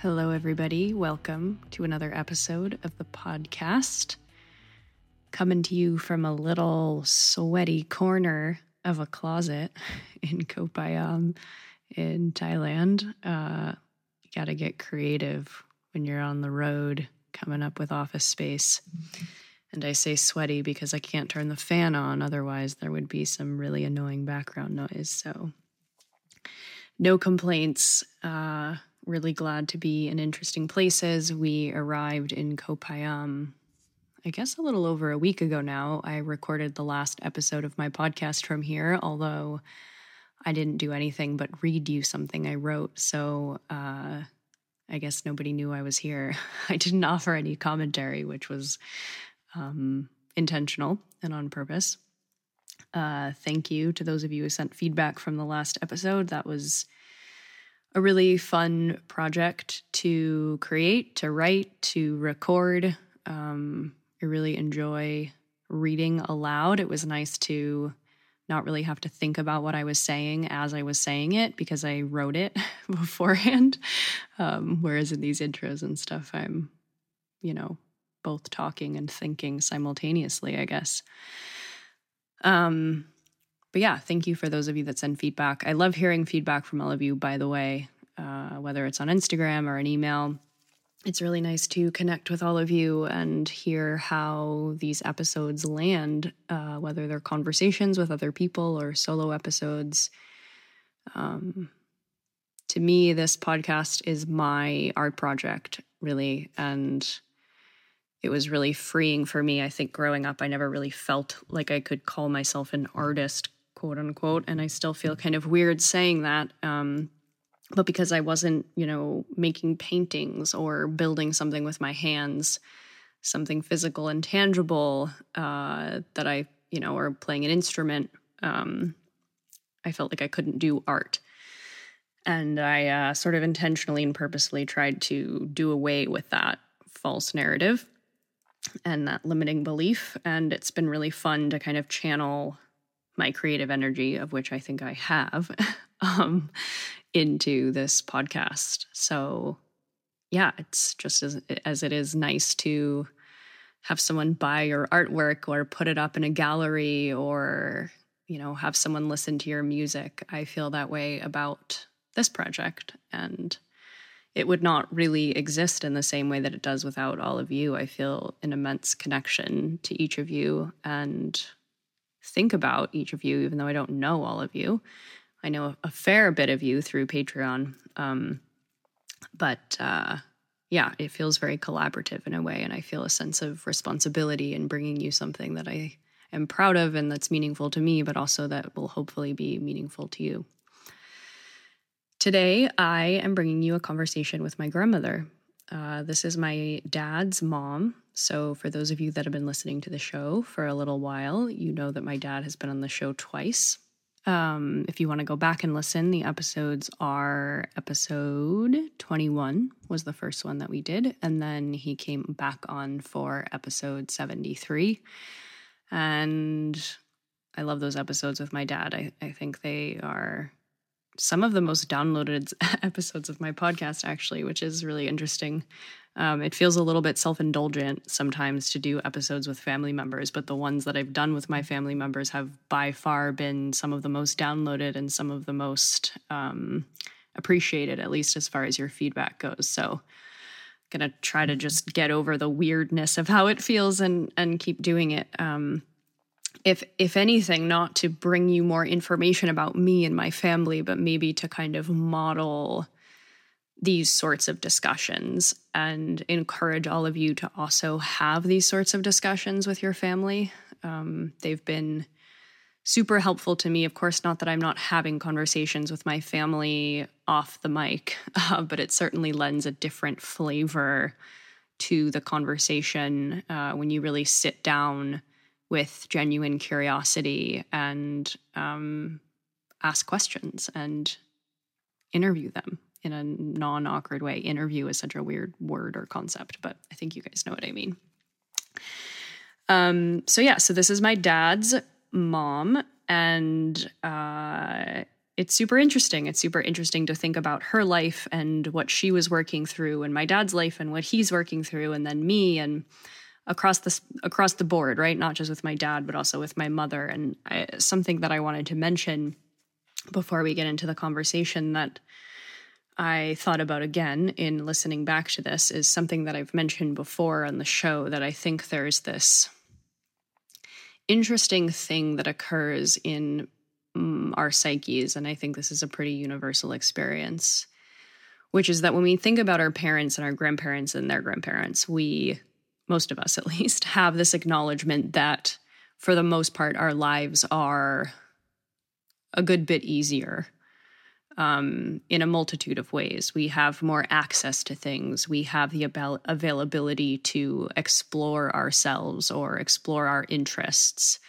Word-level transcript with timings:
Hello, 0.00 0.30
everybody. 0.30 0.94
Welcome 0.94 1.58
to 1.72 1.82
another 1.82 2.14
episode 2.14 2.78
of 2.84 2.96
the 2.98 3.04
podcast. 3.06 4.14
Coming 5.32 5.64
to 5.64 5.74
you 5.74 5.98
from 5.98 6.24
a 6.24 6.32
little 6.32 7.02
sweaty 7.04 7.82
corner 7.82 8.60
of 8.84 9.00
a 9.00 9.06
closet 9.06 9.76
in 10.22 10.44
Koh 10.44 10.68
Phangan 10.68 11.36
in 11.90 12.30
Thailand. 12.30 13.12
Uh, 13.24 13.72
you 14.22 14.30
got 14.36 14.44
to 14.44 14.54
get 14.54 14.78
creative 14.78 15.64
when 15.92 16.04
you're 16.04 16.20
on 16.20 16.42
the 16.42 16.50
road 16.52 17.08
coming 17.32 17.64
up 17.64 17.80
with 17.80 17.90
office 17.90 18.24
space. 18.24 18.80
And 19.72 19.84
I 19.84 19.94
say 19.94 20.14
sweaty 20.14 20.62
because 20.62 20.94
I 20.94 21.00
can't 21.00 21.28
turn 21.28 21.48
the 21.48 21.56
fan 21.56 21.96
on, 21.96 22.22
otherwise, 22.22 22.76
there 22.76 22.92
would 22.92 23.08
be 23.08 23.24
some 23.24 23.58
really 23.58 23.82
annoying 23.82 24.24
background 24.24 24.76
noise. 24.76 25.10
So, 25.10 25.50
no 27.00 27.18
complaints. 27.18 28.04
Uh, 28.22 28.76
really 29.08 29.32
glad 29.32 29.68
to 29.70 29.78
be 29.78 30.06
in 30.08 30.18
interesting 30.18 30.68
places. 30.68 31.32
We 31.32 31.72
arrived 31.72 32.32
in 32.32 32.56
Koh 32.56 32.76
Phangan, 32.76 33.52
I 34.24 34.30
guess 34.30 34.58
a 34.58 34.62
little 34.62 34.84
over 34.84 35.10
a 35.10 35.18
week 35.18 35.40
ago 35.40 35.62
now. 35.62 36.02
I 36.04 36.18
recorded 36.18 36.74
the 36.74 36.84
last 36.84 37.18
episode 37.22 37.64
of 37.64 37.78
my 37.78 37.88
podcast 37.88 38.44
from 38.44 38.60
here, 38.60 38.98
although 39.02 39.60
I 40.44 40.52
didn't 40.52 40.76
do 40.76 40.92
anything 40.92 41.36
but 41.36 41.62
read 41.62 41.88
you 41.88 42.02
something 42.02 42.46
I 42.46 42.56
wrote. 42.56 42.98
So 42.98 43.58
uh, 43.70 44.22
I 44.90 44.98
guess 44.98 45.24
nobody 45.24 45.52
knew 45.52 45.72
I 45.72 45.82
was 45.82 45.96
here. 45.96 46.36
I 46.68 46.76
didn't 46.76 47.04
offer 47.04 47.34
any 47.34 47.56
commentary, 47.56 48.24
which 48.24 48.50
was 48.50 48.78
um, 49.54 50.10
intentional 50.36 50.98
and 51.22 51.32
on 51.32 51.48
purpose. 51.48 51.96
Uh, 52.92 53.32
thank 53.42 53.70
you 53.70 53.92
to 53.92 54.04
those 54.04 54.24
of 54.24 54.32
you 54.32 54.42
who 54.42 54.48
sent 54.48 54.74
feedback 54.74 55.18
from 55.18 55.36
the 55.36 55.44
last 55.44 55.78
episode. 55.82 56.28
That 56.28 56.46
was 56.46 56.86
a 57.94 58.00
really 58.00 58.36
fun 58.36 59.00
project 59.08 59.82
to 59.92 60.58
create, 60.60 61.16
to 61.16 61.30
write, 61.30 61.80
to 61.82 62.16
record. 62.18 62.96
Um, 63.26 63.94
I 64.22 64.26
really 64.26 64.56
enjoy 64.56 65.32
reading 65.68 66.20
aloud. 66.20 66.80
It 66.80 66.88
was 66.88 67.06
nice 67.06 67.38
to 67.38 67.92
not 68.48 68.64
really 68.64 68.82
have 68.82 69.00
to 69.00 69.08
think 69.08 69.36
about 69.36 69.62
what 69.62 69.74
I 69.74 69.84
was 69.84 69.98
saying 69.98 70.48
as 70.48 70.72
I 70.72 70.82
was 70.82 70.98
saying 70.98 71.32
it 71.32 71.56
because 71.56 71.84
I 71.84 72.00
wrote 72.00 72.36
it 72.36 72.56
beforehand. 72.90 73.78
Um, 74.38 74.78
whereas 74.80 75.12
in 75.12 75.20
these 75.20 75.40
intros 75.40 75.82
and 75.82 75.98
stuff, 75.98 76.30
I'm, 76.32 76.70
you 77.42 77.52
know, 77.52 77.76
both 78.24 78.48
talking 78.50 78.96
and 78.96 79.10
thinking 79.10 79.60
simultaneously, 79.60 80.56
I 80.58 80.64
guess. 80.64 81.02
Um, 82.42 83.06
but 83.72 83.80
yeah, 83.80 83.98
thank 83.98 84.26
you 84.26 84.34
for 84.34 84.48
those 84.48 84.68
of 84.68 84.76
you 84.76 84.84
that 84.84 84.98
send 84.98 85.18
feedback. 85.18 85.64
I 85.66 85.72
love 85.72 85.94
hearing 85.94 86.24
feedback 86.24 86.64
from 86.64 86.80
all 86.80 86.90
of 86.90 87.02
you, 87.02 87.14
by 87.14 87.36
the 87.38 87.48
way, 87.48 87.88
uh, 88.16 88.56
whether 88.56 88.86
it's 88.86 89.00
on 89.00 89.08
Instagram 89.08 89.66
or 89.66 89.78
an 89.78 89.86
email. 89.86 90.38
It's 91.04 91.22
really 91.22 91.40
nice 91.40 91.66
to 91.68 91.90
connect 91.92 92.30
with 92.30 92.42
all 92.42 92.58
of 92.58 92.70
you 92.70 93.04
and 93.04 93.48
hear 93.48 93.98
how 93.98 94.74
these 94.78 95.00
episodes 95.04 95.64
land, 95.64 96.32
uh, 96.48 96.76
whether 96.76 97.06
they're 97.06 97.20
conversations 97.20 97.98
with 97.98 98.10
other 98.10 98.32
people 98.32 98.80
or 98.80 98.94
solo 98.94 99.30
episodes. 99.30 100.10
Um, 101.14 101.70
to 102.70 102.80
me, 102.80 103.12
this 103.12 103.36
podcast 103.36 104.02
is 104.06 104.26
my 104.26 104.92
art 104.96 105.16
project, 105.16 105.80
really. 106.00 106.50
And 106.58 107.08
it 108.22 108.30
was 108.30 108.50
really 108.50 108.72
freeing 108.72 109.24
for 109.24 109.42
me. 109.42 109.62
I 109.62 109.68
think 109.68 109.92
growing 109.92 110.26
up, 110.26 110.42
I 110.42 110.48
never 110.48 110.68
really 110.68 110.90
felt 110.90 111.36
like 111.48 111.70
I 111.70 111.80
could 111.80 112.04
call 112.04 112.28
myself 112.28 112.72
an 112.72 112.88
artist 112.94 113.48
quote 113.78 113.98
unquote. 113.98 114.44
And 114.48 114.60
I 114.60 114.66
still 114.66 114.92
feel 114.92 115.14
kind 115.14 115.36
of 115.36 115.46
weird 115.46 115.80
saying 115.80 116.22
that. 116.22 116.52
Um, 116.64 117.10
but 117.70 117.86
because 117.86 118.10
I 118.10 118.20
wasn't, 118.20 118.66
you 118.74 118.86
know, 118.86 119.24
making 119.36 119.76
paintings 119.76 120.52
or 120.52 120.88
building 120.88 121.32
something 121.32 121.62
with 121.64 121.80
my 121.80 121.92
hands, 121.92 122.58
something 123.22 123.62
physical 123.62 124.08
and 124.08 124.24
tangible 124.24 125.10
uh, 125.36 126.00
that 126.14 126.26
I, 126.26 126.46
you 126.72 126.80
know, 126.80 126.96
or 126.96 127.12
playing 127.12 127.44
an 127.44 127.52
instrument, 127.52 128.10
um, 128.42 128.96
I 129.84 129.92
felt 129.92 130.10
like 130.10 130.22
I 130.22 130.28
couldn't 130.28 130.58
do 130.58 130.82
art. 130.88 131.20
And 132.26 132.58
I 132.58 132.88
uh, 132.88 133.14
sort 133.14 133.36
of 133.36 133.44
intentionally 133.44 134.02
and 134.02 134.14
purposely 134.14 134.66
tried 134.66 135.02
to 135.02 135.48
do 135.52 135.70
away 135.70 136.08
with 136.08 136.28
that 136.30 136.58
false 136.88 137.32
narrative 137.32 137.86
and 138.84 139.06
that 139.06 139.24
limiting 139.24 139.62
belief. 139.62 140.16
And 140.24 140.52
it's 140.52 140.72
been 140.72 140.88
really 140.88 141.10
fun 141.10 141.50
to 141.50 141.60
kind 141.60 141.76
of 141.76 141.88
channel 141.88 142.58
my 143.18 143.32
creative 143.32 143.70
energy, 143.70 144.16
of 144.16 144.32
which 144.32 144.52
I 144.52 144.58
think 144.58 144.82
I 144.82 144.92
have, 144.94 145.50
um, 146.00 146.50
into 147.12 147.72
this 147.72 148.00
podcast. 148.00 148.86
So, 148.92 149.58
yeah, 150.30 150.52
it's 150.58 150.94
just 150.94 151.22
as, 151.22 151.40
as 151.64 151.82
it 151.82 151.92
is 151.92 152.14
nice 152.14 152.54
to 152.56 153.06
have 153.82 154.00
someone 154.00 154.32
buy 154.34 154.62
your 154.62 154.86
artwork 154.88 155.48
or 155.48 155.64
put 155.64 155.88
it 155.88 155.98
up 155.98 156.16
in 156.16 156.24
a 156.24 156.30
gallery 156.30 157.12
or, 157.12 157.90
you 158.26 158.38
know, 158.38 158.54
have 158.54 158.76
someone 158.76 159.08
listen 159.08 159.38
to 159.38 159.50
your 159.50 159.62
music. 159.62 160.24
I 160.30 160.44
feel 160.44 160.70
that 160.70 160.90
way 160.90 161.20
about 161.20 161.86
this 162.14 162.28
project. 162.28 162.96
And 163.12 163.56
it 164.34 164.46
would 164.46 164.62
not 164.62 164.94
really 164.94 165.30
exist 165.32 165.84
in 165.84 165.94
the 165.94 166.02
same 166.02 166.28
way 166.28 166.40
that 166.40 166.54
it 166.54 166.62
does 166.62 166.84
without 166.84 167.18
all 167.18 167.38
of 167.38 167.50
you. 167.50 167.74
I 167.74 167.86
feel 167.86 168.34
an 168.42 168.52
immense 168.52 168.94
connection 168.94 169.78
to 169.84 170.00
each 170.00 170.18
of 170.18 170.28
you 170.28 170.72
and 170.84 171.40
think 172.22 172.52
about 172.52 172.90
each 172.92 173.12
of 173.12 173.24
you, 173.24 173.40
even 173.40 173.58
though 173.58 173.66
I 173.66 173.72
don't 173.72 173.90
know 173.90 174.24
all 174.24 174.40
of 174.40 174.54
you. 174.54 174.80
I 175.42 175.48
know 175.48 175.76
a 175.84 175.90
fair 175.90 176.32
bit 176.32 176.50
of 176.50 176.62
you 176.62 176.82
through 176.82 177.06
Patreon. 177.06 177.74
Um, 177.96 178.40
but 179.36 179.76
uh, 179.80 180.16
yeah, 180.70 180.92
it 180.98 181.10
feels 181.10 181.38
very 181.38 181.56
collaborative 181.56 182.26
in 182.26 182.34
a 182.34 182.42
way. 182.42 182.62
And 182.62 182.72
I 182.72 182.80
feel 182.80 183.04
a 183.04 183.10
sense 183.10 183.42
of 183.42 183.66
responsibility 183.66 184.54
in 184.54 184.68
bringing 184.68 185.00
you 185.00 185.10
something 185.10 185.54
that 185.54 185.68
I 185.68 185.96
am 186.32 186.46
proud 186.46 186.76
of 186.76 186.94
and 186.94 187.10
that's 187.10 187.30
meaningful 187.30 187.70
to 187.70 187.80
me, 187.80 188.02
but 188.02 188.16
also 188.16 188.48
that 188.48 188.76
will 188.76 188.88
hopefully 188.88 189.32
be 189.32 189.58
meaningful 189.58 190.08
to 190.08 190.22
you. 190.22 190.44
Today, 192.18 192.68
I 192.76 193.04
am 193.22 193.34
bringing 193.34 193.62
you 193.62 193.76
a 193.76 193.80
conversation 193.80 194.42
with 194.42 194.58
my 194.58 194.68
grandmother. 194.68 195.26
Uh, 195.70 196.02
this 196.02 196.24
is 196.24 196.36
my 196.36 196.82
dad's 196.88 197.42
mom. 197.42 197.94
So, 198.20 198.52
for 198.56 198.68
those 198.68 198.90
of 198.90 199.00
you 199.00 199.12
that 199.12 199.26
have 199.26 199.32
been 199.32 199.46
listening 199.46 199.80
to 199.82 199.90
the 199.90 199.98
show 199.98 200.42
for 200.42 200.66
a 200.66 200.74
little 200.74 200.98
while, 200.98 201.48
you 201.48 201.72
know 201.72 201.92
that 201.92 202.02
my 202.02 202.16
dad 202.16 202.42
has 202.42 202.56
been 202.56 202.68
on 202.68 202.80
the 202.80 202.88
show 202.88 203.12
twice. 203.12 203.78
Um, 204.26 204.86
if 204.88 204.98
you 204.98 205.06
want 205.06 205.20
to 205.20 205.24
go 205.24 205.36
back 205.36 205.62
and 205.62 205.72
listen, 205.72 206.10
the 206.10 206.24
episodes 206.24 206.90
are 206.98 207.66
episode 207.76 208.76
21 208.98 209.70
was 209.88 210.02
the 210.02 210.12
first 210.12 210.44
one 210.44 210.58
that 210.58 210.68
we 210.68 210.80
did. 210.80 211.14
And 211.22 211.40
then 211.40 211.72
he 211.72 211.94
came 211.94 212.34
back 212.36 212.64
on 212.68 212.98
for 212.98 213.46
episode 213.52 214.10
73. 214.10 215.00
And 215.92 216.96
I 217.56 217.62
love 217.62 217.78
those 217.78 217.94
episodes 217.94 218.40
with 218.40 218.52
my 218.52 218.64
dad. 218.64 218.94
I, 218.94 219.12
I 219.22 219.30
think 219.30 219.60
they 219.60 220.00
are 220.02 220.50
some 221.18 221.44
of 221.44 221.52
the 221.52 221.60
most 221.60 221.88
downloaded 221.88 222.52
episodes 222.82 223.28
of 223.28 223.40
my 223.40 223.52
podcast, 223.52 224.04
actually, 224.04 224.42
which 224.42 224.62
is 224.62 224.84
really 224.84 225.06
interesting. 225.06 225.62
Um, 226.18 226.42
it 226.42 226.52
feels 226.52 226.74
a 226.74 226.82
little 226.82 227.00
bit 227.00 227.16
self 227.16 227.38
indulgent 227.38 228.10
sometimes 228.10 228.70
to 228.70 228.80
do 228.80 229.00
episodes 229.04 229.46
with 229.46 229.58
family 229.58 229.92
members, 229.92 230.32
but 230.32 230.48
the 230.48 230.56
ones 230.56 230.84
that 230.84 230.96
I've 230.96 231.12
done 231.12 231.32
with 231.32 231.48
my 231.48 231.62
family 231.62 231.94
members 231.94 232.30
have 232.30 232.50
by 232.68 232.90
far 232.90 233.30
been 233.30 233.72
some 233.72 233.92
of 233.92 234.02
the 234.02 234.08
most 234.08 234.36
downloaded 234.36 234.96
and 234.96 235.12
some 235.12 235.30
of 235.30 235.46
the 235.46 235.52
most 235.52 236.12
um, 236.28 236.84
appreciated, 237.36 238.00
at 238.00 238.10
least 238.10 238.36
as 238.36 238.48
far 238.48 238.64
as 238.64 238.78
your 238.78 238.88
feedback 238.88 239.38
goes. 239.38 239.68
So 239.68 240.00
gonna 240.90 241.12
try 241.22 241.46
to 241.46 241.54
just 241.54 241.92
get 241.94 242.10
over 242.10 242.36
the 242.36 242.48
weirdness 242.48 243.16
of 243.16 243.28
how 243.28 243.46
it 243.46 243.62
feels 243.62 244.00
and 244.00 244.32
and 244.36 244.58
keep 244.58 244.82
doing 244.82 245.12
it. 245.12 245.28
Um, 245.38 245.82
if 246.64 246.82
if 246.98 247.16
anything, 247.16 247.68
not 247.68 247.94
to 247.96 248.08
bring 248.08 248.48
you 248.48 248.64
more 248.64 248.84
information 248.84 249.50
about 249.50 249.76
me 249.76 250.04
and 250.04 250.16
my 250.16 250.32
family, 250.32 250.82
but 250.82 250.98
maybe 250.98 251.32
to 251.34 251.48
kind 251.48 251.76
of 251.76 251.88
model 251.88 252.88
these 253.80 254.10
sorts 254.10 254.48
of 254.48 254.60
discussions 254.60 255.54
and 255.74 256.22
encourage 256.28 256.86
all 256.86 257.06
of 257.06 257.16
you 257.16 257.34
to 257.34 257.50
also 257.56 257.98
have 257.98 258.42
these 258.42 258.66
sorts 258.66 258.94
of 258.94 259.02
discussions 259.02 259.66
with 259.66 259.82
your 259.82 259.94
family. 259.94 260.52
Um, 260.82 261.32
they've 261.42 261.64
been 261.64 262.06
super 262.84 263.20
helpful 263.20 263.54
to 263.54 263.70
me. 263.70 263.84
Of 263.84 263.94
course, 263.94 264.24
not 264.24 264.40
that 264.40 264.48
I'm 264.48 264.60
not 264.60 264.78
having 264.78 265.18
conversations 265.18 265.90
with 265.90 266.06
my 266.06 266.20
family 266.20 267.06
off 267.28 267.60
the 267.62 267.68
mic, 267.68 268.16
uh, 268.34 268.62
but 268.62 268.80
it 268.80 268.90
certainly 268.90 269.32
lends 269.32 269.66
a 269.66 269.70
different 269.70 270.20
flavor 270.20 271.14
to 271.78 272.10
the 272.10 272.20
conversation 272.20 273.44
uh, 273.48 273.72
when 273.72 273.90
you 273.90 274.00
really 274.00 274.24
sit 274.24 274.64
down 274.64 275.22
with 275.70 276.06
genuine 276.08 276.58
curiosity 276.58 277.64
and 277.72 278.34
um, 278.56 279.20
ask 279.82 280.06
questions 280.06 280.70
and 280.74 281.18
interview 282.12 282.50
them 282.50 282.78
in 283.12 283.12
a 283.12 283.58
non 283.58 283.86
awkward 283.86 284.22
way. 284.22 284.38
Interview 284.38 284.86
is 284.88 284.98
such 284.98 285.14
a 285.14 285.22
weird 285.22 285.54
word 285.60 285.96
or 285.96 286.06
concept, 286.06 286.60
but 286.62 286.76
I 286.92 286.94
think 286.94 287.16
you 287.16 287.22
guys 287.22 287.44
know 287.46 287.52
what 287.52 287.64
I 287.64 287.72
mean. 287.72 287.96
Um, 289.68 290.22
so, 290.26 290.40
yeah, 290.40 290.58
so 290.58 290.72
this 290.72 290.90
is 290.90 291.00
my 291.00 291.14
dad's 291.14 291.74
mom, 292.12 292.82
and 293.08 293.90
uh, 294.02 295.04
it's 295.36 295.54
super 295.54 295.78
interesting. 295.78 296.26
It's 296.26 296.40
super 296.40 296.60
interesting 296.60 297.06
to 297.06 297.14
think 297.14 297.36
about 297.36 297.62
her 297.64 297.84
life 297.84 298.26
and 298.32 298.66
what 298.68 298.90
she 298.90 299.10
was 299.10 299.30
working 299.30 299.66
through, 299.66 300.02
and 300.02 300.14
my 300.14 300.24
dad's 300.24 300.54
life 300.54 300.80
and 300.80 300.92
what 300.92 301.04
he's 301.04 301.32
working 301.32 301.62
through, 301.62 301.92
and 301.92 302.06
then 302.06 302.26
me 302.26 302.58
and 302.58 302.84
across 303.46 303.78
the 303.78 304.00
across 304.22 304.54
the 304.54 304.64
board, 304.64 304.98
right? 304.98 305.18
Not 305.18 305.34
just 305.34 305.50
with 305.50 305.64
my 305.64 305.74
dad, 305.74 306.06
but 306.06 306.14
also 306.14 306.38
with 306.38 306.56
my 306.56 306.68
mother. 306.68 307.06
And 307.06 307.36
I, 307.46 307.66
something 307.78 308.20
that 308.20 308.32
I 308.32 308.40
wanted 308.40 308.66
to 308.66 308.74
mention 308.74 309.36
before 310.12 310.42
we 310.42 310.54
get 310.54 310.66
into 310.66 310.86
the 310.86 310.94
conversation 310.94 311.72
that 311.72 311.98
I 312.98 313.36
thought 313.38 313.60
about 313.60 313.82
again 313.82 314.30
in 314.30 314.66
listening 314.66 315.04
back 315.04 315.28
to 315.30 315.42
this 315.42 315.70
is 315.70 315.86
something 315.86 316.24
that 316.24 316.34
I've 316.34 316.52
mentioned 316.52 316.96
before 316.96 317.44
on 317.44 317.58
the 317.58 317.64
show 317.64 318.08
that 318.08 318.24
I 318.24 318.32
think 318.32 318.68
there's 318.68 319.00
this 319.00 319.48
interesting 321.06 321.70
thing 321.70 322.16
that 322.16 322.26
occurs 322.26 322.98
in 323.04 323.46
um, 323.94 324.34
our 324.36 324.50
psyches, 324.50 325.14
and 325.14 325.28
I 325.28 325.34
think 325.34 325.54
this 325.54 325.70
is 325.70 325.82
a 325.82 325.88
pretty 325.88 326.12
universal 326.12 326.72
experience, 326.72 327.66
which 328.50 328.68
is 328.68 328.80
that 328.80 328.94
when 328.94 329.04
we 329.04 329.16
think 329.16 329.38
about 329.38 329.60
our 329.60 329.70
parents 329.70 330.18
and 330.18 330.24
our 330.24 330.32
grandparents 330.32 330.94
and 330.94 331.08
their 331.08 331.22
grandparents, 331.22 331.88
we, 331.88 332.40
most 332.88 333.12
of 333.12 333.18
us 333.20 333.38
at 333.38 333.46
least, 333.58 333.84
have 333.84 334.16
this 334.16 334.34
acknowledgement 334.34 335.12
that 335.12 335.56
for 335.98 336.14
the 336.14 336.22
most 336.22 336.52
part, 336.52 336.76
our 336.76 336.94
lives 336.94 337.44
are 337.50 338.12
a 339.34 339.42
good 339.42 339.66
bit 339.66 339.84
easier 339.84 340.48
um, 341.38 342.00
in 342.10 342.20
a 342.20 342.26
multitude 342.26 342.78
of 342.78 342.92
ways. 342.92 343.32
We 343.32 343.48
have 343.48 343.80
more 343.80 344.04
access 344.10 344.64
to 344.64 344.74
things. 344.74 345.28
We 345.28 345.44
have 345.44 345.70
the 345.70 345.84
avail- 345.84 346.20
availability 346.24 347.18
to 347.18 347.70
explore 347.76 348.54
ourselves 348.54 349.30
or 349.30 349.56
explore 349.56 350.08
our 350.08 350.26
interests. 350.28 351.20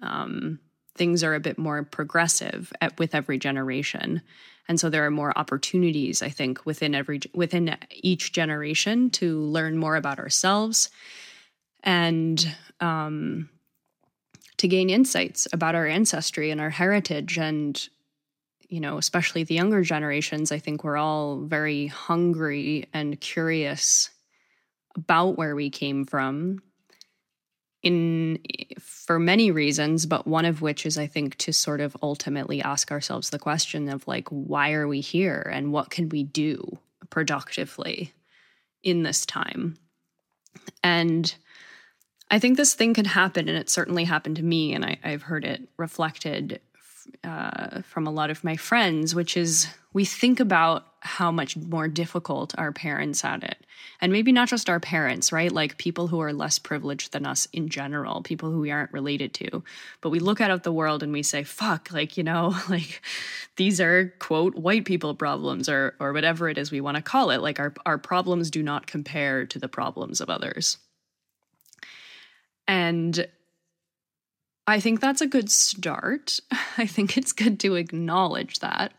Um, 0.00 0.60
things 0.96 1.22
are 1.22 1.34
a 1.34 1.40
bit 1.40 1.58
more 1.58 1.84
progressive 1.84 2.72
at, 2.80 2.98
with 2.98 3.14
every 3.14 3.38
generation, 3.38 4.22
and 4.66 4.80
so 4.80 4.88
there 4.88 5.04
are 5.04 5.10
more 5.10 5.36
opportunities. 5.38 6.22
I 6.22 6.30
think 6.30 6.64
within 6.64 6.94
every 6.94 7.20
within 7.34 7.76
each 7.90 8.32
generation 8.32 9.10
to 9.10 9.40
learn 9.40 9.76
more 9.76 9.96
about 9.96 10.18
ourselves 10.18 10.88
and 11.82 12.56
um, 12.80 13.50
to 14.56 14.68
gain 14.68 14.88
insights 14.88 15.46
about 15.52 15.74
our 15.74 15.86
ancestry 15.86 16.50
and 16.50 16.62
our 16.62 16.70
heritage 16.70 17.36
and 17.36 17.88
you 18.70 18.80
know, 18.80 18.96
especially 18.96 19.44
the 19.44 19.54
younger 19.54 19.82
generations, 19.82 20.50
I 20.50 20.58
think 20.58 20.82
we're 20.82 20.96
all 20.96 21.40
very 21.40 21.88
hungry 21.88 22.88
and 22.94 23.20
curious 23.20 24.10
about 24.96 25.36
where 25.36 25.54
we 25.54 25.68
came 25.70 26.06
from 26.06 26.62
in 27.82 28.38
for 28.78 29.18
many 29.18 29.50
reasons 29.50 30.04
but 30.04 30.26
one 30.26 30.44
of 30.44 30.60
which 30.60 30.84
is 30.84 30.98
i 30.98 31.06
think 31.06 31.34
to 31.36 31.52
sort 31.52 31.80
of 31.80 31.96
ultimately 32.02 32.60
ask 32.60 32.92
ourselves 32.92 33.30
the 33.30 33.38
question 33.38 33.88
of 33.88 34.06
like 34.06 34.28
why 34.28 34.72
are 34.72 34.86
we 34.86 35.00
here 35.00 35.50
and 35.52 35.72
what 35.72 35.88
can 35.88 36.08
we 36.10 36.22
do 36.22 36.78
productively 37.08 38.12
in 38.82 39.02
this 39.02 39.26
time? 39.26 39.76
And 40.82 41.34
i 42.30 42.38
think 42.38 42.56
this 42.56 42.74
thing 42.74 42.94
can 42.94 43.06
happen 43.06 43.48
and 43.48 43.56
it 43.56 43.70
certainly 43.70 44.04
happened 44.04 44.36
to 44.36 44.42
me 44.42 44.74
and 44.74 44.84
I, 44.84 44.98
have 45.02 45.22
heard 45.22 45.44
it 45.44 45.68
reflected 45.76 46.60
uh, 47.24 47.82
from 47.82 48.06
a 48.06 48.10
lot 48.10 48.30
of 48.30 48.44
my 48.44 48.56
friends, 48.56 49.14
which 49.14 49.36
is 49.36 49.66
we 49.92 50.04
think 50.04 50.40
about 50.40 50.84
how 51.00 51.32
much 51.32 51.56
more 51.56 51.88
difficult 51.88 52.54
our 52.58 52.72
parents 52.72 53.22
had 53.22 53.42
it. 53.42 53.56
And 54.00 54.12
maybe 54.12 54.32
not 54.32 54.48
just 54.48 54.68
our 54.68 54.80
parents, 54.80 55.32
right? 55.32 55.50
Like 55.50 55.78
people 55.78 56.06
who 56.06 56.20
are 56.20 56.32
less 56.32 56.58
privileged 56.58 57.12
than 57.12 57.26
us 57.26 57.48
in 57.52 57.68
general, 57.68 58.22
people 58.22 58.50
who 58.50 58.60
we 58.60 58.70
aren't 58.70 58.92
related 58.92 59.32
to. 59.34 59.64
But 60.02 60.10
we 60.10 60.20
look 60.20 60.40
out 60.40 60.50
at 60.50 60.62
the 60.62 60.72
world 60.72 61.02
and 61.02 61.12
we 61.12 61.22
say, 61.22 61.42
fuck, 61.42 61.90
like, 61.90 62.16
you 62.16 62.22
know, 62.22 62.54
like 62.68 63.02
these 63.56 63.80
are 63.80 64.12
quote 64.18 64.54
white 64.54 64.84
people 64.84 65.14
problems 65.14 65.68
or 65.68 65.94
or 65.98 66.12
whatever 66.12 66.48
it 66.48 66.58
is 66.58 66.70
we 66.70 66.80
want 66.80 66.96
to 66.96 67.02
call 67.02 67.30
it. 67.30 67.40
Like 67.40 67.58
our, 67.58 67.72
our 67.86 67.98
problems 67.98 68.50
do 68.50 68.62
not 68.62 68.86
compare 68.86 69.46
to 69.46 69.58
the 69.58 69.68
problems 69.68 70.20
of 70.20 70.28
others. 70.28 70.76
And 72.68 73.26
I 74.66 74.78
think 74.78 75.00
that's 75.00 75.20
a 75.20 75.26
good 75.26 75.50
start. 75.50 76.38
I 76.78 76.86
think 76.86 77.16
it's 77.16 77.32
good 77.32 77.58
to 77.60 77.74
acknowledge 77.74 78.60
that. 78.60 78.92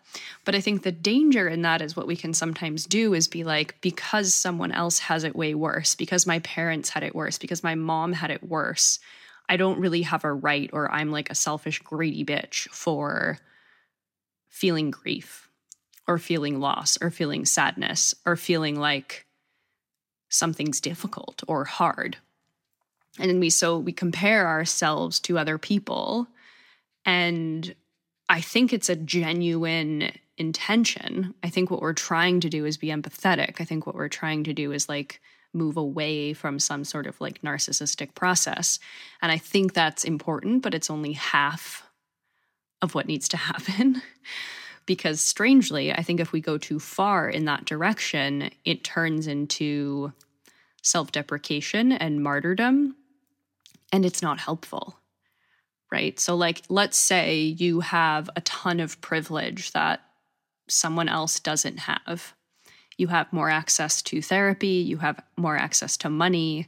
But 0.43 0.55
I 0.55 0.61
think 0.61 0.83
the 0.83 0.91
danger 0.91 1.47
in 1.47 1.61
that 1.61 1.81
is 1.81 1.95
what 1.95 2.07
we 2.07 2.15
can 2.15 2.33
sometimes 2.33 2.85
do 2.85 3.13
is 3.13 3.27
be 3.27 3.43
like, 3.43 3.79
because 3.81 4.33
someone 4.33 4.71
else 4.71 4.99
has 4.99 5.23
it 5.23 5.35
way 5.35 5.55
worse, 5.55 5.95
because 5.95 6.27
my 6.27 6.39
parents 6.39 6.89
had 6.89 7.03
it 7.03 7.15
worse, 7.15 7.37
because 7.37 7.63
my 7.63 7.75
mom 7.75 8.13
had 8.13 8.31
it 8.31 8.43
worse, 8.43 8.99
I 9.47 9.57
don't 9.57 9.79
really 9.79 10.01
have 10.03 10.23
a 10.23 10.33
right, 10.33 10.69
or 10.73 10.91
I'm 10.91 11.11
like 11.11 11.29
a 11.29 11.35
selfish, 11.35 11.79
greedy 11.79 12.25
bitch 12.25 12.69
for 12.69 13.37
feeling 14.49 14.91
grief, 14.91 15.49
or 16.07 16.17
feeling 16.17 16.59
loss, 16.59 16.97
or 17.01 17.09
feeling 17.11 17.45
sadness, 17.45 18.13
or 18.25 18.35
feeling 18.35 18.79
like 18.79 19.25
something's 20.29 20.81
difficult 20.81 21.43
or 21.47 21.65
hard 21.65 22.17
and 23.19 23.29
then 23.29 23.39
we 23.39 23.49
so 23.49 23.77
we 23.77 23.91
compare 23.91 24.47
ourselves 24.47 25.19
to 25.21 25.37
other 25.37 25.57
people. 25.57 26.27
And 27.05 27.75
i 28.29 28.39
think 28.41 28.71
it's 28.71 28.89
a 28.89 28.95
genuine 28.95 30.11
intention. 30.37 31.33
I 31.43 31.49
think 31.49 31.69
what 31.69 31.81
we're 31.81 31.93
trying 31.93 32.39
to 32.41 32.49
do 32.49 32.65
is 32.65 32.77
be 32.77 32.87
empathetic. 32.87 33.61
I 33.61 33.65
think 33.65 33.85
what 33.85 33.95
we're 33.95 34.09
trying 34.09 34.43
to 34.45 34.53
do 34.53 34.71
is 34.71 34.89
like 34.89 35.21
move 35.53 35.77
away 35.77 36.33
from 36.33 36.57
some 36.57 36.83
sort 36.83 37.05
of 37.05 37.19
like 37.21 37.41
narcissistic 37.41 38.15
process. 38.15 38.79
And 39.21 39.31
i 39.31 39.37
think 39.37 39.73
that's 39.73 40.03
important 40.03 40.63
but 40.63 40.73
it's 40.73 40.89
only 40.89 41.13
half 41.13 41.83
of 42.81 42.95
what 42.95 43.07
needs 43.07 43.27
to 43.29 43.37
happen. 43.51 44.01
Because 44.87 45.21
strangely 45.21 45.93
i 45.93 46.01
think 46.01 46.19
if 46.19 46.31
we 46.31 46.41
go 46.41 46.57
too 46.57 46.79
far 46.79 47.29
in 47.29 47.45
that 47.45 47.65
direction 47.65 48.49
it 48.65 48.83
turns 48.83 49.27
into 49.27 50.11
self-deprecation 50.81 51.91
and 51.91 52.23
martyrdom 52.23 52.95
and 53.91 54.05
it's 54.05 54.21
not 54.21 54.39
helpful. 54.39 54.97
Right. 55.91 56.19
So, 56.19 56.35
like, 56.35 56.61
let's 56.69 56.97
say 56.97 57.41
you 57.41 57.81
have 57.81 58.29
a 58.35 58.41
ton 58.41 58.79
of 58.79 59.01
privilege 59.01 59.71
that 59.71 60.01
someone 60.69 61.09
else 61.09 61.39
doesn't 61.39 61.79
have. 61.79 62.33
You 62.97 63.07
have 63.07 63.33
more 63.33 63.49
access 63.49 64.01
to 64.03 64.21
therapy, 64.21 64.67
you 64.67 64.97
have 64.97 65.21
more 65.35 65.57
access 65.57 65.97
to 65.97 66.09
money, 66.09 66.67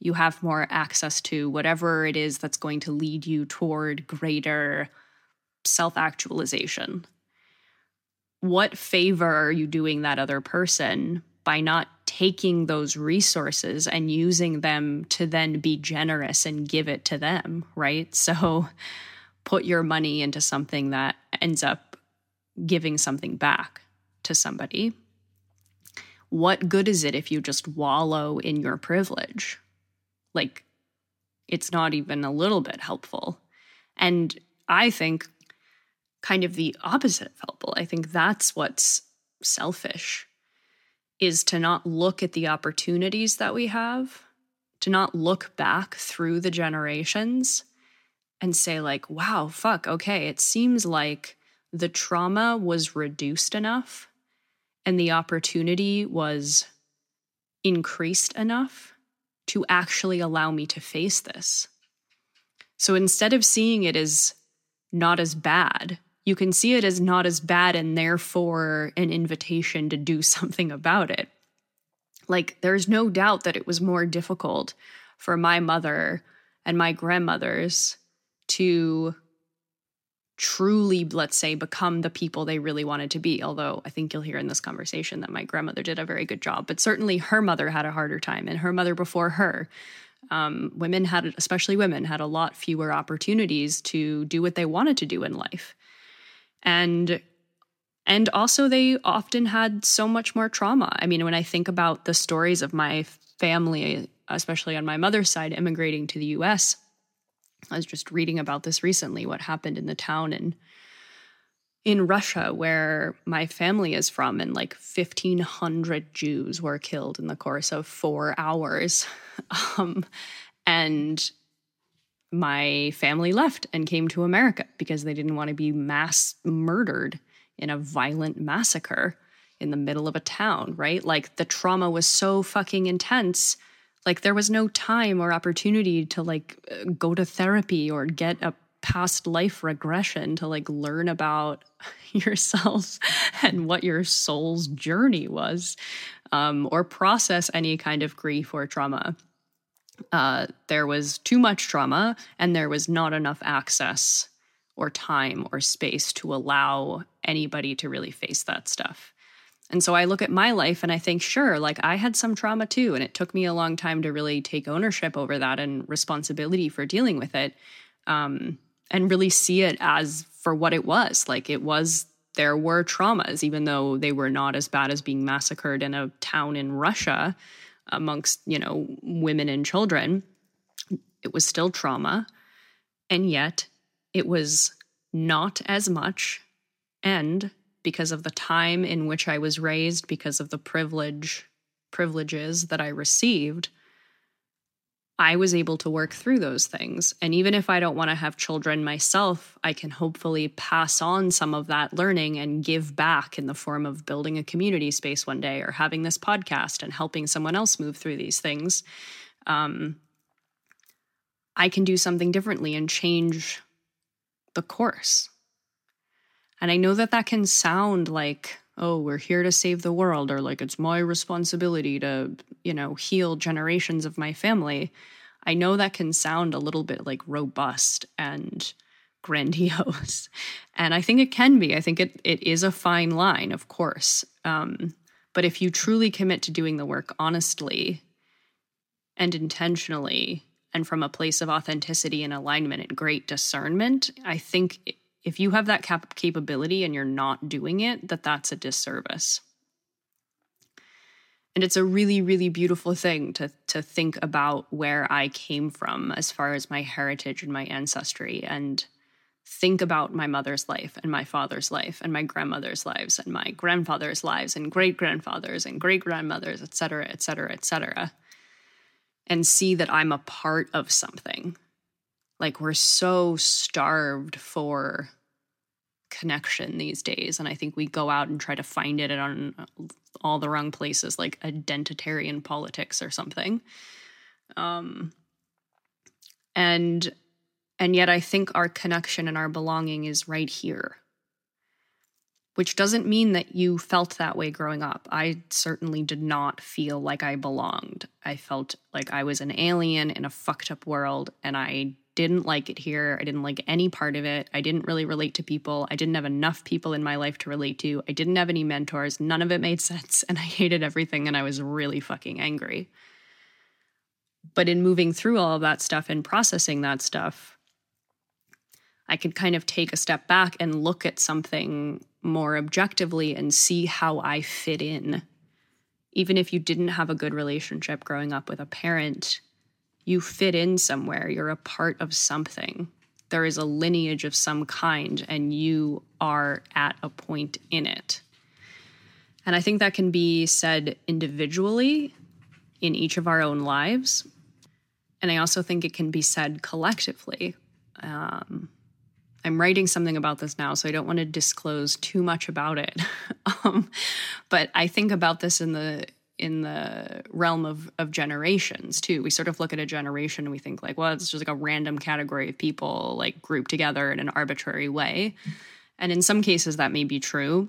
you 0.00 0.14
have 0.14 0.42
more 0.42 0.66
access 0.68 1.20
to 1.22 1.48
whatever 1.48 2.06
it 2.06 2.16
is 2.16 2.38
that's 2.38 2.56
going 2.56 2.80
to 2.80 2.92
lead 2.92 3.26
you 3.26 3.44
toward 3.44 4.06
greater 4.06 4.88
self 5.64 5.96
actualization. 5.96 7.04
What 8.40 8.76
favor 8.76 9.26
are 9.26 9.52
you 9.52 9.66
doing 9.66 10.02
that 10.02 10.18
other 10.18 10.40
person 10.40 11.22
by 11.46 11.60
not 11.60 11.86
taking 12.06 12.66
those 12.66 12.96
resources 12.96 13.86
and 13.86 14.10
using 14.10 14.62
them 14.62 15.04
to 15.04 15.26
then 15.26 15.60
be 15.60 15.76
generous 15.76 16.44
and 16.44 16.68
give 16.68 16.88
it 16.88 17.04
to 17.04 17.16
them, 17.16 17.64
right? 17.76 18.12
So 18.16 18.66
put 19.44 19.64
your 19.64 19.84
money 19.84 20.22
into 20.22 20.40
something 20.40 20.90
that 20.90 21.14
ends 21.40 21.62
up 21.62 21.96
giving 22.66 22.98
something 22.98 23.36
back 23.36 23.82
to 24.24 24.34
somebody. 24.34 24.92
What 26.30 26.68
good 26.68 26.88
is 26.88 27.04
it 27.04 27.14
if 27.14 27.30
you 27.30 27.40
just 27.40 27.68
wallow 27.68 28.38
in 28.38 28.56
your 28.56 28.76
privilege? 28.76 29.60
Like, 30.34 30.64
it's 31.46 31.70
not 31.70 31.94
even 31.94 32.24
a 32.24 32.32
little 32.32 32.60
bit 32.60 32.80
helpful. 32.80 33.38
And 33.96 34.36
I 34.68 34.90
think 34.90 35.28
kind 36.22 36.42
of 36.42 36.56
the 36.56 36.74
opposite 36.82 37.28
of 37.28 37.38
helpful. 37.46 37.72
I 37.76 37.84
think 37.84 38.10
that's 38.10 38.56
what's 38.56 39.02
selfish 39.44 40.25
is 41.20 41.44
to 41.44 41.58
not 41.58 41.86
look 41.86 42.22
at 42.22 42.32
the 42.32 42.48
opportunities 42.48 43.36
that 43.36 43.54
we 43.54 43.68
have, 43.68 44.22
to 44.80 44.90
not 44.90 45.14
look 45.14 45.56
back 45.56 45.94
through 45.94 46.40
the 46.40 46.50
generations 46.50 47.64
and 48.40 48.54
say, 48.54 48.80
like, 48.80 49.08
wow, 49.08 49.48
fuck, 49.48 49.86
okay, 49.86 50.28
it 50.28 50.40
seems 50.40 50.84
like 50.84 51.36
the 51.72 51.88
trauma 51.88 52.56
was 52.56 52.94
reduced 52.94 53.54
enough 53.54 54.08
and 54.84 55.00
the 55.00 55.10
opportunity 55.10 56.06
was 56.06 56.66
increased 57.64 58.32
enough 58.34 58.94
to 59.46 59.64
actually 59.68 60.20
allow 60.20 60.50
me 60.50 60.66
to 60.66 60.80
face 60.80 61.20
this. 61.20 61.68
So 62.76 62.94
instead 62.94 63.32
of 63.32 63.44
seeing 63.44 63.84
it 63.84 63.96
as 63.96 64.34
not 64.92 65.18
as 65.18 65.34
bad, 65.34 65.98
you 66.26 66.34
can 66.34 66.52
see 66.52 66.74
it 66.74 66.84
as 66.84 67.00
not 67.00 67.24
as 67.24 67.40
bad 67.40 67.76
and 67.76 67.96
therefore 67.96 68.92
an 68.96 69.10
invitation 69.10 69.88
to 69.88 69.96
do 69.96 70.20
something 70.36 70.70
about 70.70 71.10
it. 71.10 71.28
Like, 72.28 72.58
there's 72.60 72.88
no 72.88 73.08
doubt 73.08 73.44
that 73.44 73.56
it 73.56 73.66
was 73.66 73.80
more 73.80 74.04
difficult 74.04 74.74
for 75.16 75.36
my 75.36 75.60
mother 75.60 76.22
and 76.66 76.76
my 76.76 76.92
grandmothers 76.92 77.96
to 78.48 79.14
truly, 80.36 81.04
let's 81.04 81.36
say, 81.36 81.54
become 81.54 82.02
the 82.02 82.10
people 82.10 82.44
they 82.44 82.58
really 82.58 82.84
wanted 82.84 83.12
to 83.12 83.20
be. 83.20 83.42
Although 83.42 83.80
I 83.84 83.90
think 83.90 84.12
you'll 84.12 84.22
hear 84.22 84.36
in 84.36 84.48
this 84.48 84.60
conversation 84.60 85.20
that 85.20 85.30
my 85.30 85.44
grandmother 85.44 85.82
did 85.82 86.00
a 86.00 86.04
very 86.04 86.24
good 86.24 86.42
job, 86.42 86.66
but 86.66 86.80
certainly 86.80 87.18
her 87.18 87.40
mother 87.40 87.70
had 87.70 87.86
a 87.86 87.92
harder 87.92 88.18
time, 88.18 88.48
and 88.48 88.58
her 88.58 88.72
mother 88.72 88.94
before 88.94 89.30
her. 89.30 89.68
Um, 90.30 90.72
women 90.74 91.04
had, 91.04 91.32
especially 91.38 91.76
women, 91.76 92.04
had 92.04 92.20
a 92.20 92.26
lot 92.26 92.56
fewer 92.56 92.92
opportunities 92.92 93.80
to 93.82 94.24
do 94.24 94.42
what 94.42 94.56
they 94.56 94.64
wanted 94.64 94.96
to 94.98 95.06
do 95.06 95.22
in 95.22 95.34
life. 95.34 95.76
And 96.66 97.22
and 98.06 98.28
also 98.28 98.68
they 98.68 98.98
often 99.02 99.46
had 99.46 99.84
so 99.84 100.06
much 100.06 100.34
more 100.34 100.48
trauma. 100.48 100.94
I 101.00 101.06
mean, 101.06 101.24
when 101.24 101.34
I 101.34 101.42
think 101.42 101.68
about 101.68 102.04
the 102.04 102.14
stories 102.14 102.62
of 102.62 102.72
my 102.72 103.04
family, 103.38 104.08
especially 104.28 104.76
on 104.76 104.84
my 104.84 104.96
mother's 104.96 105.30
side 105.30 105.52
immigrating 105.52 106.06
to 106.08 106.18
the 106.18 106.26
US, 106.26 106.76
I 107.70 107.76
was 107.76 107.86
just 107.86 108.12
reading 108.12 108.38
about 108.38 108.62
this 108.62 108.82
recently 108.82 109.26
what 109.26 109.40
happened 109.40 109.78
in 109.78 109.86
the 109.86 109.94
town 109.94 110.32
in 110.32 110.54
in 111.84 112.08
Russia 112.08 112.52
where 112.52 113.14
my 113.24 113.46
family 113.46 113.94
is 113.94 114.08
from 114.08 114.40
and 114.40 114.54
like 114.54 114.74
1500 114.74 116.12
Jews 116.12 116.60
were 116.60 116.80
killed 116.80 117.20
in 117.20 117.28
the 117.28 117.36
course 117.36 117.70
of 117.72 117.86
4 117.86 118.34
hours. 118.38 119.06
Um, 119.76 120.02
and 120.66 121.30
my 122.32 122.90
family 122.92 123.32
left 123.32 123.66
and 123.72 123.86
came 123.86 124.08
to 124.08 124.24
America 124.24 124.64
because 124.78 125.04
they 125.04 125.14
didn't 125.14 125.36
want 125.36 125.48
to 125.48 125.54
be 125.54 125.72
mass 125.72 126.34
murdered 126.44 127.18
in 127.58 127.70
a 127.70 127.78
violent 127.78 128.38
massacre 128.38 129.16
in 129.60 129.70
the 129.70 129.76
middle 129.76 130.06
of 130.06 130.16
a 130.16 130.20
town, 130.20 130.74
right? 130.76 131.02
Like 131.04 131.36
the 131.36 131.44
trauma 131.44 131.90
was 131.90 132.06
so 132.06 132.42
fucking 132.42 132.86
intense 132.86 133.56
like 134.06 134.20
there 134.20 134.34
was 134.34 134.48
no 134.48 134.68
time 134.68 135.20
or 135.20 135.32
opportunity 135.32 136.06
to 136.06 136.22
like 136.22 136.56
go 136.96 137.14
to 137.14 137.24
therapy 137.24 137.90
or 137.90 138.06
get 138.06 138.40
a 138.40 138.54
past 138.80 139.26
life 139.26 139.64
regression 139.64 140.36
to 140.36 140.46
like 140.46 140.68
learn 140.68 141.08
about 141.08 141.64
yourself 142.12 143.00
and 143.42 143.66
what 143.66 143.82
your 143.82 144.04
soul's 144.04 144.68
journey 144.68 145.26
was 145.26 145.76
um, 146.30 146.68
or 146.70 146.84
process 146.84 147.50
any 147.52 147.76
kind 147.76 148.04
of 148.04 148.14
grief 148.14 148.54
or 148.54 148.66
trauma. 148.66 149.16
Uh, 150.12 150.46
there 150.68 150.86
was 150.86 151.18
too 151.18 151.38
much 151.38 151.68
trauma 151.68 152.16
and 152.38 152.54
there 152.54 152.68
was 152.68 152.88
not 152.88 153.12
enough 153.12 153.38
access 153.42 154.28
or 154.76 154.90
time 154.90 155.46
or 155.52 155.60
space 155.60 156.12
to 156.12 156.34
allow 156.34 157.02
anybody 157.24 157.74
to 157.74 157.88
really 157.88 158.10
face 158.10 158.42
that 158.44 158.68
stuff. 158.68 159.12
And 159.70 159.82
so 159.82 159.94
I 159.94 160.04
look 160.04 160.22
at 160.22 160.30
my 160.30 160.52
life 160.52 160.82
and 160.82 160.92
I 160.92 160.98
think, 160.98 161.22
sure, 161.22 161.58
like 161.58 161.80
I 161.82 161.96
had 161.96 162.14
some 162.14 162.34
trauma 162.34 162.66
too. 162.66 162.94
And 162.94 163.02
it 163.02 163.14
took 163.14 163.34
me 163.34 163.46
a 163.46 163.54
long 163.54 163.74
time 163.74 164.02
to 164.02 164.12
really 164.12 164.40
take 164.40 164.68
ownership 164.68 165.16
over 165.16 165.38
that 165.38 165.58
and 165.58 165.88
responsibility 165.88 166.68
for 166.68 166.86
dealing 166.86 167.18
with 167.18 167.34
it 167.34 167.54
um, 168.06 168.58
and 168.90 169.10
really 169.10 169.30
see 169.30 169.62
it 169.62 169.76
as 169.80 170.24
for 170.40 170.54
what 170.54 170.72
it 170.72 170.84
was. 170.84 171.28
Like 171.28 171.50
it 171.50 171.62
was, 171.62 172.06
there 172.36 172.56
were 172.56 172.84
traumas, 172.84 173.42
even 173.42 173.64
though 173.64 173.96
they 173.96 174.12
were 174.12 174.30
not 174.30 174.54
as 174.54 174.68
bad 174.68 174.90
as 174.90 175.02
being 175.02 175.24
massacred 175.24 175.82
in 175.82 175.94
a 175.94 176.12
town 176.20 176.54
in 176.54 176.70
Russia 176.70 177.34
amongst, 177.88 178.40
you 178.46 178.58
know, 178.58 178.86
women 179.02 179.48
and 179.48 179.64
children. 179.64 180.22
It 181.22 181.32
was 181.32 181.44
still 181.44 181.70
trauma. 181.70 182.26
And 183.10 183.30
yet 183.30 183.68
it 184.12 184.26
was 184.26 184.74
not 185.12 185.60
as 185.66 185.88
much. 185.88 186.40
And 187.02 187.50
because 187.82 188.12
of 188.12 188.22
the 188.22 188.30
time 188.30 188.84
in 188.84 189.06
which 189.06 189.28
I 189.28 189.38
was 189.38 189.58
raised, 189.58 190.06
because 190.06 190.40
of 190.40 190.50
the 190.50 190.58
privilege 190.58 191.46
privileges 191.92 192.66
that 192.66 192.80
I 192.80 192.88
received, 192.88 193.68
I 195.18 195.36
was 195.36 195.54
able 195.54 195.78
to 195.78 195.88
work 195.88 196.12
through 196.12 196.40
those 196.40 196.66
things. 196.66 197.14
And 197.22 197.34
even 197.34 197.54
if 197.54 197.70
I 197.70 197.80
don't 197.80 197.96
want 197.96 198.10
to 198.10 198.14
have 198.14 198.36
children 198.36 198.84
myself, 198.84 199.58
I 199.64 199.72
can 199.72 199.90
hopefully 199.90 200.48
pass 200.48 201.00
on 201.00 201.30
some 201.30 201.54
of 201.54 201.68
that 201.68 201.94
learning 201.94 202.38
and 202.38 202.62
give 202.62 202.94
back 202.94 203.38
in 203.38 203.46
the 203.46 203.54
form 203.54 203.86
of 203.86 204.04
building 204.04 204.36
a 204.36 204.44
community 204.44 204.90
space 204.90 205.26
one 205.26 205.40
day 205.40 205.62
or 205.62 205.70
having 205.70 206.02
this 206.02 206.18
podcast 206.18 206.82
and 206.82 206.92
helping 206.92 207.26
someone 207.26 207.56
else 207.56 207.80
move 207.80 207.96
through 207.96 208.18
these 208.18 208.40
things. 208.40 208.82
Um, 209.46 209.96
I 211.56 211.70
can 211.70 211.84
do 211.84 211.96
something 211.96 212.30
differently 212.30 212.74
and 212.74 212.88
change 212.88 213.62
the 214.54 214.62
course. 214.62 215.30
And 216.60 216.70
I 216.70 216.76
know 216.76 216.92
that 216.94 217.12
that 217.12 217.26
can 217.26 217.46
sound 217.46 218.08
like, 218.08 218.58
oh, 218.78 218.98
we're 218.98 219.18
here 219.18 219.42
to 219.42 219.52
save 219.52 219.82
the 219.82 219.92
world, 219.92 220.30
or 220.30 220.40
like 220.40 220.60
it's 220.60 220.78
my 220.78 220.98
responsibility 220.98 221.98
to, 222.00 222.36
you 222.64 222.74
know, 222.74 222.94
heal 222.94 223.36
generations 223.36 224.04
of 224.04 224.18
my 224.18 224.32
family. 224.32 224.92
I 225.44 225.54
know 225.54 225.76
that 225.76 225.92
can 225.92 226.12
sound 226.12 226.54
a 226.54 226.58
little 226.58 226.84
bit 226.84 227.06
like 227.06 227.22
robust 227.26 228.06
and 228.18 228.72
grandiose. 229.22 230.28
And 230.78 230.92
I 230.92 231.00
think 231.00 231.20
it 231.20 231.32
can 231.32 231.58
be. 231.58 231.74
I 231.74 231.80
think 231.80 232.00
it, 232.00 232.20
it 232.22 232.42
is 232.42 232.62
a 232.62 232.70
fine 232.70 233.08
line, 233.08 233.50
of 233.50 233.66
course. 233.66 234.26
Um, 234.44 234.94
but 235.32 235.46
if 235.46 235.62
you 235.62 235.70
truly 235.70 236.10
commit 236.10 236.42
to 236.42 236.50
doing 236.50 236.76
the 236.76 236.84
work 236.84 237.14
honestly 237.18 238.02
and 239.16 239.34
intentionally, 239.34 240.44
and 240.74 240.86
from 240.86 241.02
a 241.02 241.08
place 241.08 241.40
of 241.40 241.48
authenticity 241.48 242.22
and 242.24 242.34
alignment 242.34 242.82
and 242.82 242.94
great 242.94 243.26
discernment, 243.26 244.10
I 244.22 244.36
think 244.36 244.80
if 245.26 245.40
you 245.40 245.50
have 245.50 245.66
that 245.66 245.82
cap- 245.82 246.14
capability 246.14 246.84
and 246.84 246.94
you're 246.94 247.04
not 247.04 247.48
doing 247.48 247.80
it, 247.80 248.08
that 248.08 248.22
that's 248.22 248.52
a 248.52 248.56
disservice. 248.56 249.40
And 251.54 251.64
it's 251.64 251.76
a 251.76 251.84
really, 251.84 252.22
really 252.22 252.48
beautiful 252.48 252.94
thing 252.94 253.32
to 253.34 253.50
to 253.66 253.82
think 253.82 254.18
about 254.22 254.66
where 254.70 255.10
I 255.12 255.28
came 255.28 255.70
from 255.70 256.12
as 256.12 256.30
far 256.30 256.54
as 256.54 256.70
my 256.70 256.82
heritage 256.82 257.42
and 257.42 257.52
my 257.52 257.64
ancestry 257.64 258.44
and 258.44 258.84
think 259.44 259.80
about 259.80 260.14
my 260.14 260.26
mother's 260.26 260.68
life 260.68 260.98
and 261.02 261.10
my 261.10 261.24
father's 261.24 261.70
life 261.72 262.00
and 262.02 262.12
my 262.12 262.22
grandmother's 262.22 262.86
lives 262.86 263.18
and 263.18 263.32
my 263.32 263.50
grandfather's 263.50 264.22
lives 264.22 264.54
and 264.54 264.70
great 264.70 264.96
grandfathers 264.96 265.66
and 265.66 265.80
great 265.80 266.02
grandmothers, 266.04 266.62
et 266.62 266.74
cetera, 266.74 267.06
et 267.08 267.22
cetera, 267.22 267.52
et 267.52 267.64
cetera. 267.64 268.12
And 269.26 269.46
see 269.46 269.74
that 269.74 269.92
I'm 269.92 270.12
a 270.12 270.18
part 270.18 270.68
of 270.72 270.92
something. 270.92 271.56
Like 272.38 272.60
we're 272.60 272.74
so 272.74 273.36
starved 273.36 274.36
for 274.36 275.08
connection 276.10 276.78
these 276.78 277.02
days. 277.02 277.38
And 277.38 277.48
I 277.48 277.54
think 277.54 277.76
we 277.76 277.86
go 277.86 278.10
out 278.10 278.28
and 278.28 278.40
try 278.40 278.54
to 278.54 278.62
find 278.62 279.00
it 279.00 279.10
on 279.10 279.54
all 280.22 280.38
the 280.38 280.48
wrong 280.48 280.70
places, 280.70 281.18
like 281.18 281.40
identitarian 281.40 282.42
politics 282.42 283.02
or 283.02 283.10
something. 283.10 283.60
Um, 284.56 285.12
and 286.54 287.12
and 287.78 287.94
yet 287.94 288.08
I 288.08 288.20
think 288.20 288.50
our 288.54 288.68
connection 288.68 289.28
and 289.28 289.36
our 289.36 289.50
belonging 289.50 290.04
is 290.04 290.28
right 290.28 290.48
here. 290.48 290.96
Which 292.54 292.74
doesn't 292.74 293.06
mean 293.06 293.32
that 293.32 293.54
you 293.54 293.76
felt 293.76 294.16
that 294.16 294.34
way 294.34 294.50
growing 294.50 294.82
up. 294.82 295.06
I 295.12 295.42
certainly 295.50 296.02
did 296.02 296.22
not 296.22 296.62
feel 296.62 296.98
like 296.98 297.22
I 297.22 297.36
belonged. 297.36 298.08
I 298.24 298.36
felt 298.36 298.76
like 298.94 299.12
I 299.12 299.24
was 299.24 299.42
an 299.42 299.58
alien 299.60 300.10
in 300.10 300.24
a 300.24 300.30
fucked 300.30 300.70
up 300.70 300.86
world 300.86 301.30
and 301.42 301.54
I 301.54 301.96
didn't 302.16 302.46
like 302.46 302.68
it 302.68 302.78
here. 302.78 303.16
I 303.20 303.24
didn't 303.24 303.42
like 303.42 303.62
any 303.68 303.88
part 303.88 304.16
of 304.16 304.24
it. 304.24 304.50
I 304.52 304.60
didn't 304.60 304.86
really 304.86 305.04
relate 305.04 305.34
to 305.34 305.44
people. 305.44 305.86
I 305.90 305.96
didn't 305.96 306.14
have 306.14 306.24
enough 306.24 306.64
people 306.64 306.94
in 306.94 307.04
my 307.04 307.14
life 307.16 307.38
to 307.38 307.50
relate 307.50 307.78
to. 307.80 308.02
I 308.08 308.12
didn't 308.12 308.36
have 308.36 308.48
any 308.48 308.64
mentors. 308.64 309.20
None 309.20 309.42
of 309.42 309.52
it 309.52 309.60
made 309.60 309.80
sense. 309.92 310.24
And 310.28 310.36
I 310.38 310.42
hated 310.42 310.82
everything. 310.82 311.28
And 311.28 311.36
I 311.36 311.44
was 311.44 311.62
really 311.62 312.00
fucking 312.00 312.40
angry. 312.40 312.88
But 314.54 314.68
in 314.68 314.82
moving 314.82 315.12
through 315.12 315.38
all 315.38 315.54
of 315.54 315.60
that 315.60 315.82
stuff 315.82 316.06
and 316.08 316.24
processing 316.24 316.80
that 316.80 317.02
stuff, 317.02 317.58
I 319.08 319.16
could 319.16 319.34
kind 319.34 319.54
of 319.54 319.66
take 319.66 319.92
a 319.92 319.96
step 319.96 320.26
back 320.26 320.56
and 320.58 320.82
look 320.82 321.06
at 321.06 321.20
something 321.20 322.04
more 322.22 322.56
objectively 322.56 323.36
and 323.36 323.54
see 323.54 323.86
how 323.86 324.20
I 324.20 324.40
fit 324.40 324.82
in. 324.82 325.22
Even 326.12 326.38
if 326.38 326.52
you 326.52 326.58
didn't 326.58 326.88
have 326.88 327.10
a 327.10 327.14
good 327.14 327.34
relationship 327.34 328.04
growing 328.04 328.32
up 328.32 328.48
with 328.48 328.58
a 328.58 328.66
parent, 328.66 329.40
you 330.06 330.20
fit 330.20 330.54
in 330.54 330.78
somewhere, 330.78 331.28
you're 331.28 331.50
a 331.50 331.56
part 331.56 332.00
of 332.00 332.14
something. 332.14 332.88
There 333.28 333.44
is 333.44 333.58
a 333.58 333.64
lineage 333.64 334.24
of 334.24 334.34
some 334.34 334.64
kind, 334.64 335.26
and 335.28 335.52
you 335.52 336.02
are 336.20 336.62
at 336.74 336.96
a 337.02 337.10
point 337.10 337.58
in 337.70 337.86
it. 337.86 338.22
And 339.44 339.54
I 339.54 339.60
think 339.60 339.80
that 339.80 339.94
can 339.94 340.12
be 340.12 340.46
said 340.46 340.96
individually 341.06 342.14
in 342.80 342.94
each 342.94 343.16
of 343.16 343.26
our 343.26 343.42
own 343.42 343.60
lives. 343.60 344.26
And 345.20 345.30
I 345.30 345.38
also 345.38 345.60
think 345.62 345.84
it 345.84 345.92
can 345.92 346.10
be 346.10 346.22
said 346.22 346.62
collectively. 346.62 347.56
Um, 348.00 348.68
I'm 349.44 349.60
writing 349.60 349.88
something 349.88 350.16
about 350.16 350.38
this 350.38 350.56
now, 350.56 350.74
so 350.74 350.88
I 350.88 350.92
don't 350.92 351.06
want 351.06 351.18
to 351.18 351.24
disclose 351.24 351.96
too 351.96 352.22
much 352.22 352.48
about 352.48 352.78
it. 352.78 353.00
um, 353.64 353.90
but 354.48 354.70
I 354.74 354.86
think 354.86 355.10
about 355.10 355.40
this 355.40 355.60
in 355.60 355.72
the 355.72 356.06
in 356.38 356.62
the 356.62 357.22
realm 357.30 357.64
of 357.64 357.90
of 357.98 358.10
generations 358.10 359.00
too. 359.00 359.22
We 359.22 359.30
sort 359.30 359.48
of 359.48 359.58
look 359.60 359.72
at 359.72 359.78
a 359.78 359.86
generation 359.86 360.44
and 360.44 360.52
we 360.52 360.58
think 360.58 360.82
like, 360.82 360.98
well, 360.98 361.12
it's 361.12 361.30
just 361.30 361.40
like 361.40 361.54
a 361.54 361.54
random 361.54 361.98
category 361.98 362.50
of 362.50 362.58
people 362.58 363.14
like 363.18 363.40
grouped 363.40 363.70
together 363.70 364.12
in 364.12 364.20
an 364.20 364.28
arbitrary 364.30 364.88
way. 364.88 365.34
And 365.98 366.12
in 366.12 366.22
some 366.22 366.42
cases 366.42 366.76
that 366.76 366.92
may 366.92 367.04
be 367.04 367.20
true, 367.20 367.68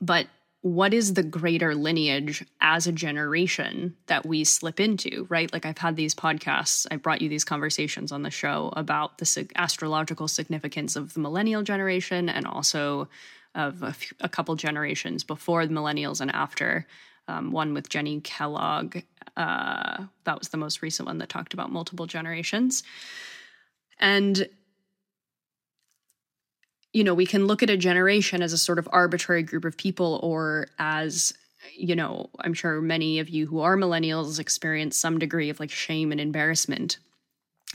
but 0.00 0.26
what 0.62 0.94
is 0.94 1.12
the 1.12 1.22
greater 1.22 1.74
lineage 1.74 2.42
as 2.62 2.86
a 2.86 2.92
generation 2.92 3.94
that 4.06 4.24
we 4.24 4.44
slip 4.44 4.80
into, 4.80 5.26
right? 5.28 5.52
Like 5.52 5.66
I've 5.66 5.76
had 5.76 5.94
these 5.94 6.14
podcasts, 6.14 6.86
I 6.90 6.96
brought 6.96 7.20
you 7.20 7.28
these 7.28 7.44
conversations 7.44 8.12
on 8.12 8.22
the 8.22 8.30
show 8.30 8.72
about 8.74 9.18
the 9.18 9.46
astrological 9.56 10.26
significance 10.26 10.96
of 10.96 11.12
the 11.12 11.20
millennial 11.20 11.62
generation 11.62 12.30
and 12.30 12.46
also 12.46 13.10
of 13.54 13.82
a 14.20 14.28
couple 14.30 14.56
generations 14.56 15.22
before 15.22 15.66
the 15.66 15.74
millennials 15.74 16.22
and 16.22 16.30
after. 16.30 16.86
Um, 17.26 17.52
one 17.52 17.72
with 17.72 17.88
Jenny 17.88 18.20
Kellogg. 18.20 18.98
Uh, 19.36 20.04
that 20.24 20.38
was 20.38 20.48
the 20.48 20.56
most 20.56 20.82
recent 20.82 21.06
one 21.06 21.18
that 21.18 21.28
talked 21.28 21.54
about 21.54 21.72
multiple 21.72 22.06
generations. 22.06 22.82
And 23.98 24.48
you 26.92 27.02
know, 27.02 27.14
we 27.14 27.26
can 27.26 27.46
look 27.46 27.62
at 27.62 27.70
a 27.70 27.76
generation 27.76 28.40
as 28.40 28.52
a 28.52 28.58
sort 28.58 28.78
of 28.78 28.88
arbitrary 28.92 29.42
group 29.42 29.64
of 29.64 29.76
people 29.76 30.20
or 30.22 30.68
as 30.78 31.34
you 31.74 31.96
know, 31.96 32.30
I'm 32.40 32.54
sure 32.54 32.80
many 32.80 33.18
of 33.18 33.28
you 33.28 33.46
who 33.46 33.60
are 33.60 33.76
millennials 33.76 34.38
experience 34.38 34.96
some 34.96 35.18
degree 35.18 35.50
of 35.50 35.58
like 35.58 35.70
shame 35.70 36.12
and 36.12 36.20
embarrassment 36.20 36.98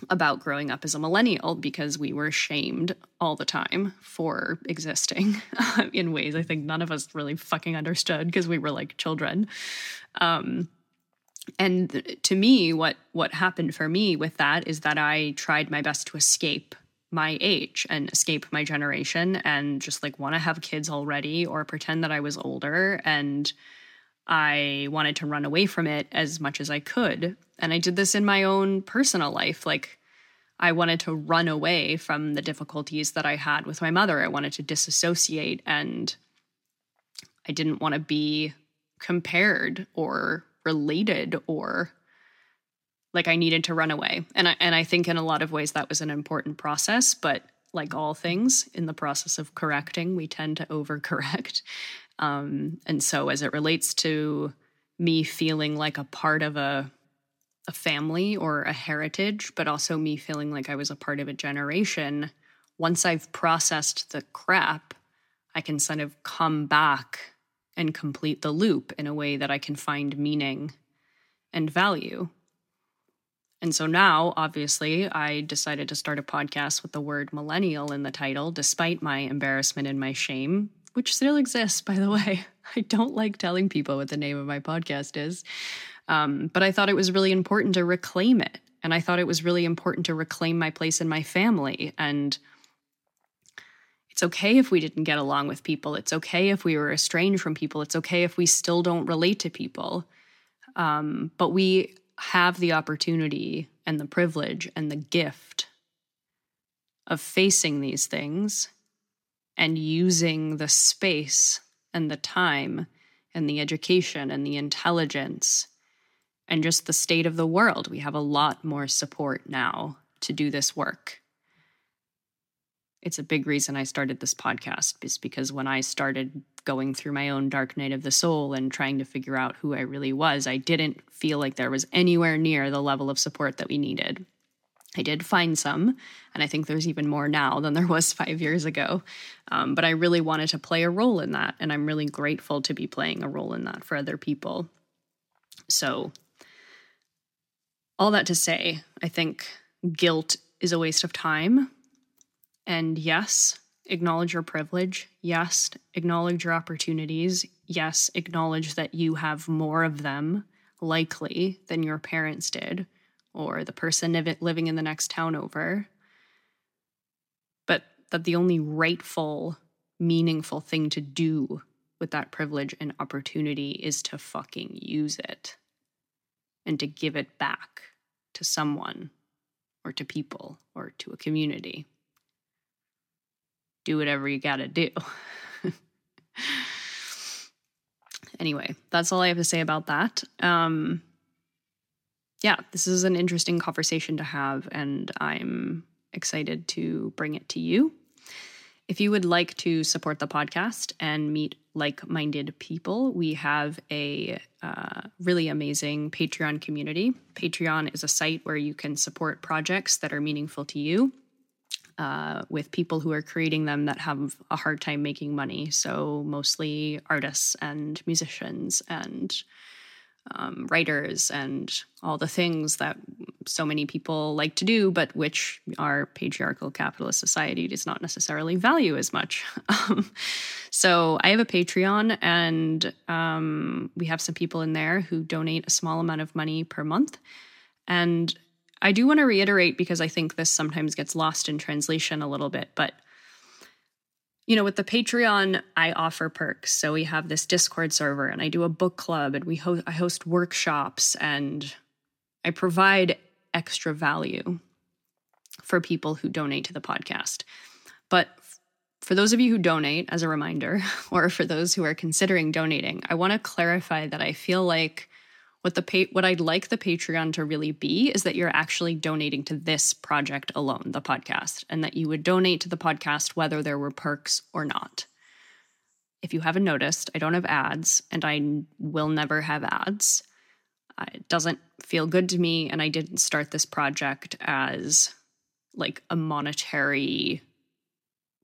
about 0.10 0.40
growing 0.40 0.72
up 0.72 0.84
as 0.84 0.96
a 0.96 1.00
millennial 1.00 1.56
because 1.56 1.98
we 1.98 2.14
were 2.14 2.32
shamed 2.32 2.96
all 3.20 3.36
the 3.36 3.46
time 3.46 3.94
for 4.02 4.60
existing 4.68 5.42
in 5.94 6.12
ways 6.12 6.36
I 6.36 6.44
think 6.44 6.64
none 6.64 6.82
of 6.82 6.92
us 6.92 7.14
really 7.14 7.36
fucking 7.36 7.76
understood 7.76 8.28
because 8.28 8.48
we 8.48 8.58
were 8.58 8.72
like 8.72 8.98
children. 8.98 9.48
Um, 10.20 10.70
and 11.58 12.18
to 12.24 12.36
me, 12.36 12.74
what 12.74 12.96
what 13.12 13.34
happened 13.34 13.74
for 13.74 13.90
me 13.90 14.16
with 14.16 14.38
that 14.38 14.68
is 14.68 14.82
that 14.82 14.98
I 14.98 15.32
tried 15.32 15.72
my 15.72 15.82
best 15.82 16.08
to 16.08 16.18
escape 16.18 16.76
my 17.12 17.38
age 17.42 17.88
and 17.90 18.10
escape 18.12 18.46
my 18.52 18.64
generation 18.64 19.38
and 19.38 19.82
just 19.82 20.04
like 20.04 20.20
want 20.20 20.36
to 20.36 20.40
have 20.40 20.62
kids 20.62 20.90
already 20.90 21.46
or 21.46 21.66
pretend 21.66 22.04
that 22.04 22.12
I 22.12 22.20
was 22.20 22.38
older 22.38 23.02
and 23.04 23.52
I 24.30 24.88
wanted 24.92 25.18
to 25.18 25.26
run 25.26 25.44
away 25.44 25.66
from 25.66 25.88
it 25.88 26.08
as 26.12 26.40
much 26.40 26.62
as 26.62 26.70
I 26.70 26.80
could. 26.80 27.36
And 27.58 27.74
I 27.74 27.80
did 27.80 27.96
this 27.96 28.14
in 28.14 28.24
my 28.24 28.44
own 28.44 28.84
personal 28.84 29.32
life 29.32 29.66
like 29.66 29.98
I 30.60 30.72
wanted 30.74 31.00
to 31.02 31.16
run 31.16 31.48
away 31.48 31.98
from 31.98 32.36
the 32.36 32.42
difficulties 32.42 33.14
that 33.14 33.26
I 33.26 33.38
had 33.38 33.66
with 33.66 33.82
my 33.82 33.90
mother. 33.90 34.22
I 34.22 34.28
wanted 34.28 34.54
to 34.54 34.64
disassociate 34.64 35.64
and 35.66 36.16
I 37.48 37.54
didn't 37.54 37.82
want 37.82 37.96
to 37.96 38.00
be 38.00 38.54
compared 39.00 39.88
or 39.96 40.46
related 40.64 41.42
or 41.48 41.92
like 43.14 43.28
I 43.28 43.36
needed 43.36 43.64
to 43.64 43.74
run 43.74 43.90
away. 43.90 44.26
And 44.36 44.48
I, 44.48 44.56
and 44.60 44.76
I 44.76 44.84
think 44.84 45.08
in 45.08 45.18
a 45.18 45.24
lot 45.24 45.42
of 45.42 45.52
ways 45.52 45.72
that 45.72 45.90
was 45.90 46.02
an 46.02 46.12
important 46.12 46.58
process, 46.58 47.16
but 47.16 47.42
like 47.74 47.96
all 47.96 48.14
things 48.14 48.70
in 48.76 48.86
the 48.86 48.94
process 48.94 49.40
of 49.40 49.56
correcting, 49.56 50.16
we 50.16 50.28
tend 50.28 50.58
to 50.58 50.68
overcorrect. 50.68 51.64
Um, 52.20 52.80
and 52.86 53.04
so 53.04 53.30
as 53.30 53.42
it 53.42 53.54
relates 53.54 53.94
to 53.96 54.54
me 55.00 55.24
feeling 55.24 55.76
like 55.76 55.98
a 55.98 56.04
part 56.04 56.44
of 56.44 56.58
a 56.58 56.92
a 57.68 57.72
family 57.72 58.36
or 58.36 58.64
a 58.64 58.74
heritage, 58.74 59.54
but 59.56 59.68
also 59.68 59.96
me 59.96 60.18
feeling 60.18 60.52
like 60.52 60.70
I 60.70 60.76
was 60.76 60.90
a 60.90 60.96
part 60.96 61.20
of 61.20 61.28
a 61.28 61.34
generation, 61.34 62.32
once 62.80 63.06
I've 63.06 63.32
processed 63.32 64.12
the 64.12 64.24
crap, 64.34 64.96
I 65.54 65.62
can 65.62 65.78
sort 65.78 66.00
of 66.00 66.22
come 66.24 66.66
back 66.66 67.20
and 67.78 67.94
complete 67.94 68.42
the 68.42 68.52
loop 68.52 68.92
in 68.98 69.06
a 69.06 69.14
way 69.14 69.38
that 69.38 69.52
I 69.52 69.60
can 69.60 69.76
find 69.76 70.18
meaning 70.18 70.74
and 71.54 71.70
value. 71.70 72.30
And 73.62 73.76
so 73.76 73.86
now, 73.86 74.34
obviously, 74.36 75.08
I 75.08 75.42
decided 75.42 75.90
to 75.90 75.96
start 75.96 76.18
a 76.18 76.24
podcast 76.24 76.82
with 76.82 76.94
the 76.94 77.02
word 77.02 77.32
millennial 77.32 77.92
in 77.92 78.02
the 78.02 78.12
title, 78.12 78.52
despite 78.52 79.04
my 79.04 79.20
embarrassment 79.20 79.88
and 79.88 80.00
my 80.00 80.14
shame, 80.14 80.72
which 81.00 81.16
still 81.16 81.38
exists, 81.38 81.80
by 81.80 81.94
the 81.94 82.10
way. 82.10 82.46
I 82.76 82.82
don't 82.82 83.16
like 83.16 83.38
telling 83.38 83.70
people 83.70 83.96
what 83.96 84.10
the 84.10 84.18
name 84.18 84.38
of 84.38 84.46
my 84.46 84.60
podcast 84.60 85.16
is. 85.16 85.46
Um, 86.10 86.48
but 86.52 86.62
I 86.62 86.74
thought 86.74 86.90
it 86.90 86.96
was 86.96 87.14
really 87.14 87.32
important 87.32 87.76
to 87.76 87.86
reclaim 87.86 88.42
it. 88.42 88.60
And 88.84 88.94
I 88.94 89.00
thought 89.00 89.18
it 89.18 89.26
was 89.26 89.42
really 89.42 89.64
important 89.64 90.08
to 90.08 90.14
reclaim 90.14 90.60
my 90.60 90.72
place 90.72 91.00
in 91.00 91.08
my 91.08 91.24
family. 91.24 91.94
And 91.98 92.38
it's 94.10 94.24
okay 94.24 94.58
if 94.58 94.72
we 94.72 94.82
didn't 94.82 95.06
get 95.06 95.18
along 95.18 95.48
with 95.48 95.64
people. 95.64 95.96
It's 95.96 96.12
okay 96.12 96.50
if 96.50 96.66
we 96.66 96.76
were 96.76 96.92
estranged 96.92 97.42
from 97.42 97.56
people. 97.56 97.82
It's 97.82 97.96
okay 97.96 98.24
if 98.24 98.36
we 98.36 98.46
still 98.46 98.84
don't 98.84 99.06
relate 99.06 99.40
to 99.40 99.50
people. 99.50 100.04
Um, 100.76 101.32
but 101.38 101.54
we 101.54 101.96
have 102.18 102.60
the 102.60 102.74
opportunity 102.74 103.70
and 103.86 104.02
the 104.02 104.06
privilege 104.06 104.70
and 104.76 104.92
the 104.92 104.98
gift 104.98 105.68
of 107.08 107.22
facing 107.22 107.80
these 107.80 108.06
things 108.06 108.68
and 109.60 109.78
using 109.78 110.56
the 110.56 110.70
space 110.70 111.60
and 111.94 112.10
the 112.10 112.16
time 112.16 112.88
and 113.36 113.48
the 113.48 113.60
education 113.60 114.32
and 114.32 114.46
the 114.46 114.56
intelligence 114.56 115.68
and 116.48 116.64
just 116.64 116.88
the 116.88 116.94
state 116.94 117.26
of 117.26 117.36
the 117.36 117.46
world. 117.46 117.90
We 117.90 118.00
have 118.00 118.16
a 118.16 118.22
lot 118.22 118.64
more 118.64 118.88
support 118.88 119.44
now 119.48 119.98
to 120.22 120.32
do 120.32 120.50
this 120.50 120.78
work. 120.78 121.20
It's 123.02 123.20
a 123.20 123.24
big 123.24 123.48
reason 123.48 123.76
I 123.76 123.84
started 123.84 124.20
this 124.20 124.34
podcast, 124.34 124.96
is 125.04 125.18
because 125.18 125.52
when 125.52 125.68
I 125.68 125.82
started 125.82 126.42
going 126.64 126.94
through 126.94 127.12
my 127.12 127.30
own 127.30 127.50
dark 127.50 127.76
night 127.76 127.92
of 127.92 128.04
the 128.04 128.12
soul 128.12 128.54
and 128.54 128.72
trying 128.72 129.00
to 129.00 129.06
figure 129.06 129.38
out 129.38 129.58
who 129.58 129.74
I 129.74 129.82
really 129.82 130.14
was, 130.14 130.48
I 130.48 130.56
didn't 130.58 131.02
feel 131.12 131.38
like 131.38 131.56
there 131.56 131.70
was 131.70 131.86
anywhere 131.92 132.38
near 132.38 132.72
the 132.72 132.82
level 132.82 133.10
of 133.10 133.20
support 133.20 133.58
that 133.58 133.70
we 133.70 133.78
needed. 133.78 134.26
I 134.98 135.04
did 135.04 135.26
find 135.26 135.58
some, 135.58 135.96
and 136.34 136.42
I 136.42 136.48
think 136.48 136.66
there's 136.66 136.88
even 136.88 137.08
more 137.08 137.28
now 137.28 137.60
than 137.60 137.74
there 137.74 137.88
was 137.88 138.14
five 138.14 138.42
years 138.42 138.66
ago. 138.66 139.04
Um, 139.52 139.76
but 139.76 139.86
I 139.86 139.92
really 139.92 140.22
wanted 140.22 140.50
to 140.50 140.60
play 140.60 140.84
a 140.84 140.90
role 140.90 141.20
in 141.20 141.32
that, 141.32 141.56
and 141.60 141.72
I'm 141.72 141.86
really 141.86 142.06
grateful 142.06 142.62
to 142.64 142.74
be 142.74 142.88
playing 142.88 143.24
a 143.24 143.30
role 143.30 143.54
in 143.54 143.66
that 143.66 143.84
for 143.84 143.96
other 143.96 144.18
people. 144.18 144.68
So, 145.68 146.12
all 148.00 148.12
that 148.12 148.28
to 148.28 148.36
say, 148.36 148.82
I 149.04 149.10
think 149.10 149.46
guilt 149.92 150.38
is 150.60 150.72
a 150.72 150.80
waste 150.80 151.04
of 151.04 151.14
time. 151.14 151.70
And 152.66 152.98
yes, 152.98 153.60
acknowledge 153.86 154.34
your 154.34 154.44
privilege. 154.44 155.10
Yes, 155.22 155.70
acknowledge 155.94 156.44
your 156.44 156.54
opportunities. 156.54 157.46
Yes, 157.66 158.10
acknowledge 158.16 158.76
that 158.76 158.94
you 158.94 159.16
have 159.16 159.48
more 159.48 159.84
of 159.84 160.02
them 160.02 160.46
likely 160.82 161.60
than 161.68 161.84
your 161.84 161.98
parents 161.98 162.50
did 162.50 162.88
or 163.34 163.64
the 163.64 163.72
person 163.72 164.14
living 164.42 164.68
in 164.68 164.76
the 164.76 164.82
next 164.82 165.12
town 165.12 165.36
over. 165.36 165.88
But 167.68 167.84
that 168.12 168.24
the 168.24 168.36
only 168.36 168.60
rightful, 168.60 169.58
meaningful 170.00 170.62
thing 170.62 170.90
to 170.92 171.02
do 171.02 171.62
with 172.00 172.12
that 172.12 172.32
privilege 172.32 172.76
and 172.80 172.94
opportunity 173.00 173.72
is 173.72 174.02
to 174.04 174.18
fucking 174.18 174.80
use 174.82 175.20
it 175.20 175.58
and 176.66 176.80
to 176.80 176.88
give 176.88 177.16
it 177.16 177.38
back 177.38 177.82
to 178.34 178.44
someone 178.44 179.10
or 179.84 179.92
to 179.92 180.06
people 180.06 180.60
or 180.76 180.94
to 181.00 181.12
a 181.12 181.18
community 181.18 181.86
do 183.86 183.98
whatever 183.98 184.28
you 184.28 184.40
got 184.40 184.58
to 184.58 184.68
do. 184.68 184.90
anyway, 188.40 188.76
that's 188.92 189.12
all 189.12 189.22
I 189.22 189.30
have 189.30 189.38
to 189.38 189.44
say 189.44 189.62
about 189.62 189.88
that. 189.88 190.24
Um, 190.42 191.02
yeah, 192.42 192.58
this 192.72 192.88
is 192.88 193.04
an 193.04 193.16
interesting 193.16 193.60
conversation 193.60 194.18
to 194.18 194.24
have, 194.24 194.68
and 194.72 195.12
I'm 195.20 195.84
excited 196.14 196.68
to 196.70 197.14
bring 197.16 197.36
it 197.36 197.50
to 197.50 197.60
you. 197.60 197.94
If 198.88 199.00
you 199.00 199.12
would 199.12 199.26
like 199.26 199.56
to 199.58 199.84
support 199.84 200.18
the 200.18 200.28
podcast 200.28 200.94
and 201.00 201.32
meet 201.32 201.56
like 201.76 202.08
minded 202.10 202.58
people, 202.58 203.14
we 203.14 203.36
have 203.36 203.80
a 203.92 204.40
uh, 204.64 205.02
really 205.20 205.48
amazing 205.48 206.10
Patreon 206.10 206.60
community. 206.60 207.14
Patreon 207.36 207.94
is 207.94 208.04
a 208.04 208.08
site 208.08 208.42
where 208.46 208.58
you 208.58 208.74
can 208.74 208.98
support 208.98 209.44
projects 209.44 209.98
that 209.98 210.12
are 210.12 210.20
meaningful 210.22 210.66
to 210.66 210.80
you 210.80 211.12
uh, 212.00 212.42
with 212.50 212.72
people 212.72 213.00
who 213.00 213.12
are 213.12 213.22
creating 213.22 213.66
them 213.66 213.86
that 213.86 214.00
have 214.00 214.36
a 214.50 214.56
hard 214.56 214.82
time 214.82 215.04
making 215.04 215.36
money. 215.36 215.70
So, 215.70 216.24
mostly 216.26 217.00
artists 217.10 217.56
and 217.62 218.02
musicians 218.08 218.82
and 218.88 219.36
um, 220.36 220.68
writers 220.70 221.30
and 221.32 221.84
all 222.04 222.18
the 222.18 222.28
things 222.28 222.78
that 222.78 222.98
so 223.46 223.66
many 223.66 223.86
people 223.86 224.36
like 224.36 224.56
to 224.56 224.66
do, 224.66 224.92
but 224.92 225.16
which 225.16 225.62
our 225.78 226.06
patriarchal 226.08 226.72
capitalist 226.72 227.20
society 227.20 227.68
does 227.68 227.86
not 227.86 228.02
necessarily 228.02 228.56
value 228.56 228.98
as 228.98 229.14
much. 229.14 229.46
Um, 229.90 230.12
so 230.72 231.18
I 231.22 231.30
have 231.30 231.40
a 231.40 231.46
Patreon, 231.46 232.18
and 232.22 232.94
um, 233.08 233.90
we 233.96 234.06
have 234.06 234.22
some 234.22 234.36
people 234.36 234.62
in 234.62 234.74
there 234.74 235.02
who 235.02 235.24
donate 235.24 235.66
a 235.66 235.72
small 235.72 236.00
amount 236.00 236.22
of 236.22 236.36
money 236.36 236.64
per 236.64 236.84
month. 236.84 237.18
And 237.88 238.34
I 238.82 238.92
do 238.92 239.08
want 239.08 239.20
to 239.20 239.26
reiterate 239.26 239.78
because 239.78 240.00
I 240.00 240.08
think 240.08 240.36
this 240.36 240.50
sometimes 240.50 240.96
gets 240.96 241.16
lost 241.16 241.50
in 241.50 241.58
translation 241.58 242.22
a 242.22 242.30
little 242.30 242.50
bit, 242.50 242.70
but 242.76 242.94
you 244.50 244.56
know, 244.56 244.64
with 244.64 244.78
the 244.78 244.84
Patreon, 244.84 245.62
I 245.78 245.92
offer 245.92 246.28
perks. 246.28 246.74
So 246.74 246.92
we 246.94 247.04
have 247.04 247.30
this 247.30 247.46
Discord 247.46 247.94
server, 247.94 248.28
and 248.28 248.42
I 248.42 248.50
do 248.50 248.64
a 248.64 248.70
book 248.70 248.98
club, 248.98 249.36
and 249.36 249.46
we 249.46 249.56
host 249.56 249.84
I 249.86 249.92
host 249.92 250.26
workshops, 250.26 251.14
and 251.14 251.72
I 252.44 252.50
provide 252.50 253.20
extra 253.54 253.94
value 253.94 254.60
for 255.62 255.80
people 255.80 256.16
who 256.16 256.30
donate 256.30 256.66
to 256.66 256.74
the 256.74 256.82
podcast. 256.82 257.44
But 258.10 258.30
for 259.02 259.14
those 259.14 259.34
of 259.34 259.40
you 259.40 259.52
who 259.52 259.60
donate, 259.60 260.10
as 260.12 260.24
a 260.24 260.28
reminder, 260.28 260.82
or 261.12 261.30
for 261.30 261.46
those 261.46 261.76
who 261.76 261.84
are 261.84 261.94
considering 261.94 262.52
donating, 262.52 263.04
I 263.08 263.14
want 263.14 263.34
to 263.34 263.40
clarify 263.40 264.08
that 264.08 264.22
I 264.22 264.34
feel 264.34 264.64
like 264.66 265.09
what 265.62 265.76
the 265.76 265.82
pa- 265.82 266.12
what 266.12 266.26
I'd 266.26 266.40
like 266.40 266.70
the 266.70 266.78
Patreon 266.78 267.34
to 267.34 267.46
really 267.46 267.72
be 267.72 268.10
is 268.10 268.24
that 268.24 268.36
you're 268.36 268.56
actually 268.56 268.96
donating 268.96 269.44
to 269.46 269.56
this 269.56 269.94
project 269.94 270.52
alone, 270.56 270.84
the 270.88 271.02
podcast, 271.02 271.66
and 271.70 271.84
that 271.84 271.98
you 271.98 272.08
would 272.08 272.24
donate 272.24 272.62
to 272.62 272.70
the 272.70 272.78
podcast 272.78 273.32
whether 273.32 273.62
there 273.62 273.78
were 273.78 273.92
perks 273.92 274.42
or 274.54 274.64
not. 274.64 275.06
If 276.22 276.34
you 276.34 276.42
haven't 276.42 276.64
noticed, 276.64 277.10
I 277.14 277.20
don't 277.20 277.34
have 277.34 277.46
ads 277.46 278.04
and 278.12 278.24
I 278.24 278.64
will 278.78 279.10
never 279.10 279.42
have 279.42 279.64
ads. 279.64 280.24
It 281.14 281.30
doesn't 281.30 281.60
feel 281.86 282.08
good 282.08 282.30
to 282.30 282.40
me 282.40 282.70
and 282.70 282.82
I 282.82 282.90
didn't 282.90 283.18
start 283.18 283.52
this 283.52 283.66
project 283.66 284.36
as 284.42 285.14
like 285.74 286.04
a 286.10 286.16
monetary 286.16 287.42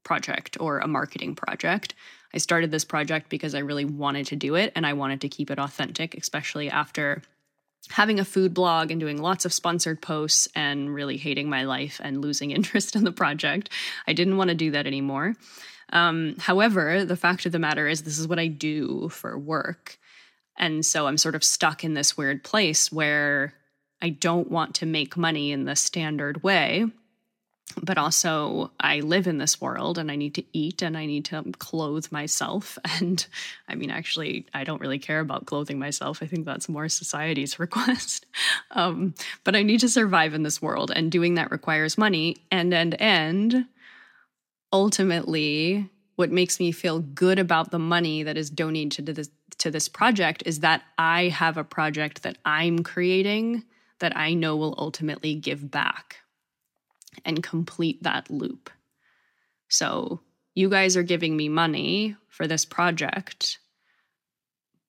project 0.04 0.58
or 0.60 0.80
a 0.80 0.88
marketing 0.88 1.36
project. 1.36 1.95
I 2.36 2.39
started 2.39 2.69
this 2.69 2.84
project 2.84 3.30
because 3.30 3.56
I 3.56 3.60
really 3.60 3.86
wanted 3.86 4.28
to 4.28 4.36
do 4.36 4.56
it 4.56 4.74
and 4.76 4.86
I 4.86 4.93
wanted 4.93 5.21
to 5.21 5.30
keep 5.30 5.50
it 5.50 5.58
authentic, 5.58 6.15
especially 6.15 6.69
after 6.69 7.21
having 7.89 8.19
a 8.19 8.26
food 8.26 8.54
blog 8.54 8.91
and 8.91 9.00
doing 9.00 9.21
lots 9.21 9.45
of 9.45 9.54
sponsored 9.54 10.02
posts 10.02 10.48
and 10.54 10.93
really 10.93 11.17
hating 11.17 11.50
my 11.50 11.63
life 11.63 12.02
and 12.04 12.21
losing 12.21 12.52
interest 12.52 12.95
in 12.95 13.06
the 13.06 13.12
project. 13.12 13.69
I 14.06 14.13
didn't 14.13 14.38
want 14.38 14.50
to 14.50 14.56
do 14.56 14.71
that 14.71 14.86
anymore. 14.86 15.36
Um, 15.93 16.36
however, 16.39 17.06
the 17.06 17.15
fact 17.15 17.45
of 17.45 17.52
the 17.52 17.60
matter 17.60 17.88
is, 17.88 18.02
this 18.02 18.19
is 18.19 18.28
what 18.28 18.39
I 18.39 18.48
do 18.48 19.08
for 19.10 19.38
work. 19.38 19.98
And 20.58 20.86
so 20.86 21.08
I'm 21.08 21.17
sort 21.17 21.36
of 21.36 21.43
stuck 21.43 21.84
in 21.84 21.93
this 21.93 22.17
weird 22.17 22.43
place 22.43 22.91
where 22.91 23.54
I 24.02 24.10
don't 24.10 24.52
want 24.52 24.76
to 24.76 24.86
make 24.86 25.15
money 25.15 25.52
in 25.52 25.65
the 25.65 25.76
standard 25.76 26.43
way 26.43 26.88
but 27.82 27.97
also 27.97 28.71
I 28.80 28.99
live 28.99 29.28
in 29.28 29.38
this 29.38 29.60
world 29.60 29.97
and 29.97 30.12
I 30.12 30.15
need 30.15 30.36
to 30.36 30.43
eat 30.54 30.82
and 30.82 30.95
I 30.95 31.06
need 31.06 31.25
to 31.25 31.43
clothe 31.60 32.12
myself. 32.12 32.78
And 32.99 33.25
I 33.67 33.75
mean, 33.75 33.91
actually, 33.91 34.45
I 34.54 34.63
don't 34.63 34.80
really 34.80 34.99
care 34.99 35.19
about 35.19 35.45
clothing 35.45 35.80
myself. 35.80 36.21
I 36.21 36.28
think 36.28 36.45
that's 36.45 36.69
more 36.69 36.88
society's 36.88 37.60
request. 37.65 38.25
Um, 38.71 39.13
but 39.43 39.56
I 39.56 39.63
need 39.63 39.82
to 39.82 39.89
survive 39.89 40.34
in 40.34 40.43
this 40.43 40.62
world, 40.62 40.91
and 40.95 41.12
doing 41.12 41.36
that 41.36 41.51
requires 41.51 41.97
money. 41.97 42.38
And 42.51 42.73
and 42.73 42.99
and 43.01 43.65
ultimately, 44.71 45.89
what 46.15 46.32
makes 46.32 46.60
me 46.60 46.71
feel 46.71 46.99
good 46.99 47.38
about 47.38 47.71
the 47.71 47.80
money 47.80 48.23
that 48.23 48.38
is 48.38 48.49
donated 48.49 49.08
to 49.08 49.13
this 49.13 49.30
to 49.58 49.71
this 49.71 49.89
project 49.89 50.43
is 50.45 50.62
that 50.62 50.84
I 50.97 51.23
have 51.30 51.58
a 51.58 51.63
project 51.63 52.23
that 52.23 52.38
I'm 52.45 52.84
creating 52.84 53.63
that 53.99 54.15
I 54.15 54.34
know 54.34 54.56
will 54.56 54.75
ultimately 54.78 55.36
give 55.36 55.69
back 55.71 56.17
and 57.23 57.43
complete 57.43 58.04
that 58.04 58.30
loop. 58.30 58.69
So, 59.69 60.21
you 60.56 60.69
guys 60.69 60.95
are 60.95 61.04
giving 61.04 61.36
me 61.36 61.49
money 61.49 62.15
for 62.30 62.47
this 62.47 62.65
project, 62.65 63.60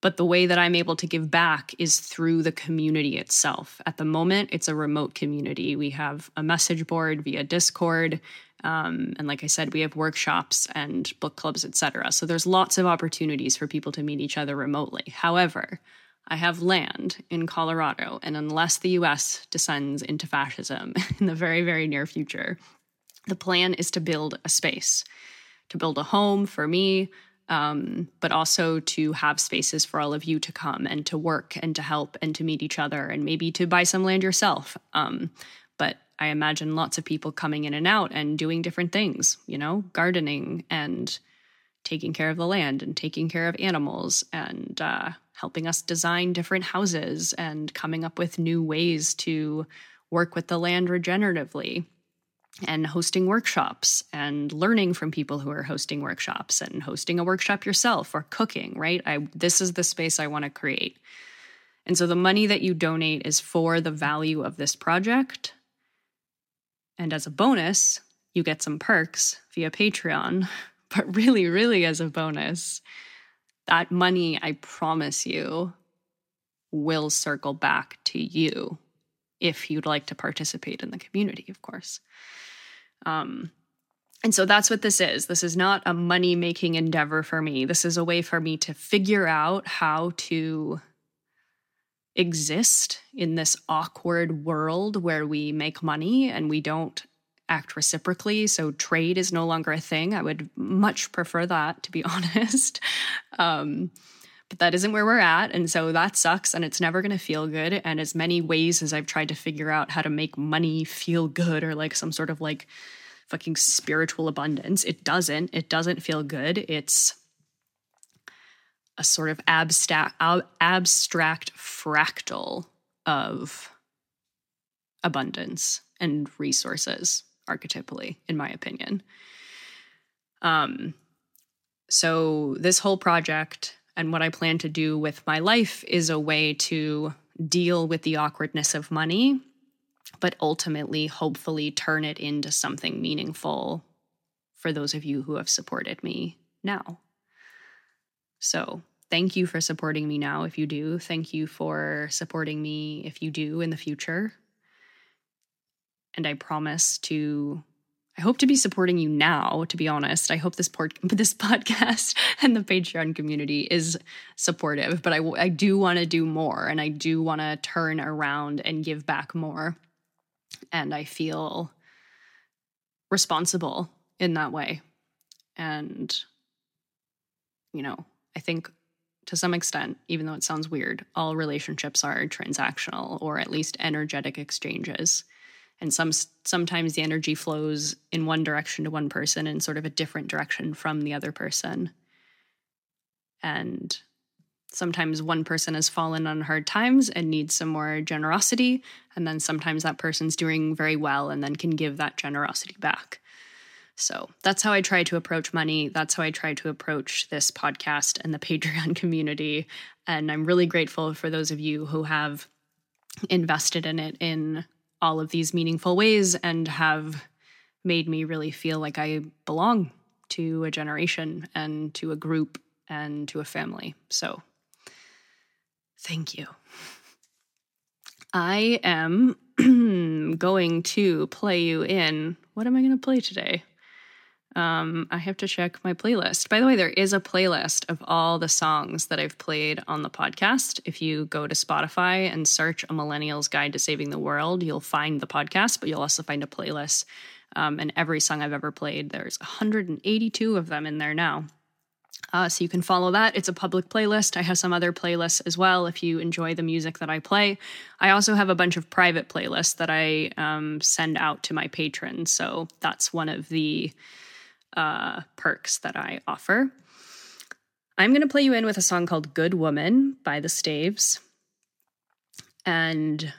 but 0.01 0.17
the 0.17 0.25
way 0.25 0.47
that 0.47 0.59
I'm 0.59 0.77
able 0.77 0.95
to 0.97 1.07
give 1.07 1.31
back 1.31 1.75
is 1.79 1.99
through 1.99 2.43
the 2.43 2.53
community 2.53 3.19
itself. 3.19 3.81
At 3.87 3.97
the 3.97 4.05
moment, 4.05 4.51
it's 4.53 4.69
a 4.69 4.75
remote 4.75 5.15
community. 5.15 5.75
We 5.75 5.91
have 5.91 6.31
a 6.37 6.43
message 6.43 6.87
board 6.87 7.23
via 7.23 7.43
Discord. 7.43 8.21
Um, 8.63 9.15
and 9.19 9.27
like 9.27 9.43
I 9.43 9.49
said, 9.49 9.73
we 9.73 9.81
have 9.81 9.97
workshops 9.97 10.69
and 10.73 11.13
book 11.19 11.37
clubs, 11.37 11.65
etc. 11.65 12.13
So 12.13 12.27
there's 12.27 12.47
lots 12.47 12.79
of 12.79 12.87
opportunities 12.87 13.57
for 13.57 13.67
people 13.67 13.93
to 13.93 14.03
meet 14.03 14.21
each 14.21 14.39
other 14.39 14.55
remotely. 14.55 15.05
However, 15.13 15.81
I 16.29 16.37
have 16.37 16.63
land 16.63 17.23
in 17.31 17.47
Colorado, 17.47 18.19
and 18.23 18.37
unless 18.37 18.79
the 18.79 18.91
US 18.91 19.47
descends 19.51 20.03
into 20.03 20.27
fascism 20.27 20.95
in 21.21 21.27
the 21.27 21.35
very, 21.35 21.63
very 21.63 21.87
near 21.87 22.07
future, 22.07 22.59
the 23.27 23.37
plan 23.37 23.75
is 23.75 23.91
to 23.93 24.01
build 24.01 24.39
a 24.45 24.49
space, 24.49 25.05
to 25.69 25.79
build 25.79 25.99
a 25.99 26.03
home 26.03 26.47
for 26.47 26.67
me, 26.67 27.11
um, 27.49 28.09
but 28.21 28.33
also 28.33 28.81
to 28.81 29.13
have 29.13 29.39
spaces 29.39 29.85
for 29.85 30.01
all 30.01 30.15
of 30.15 30.25
you 30.25 30.41
to 30.41 30.53
come 30.53 30.87
and 30.87 31.07
to 31.07 31.19
work 31.19 31.57
and 31.63 31.77
to 31.77 31.83
help 31.83 32.17
and 32.21 32.35
to 32.35 32.45
meet 32.45 32.63
each 32.63 32.79
other 32.79 33.07
and 33.07 33.25
maybe 33.25 33.53
to 33.53 33.67
buy 33.67 33.85
some 33.85 34.05
land 34.05 34.23
yourself. 34.23 34.77
Um, 34.93 35.31
but 35.79 35.97
I 36.19 36.29
imagine 36.29 36.75
lots 36.75 36.99
of 36.99 37.05
people 37.05 37.31
coming 37.31 37.65
in 37.65 37.75
and 37.75 37.87
out 37.87 38.11
and 38.13 38.39
doing 38.39 38.63
different 38.63 38.91
things, 38.91 39.39
you 39.47 39.59
know, 39.59 39.85
gardening 39.93 40.65
and 40.71 41.17
taking 41.85 42.13
care 42.13 42.31
of 42.31 42.37
the 42.37 42.47
land 42.47 42.83
and 42.83 42.97
taking 42.97 43.29
care 43.29 43.49
of 43.49 43.57
animals 43.61 44.25
and 44.33 44.81
uh, 44.81 45.11
helping 45.37 45.67
us 45.67 45.83
design 45.83 46.33
different 46.33 46.65
houses 46.65 47.35
and 47.35 47.73
coming 47.75 48.05
up 48.05 48.19
with 48.19 48.39
new 48.39 48.63
ways 48.63 49.15
to 49.15 49.67
work 50.11 50.35
with 50.35 50.49
the 50.49 50.59
land 50.59 50.89
regeneratively 50.89 51.85
and 52.67 52.87
hosting 52.87 53.27
workshops 53.27 54.03
and 54.15 54.51
learning 54.53 54.95
from 54.95 55.11
people 55.11 55.39
who 55.39 55.51
are 55.51 55.63
hosting 55.63 56.01
workshops 56.01 56.63
and 56.63 56.83
hosting 56.83 57.19
a 57.21 57.25
workshop 57.25 57.67
yourself 57.67 58.15
or 58.15 58.27
cooking 58.31 58.79
right? 58.79 59.03
I 59.05 59.29
this 59.35 59.61
is 59.61 59.75
the 59.75 59.85
space 59.85 60.19
i 60.19 60.27
want 60.27 60.45
to 60.45 60.51
create. 60.51 60.99
And 61.85 61.99
so 61.99 62.07
the 62.07 62.17
money 62.17 62.47
that 62.47 62.63
you 62.63 62.73
donate 62.73 63.27
is 63.27 63.39
for 63.39 63.81
the 63.81 63.91
value 63.91 64.43
of 64.43 64.57
this 64.57 64.75
project. 64.75 65.53
And 66.99 67.13
as 67.13 67.27
a 67.27 67.31
bonus 67.31 68.01
you 68.33 68.43
get 68.43 68.63
some 68.63 68.79
perks 68.79 69.39
via 69.55 69.71
patreon 69.71 70.49
but 70.95 71.15
really 71.15 71.47
really 71.47 71.85
as 71.85 72.01
a 72.01 72.07
bonus 72.07 72.81
that 73.67 73.91
money, 73.91 74.39
I 74.43 74.53
promise 74.53 75.27
you, 75.27 75.73
will 76.73 77.11
circle 77.11 77.55
back 77.55 77.99
to 78.05 78.19
you 78.19 78.79
if 79.41 79.71
you'd 79.71 79.87
like 79.87 80.07
to 80.07 80.15
participate 80.15 80.83
in 80.83 80.91
the 80.91 80.99
community, 80.99 81.47
of 81.49 81.63
course. 81.63 82.01
Um, 83.05 83.51
and 84.25 84.35
so 84.35 84.47
that's 84.47 84.71
what 84.71 84.83
this 84.83 85.01
is. 85.01 85.27
This 85.27 85.45
is 85.45 85.57
not 85.57 85.83
a 85.87 85.95
money 85.95 86.35
making 86.35 86.75
endeavor 86.75 87.23
for 87.23 87.43
me. 87.43 87.65
This 87.65 87.85
is 87.85 87.97
a 87.97 88.05
way 88.05 88.23
for 88.23 88.41
me 88.41 88.57
to 88.59 88.75
figure 88.75 89.27
out 89.27 89.67
how 89.67 90.13
to 90.17 90.81
exist 92.15 93.01
in 93.15 93.35
this 93.35 93.57
awkward 93.69 94.45
world 94.45 95.03
where 95.03 95.27
we 95.27 95.53
make 95.53 95.83
money 95.83 96.31
and 96.31 96.49
we 96.49 96.61
don't 96.61 97.05
act 97.49 97.77
reciprocally. 97.77 98.47
So 98.47 98.73
trade 98.73 99.19
is 99.19 99.33
no 99.33 99.47
longer 99.47 99.73
a 99.73 99.81
thing. 99.81 100.15
I 100.15 100.23
would 100.23 100.51
much 100.57 101.13
prefer 101.13 101.47
that, 101.47 101.83
to 101.85 101.91
be 101.91 102.05
honest. 102.05 102.81
Um, 103.39 103.91
but 104.49 104.61
that 104.61 104.75
isn't 104.75 104.93
where 104.93 105.05
we're 105.05 105.19
at. 105.19 105.53
And 105.53 105.71
so 105.71 105.93
that 105.93 106.17
sucks 106.17 106.55
and 106.55 106.65
it's 106.65 106.81
never 106.81 107.03
going 107.03 107.11
to 107.11 107.19
feel 107.19 107.47
good. 107.47 107.81
And 107.85 108.01
as 108.01 108.15
many 108.15 108.41
ways 108.41 108.81
as 108.83 108.93
I've 108.93 109.07
tried 109.07 109.29
to 109.29 109.35
figure 109.35 109.71
out 109.71 109.91
how 109.91 110.03
to 110.03 110.11
make 110.11 110.39
money 110.39 110.85
feel 110.85 111.27
good 111.27 111.65
or 111.65 111.75
like 111.75 111.97
some 111.97 112.13
sort 112.13 112.31
of 112.31 112.41
like 112.41 112.67
fucking 113.29 113.57
spiritual 113.57 114.29
abundance, 114.29 114.85
it 114.85 115.03
doesn't. 115.03 115.51
It 115.53 115.69
doesn't 115.69 116.03
feel 116.03 116.23
good. 116.23 116.65
It's 116.69 117.15
a 118.99 119.05
sort 119.05 119.31
of 119.31 119.41
abstract, 119.49 120.15
abstract 120.61 121.53
fractal 121.57 122.67
of 123.05 123.71
abundance 125.03 125.83
and 126.01 126.29
resources 126.39 127.25
archetypally, 127.49 128.17
in 128.29 128.37
my 128.37 128.49
opinion. 128.49 129.03
Um, 130.43 130.95
so, 131.89 132.57
this 132.59 132.79
whole 132.79 132.99
project 132.99 133.77
and 133.97 134.13
what 134.13 134.23
I 134.23 134.29
plan 134.29 134.59
to 134.59 134.69
do 134.69 134.99
with 134.99 135.27
my 135.27 135.39
life 135.39 135.85
is 135.89 136.11
a 136.11 136.19
way 136.19 136.55
to 136.55 137.15
deal 137.49 137.87
with 137.87 138.03
the 138.03 138.17
awkwardness 138.17 138.75
of 138.75 138.91
money, 138.91 139.41
but 140.21 140.37
ultimately, 140.41 141.07
hopefully, 141.07 141.71
turn 141.71 142.05
it 142.05 142.19
into 142.19 142.51
something 142.51 143.01
meaningful 143.01 143.85
for 144.57 144.73
those 144.73 144.95
of 144.95 145.05
you 145.05 145.23
who 145.23 145.37
have 145.37 145.49
supported 145.49 146.03
me 146.03 146.39
now. 146.63 146.99
So, 148.39 148.83
thank 149.11 149.37
you 149.37 149.47
for 149.47 149.61
supporting 149.61 150.07
me 150.09 150.19
now 150.19 150.43
if 150.43 150.59
you 150.59 150.67
do. 150.67 150.99
Thank 150.99 151.33
you 151.33 151.47
for 151.47 152.09
supporting 152.11 152.61
me 152.61 153.03
if 153.05 153.23
you 153.23 153.31
do 153.31 153.61
in 153.61 153.71
the 153.71 153.77
future. 153.77 154.33
And 156.17 156.27
I 156.27 156.35
promise 156.35 156.99
to 156.99 157.63
I 158.19 158.23
hope 158.23 158.39
to 158.39 158.47
be 158.47 158.57
supporting 158.57 158.97
you 158.97 159.11
now, 159.11 159.65
to 159.69 159.77
be 159.77 159.89
honest. 159.89 160.31
I 160.31 160.37
hope 160.37 160.57
this 160.57 160.69
port, 160.69 160.99
this 161.03 161.35
podcast 161.35 162.17
and 162.43 162.57
the 162.57 162.61
Patreon 162.61 163.15
community 163.15 163.69
is 163.71 163.99
supportive, 164.37 165.03
but 165.03 165.13
I, 165.13 165.19
I 165.39 165.49
do 165.49 165.77
want 165.79 165.99
to 165.99 166.07
do 166.07 166.25
more 166.25 166.67
and 166.67 166.81
I 166.81 166.89
do 166.89 167.23
want 167.23 167.41
to 167.41 167.57
turn 167.57 168.01
around 168.01 168.63
and 168.65 168.85
give 168.85 169.05
back 169.05 169.35
more. 169.35 169.77
And 170.73 170.95
I 170.95 171.05
feel 171.05 171.71
responsible 173.11 173.91
in 174.19 174.35
that 174.35 174.53
way. 174.53 174.81
And, 175.57 176.15
you 177.73 177.83
know, 177.83 177.97
I 178.35 178.41
think 178.41 178.71
to 179.27 179.37
some 179.37 179.55
extent, 179.55 179.99
even 180.09 180.25
though 180.25 180.35
it 180.35 180.43
sounds 180.43 180.71
weird, 180.71 181.05
all 181.15 181.37
relationships 181.37 182.05
are 182.05 182.27
transactional 182.27 183.21
or 183.21 183.39
at 183.39 183.51
least 183.51 183.77
energetic 183.81 184.39
exchanges 184.39 185.25
and 185.81 185.93
some 185.93 186.11
sometimes 186.45 186.95
the 186.95 187.03
energy 187.03 187.35
flows 187.35 187.97
in 188.13 188.27
one 188.27 188.45
direction 188.45 188.85
to 188.85 188.91
one 188.91 189.09
person 189.09 189.47
and 189.47 189.63
sort 189.63 189.77
of 189.77 189.85
a 189.85 189.91
different 189.91 190.29
direction 190.29 190.75
from 190.75 191.03
the 191.03 191.15
other 191.15 191.33
person 191.33 191.91
and 193.43 193.99
sometimes 194.73 195.23
one 195.23 195.45
person 195.45 195.75
has 195.75 195.89
fallen 195.89 196.27
on 196.27 196.41
hard 196.41 196.67
times 196.67 197.09
and 197.09 197.31
needs 197.31 197.55
some 197.55 197.69
more 197.69 198.01
generosity 198.01 198.83
and 199.15 199.27
then 199.27 199.41
sometimes 199.41 199.83
that 199.83 199.99
person's 199.99 200.37
doing 200.37 200.75
very 200.75 200.97
well 200.97 201.31
and 201.31 201.43
then 201.43 201.57
can 201.57 201.71
give 201.71 201.97
that 201.97 202.17
generosity 202.17 202.77
back 202.79 203.21
so 203.97 204.29
that's 204.43 204.63
how 204.63 204.73
I 204.73 204.83
try 204.83 205.03
to 205.05 205.17
approach 205.17 205.55
money. 205.55 205.89
That's 205.89 206.15
how 206.15 206.23
I 206.23 206.31
try 206.31 206.53
to 206.55 206.69
approach 206.69 207.29
this 207.31 207.51
podcast 207.51 208.21
and 208.23 208.33
the 208.33 208.39
Patreon 208.39 208.95
community. 208.95 209.67
And 210.07 210.31
I'm 210.31 210.45
really 210.45 210.67
grateful 210.67 211.15
for 211.15 211.31
those 211.31 211.51
of 211.51 211.59
you 211.59 211.87
who 211.87 212.05
have 212.05 212.47
invested 213.31 213.87
in 213.87 213.99
it 213.99 214.17
in 214.21 214.65
all 215.07 215.21
of 215.21 215.31
these 215.31 215.55
meaningful 215.55 215.95
ways 215.97 216.35
and 216.35 216.67
have 216.67 217.23
made 217.85 218.09
me 218.09 218.25
really 218.25 218.51
feel 218.51 218.81
like 218.81 218.99
I 218.99 219.21
belong 219.45 219.93
to 220.31 220.65
a 220.65 220.71
generation 220.73 221.47
and 221.55 221.95
to 221.95 222.11
a 222.11 222.17
group 222.17 222.61
and 222.89 223.29
to 223.29 223.39
a 223.39 223.45
family. 223.45 223.95
So, 224.11 224.43
thank 226.01 226.37
you. 226.37 226.49
I 228.33 228.81
am 228.83 229.37
going 230.39 230.83
to 230.83 231.29
play 231.29 231.61
you 231.61 231.83
in. 231.83 232.37
What 232.55 232.67
am 232.67 232.75
I 232.75 232.81
going 232.81 232.99
to 232.99 233.05
play 233.05 233.21
today? 233.21 233.63
Um, 234.57 235.07
I 235.11 235.19
have 235.19 235.37
to 235.39 235.47
check 235.47 235.79
my 235.85 235.93
playlist. 235.93 236.49
By 236.49 236.61
the 236.61 236.67
way, 236.67 236.77
there 236.77 236.89
is 236.89 237.13
a 237.13 237.21
playlist 237.21 237.85
of 237.91 238.03
all 238.09 238.39
the 238.39 238.49
songs 238.49 239.07
that 239.07 239.21
I've 239.21 239.37
played 239.37 239.83
on 239.87 240.03
the 240.03 240.09
podcast. 240.09 240.81
If 240.87 241.03
you 241.03 241.27
go 241.27 241.47
to 241.47 241.55
Spotify 241.55 242.33
and 242.33 242.49
search 242.49 242.83
A 242.89 242.95
Millennial's 242.95 243.49
Guide 243.49 243.75
to 243.75 243.79
Saving 243.79 244.09
the 244.09 244.19
World, 244.19 244.63
you'll 244.63 244.81
find 244.81 245.21
the 245.21 245.27
podcast, 245.27 245.79
but 245.79 245.91
you'll 245.91 246.01
also 246.01 246.23
find 246.23 246.43
a 246.43 246.47
playlist. 246.47 247.05
Um, 247.55 247.79
and 247.79 247.93
every 247.97 248.19
song 248.19 248.43
I've 248.43 248.55
ever 248.55 248.73
played, 248.73 249.11
there's 249.11 249.39
182 249.41 250.57
of 250.57 250.69
them 250.69 250.87
in 250.87 250.97
there 250.97 251.15
now. 251.15 251.45
Uh, 252.33 252.49
so 252.49 252.65
you 252.65 252.69
can 252.69 252.83
follow 252.83 253.11
that. 253.11 253.37
It's 253.37 253.49
a 253.49 253.53
public 253.53 253.89
playlist. 253.91 254.39
I 254.39 254.43
have 254.43 254.59
some 254.59 254.73
other 254.73 254.93
playlists 254.93 255.43
as 255.47 255.57
well 255.57 255.87
if 255.87 256.03
you 256.03 256.19
enjoy 256.19 256.55
the 256.55 256.63
music 256.63 256.99
that 256.99 257.11
I 257.11 257.19
play. 257.19 257.59
I 258.01 258.11
also 258.11 258.35
have 258.35 258.49
a 258.49 258.55
bunch 258.55 258.77
of 258.77 258.89
private 258.89 259.29
playlists 259.29 259.77
that 259.77 259.91
I 259.91 260.31
um, 260.39 260.81
send 260.81 261.19
out 261.19 261.43
to 261.45 261.55
my 261.55 261.69
patrons. 261.69 262.33
So 262.33 262.69
that's 262.81 263.13
one 263.13 263.29
of 263.29 263.49
the 263.49 263.93
uh, 264.77 265.23
perks 265.37 265.79
that 265.79 265.97
I 265.97 266.21
offer. 266.29 266.71
I'm 267.99 268.11
going 268.11 268.23
to 268.23 268.29
play 268.29 268.43
you 268.43 268.53
in 268.53 268.67
with 268.67 268.77
a 268.77 268.83
song 268.83 269.07
called 269.07 269.35
Good 269.35 269.55
Woman 269.55 270.19
by 270.23 270.41
the 270.41 270.51
Staves. 270.51 271.19
And 272.67 273.33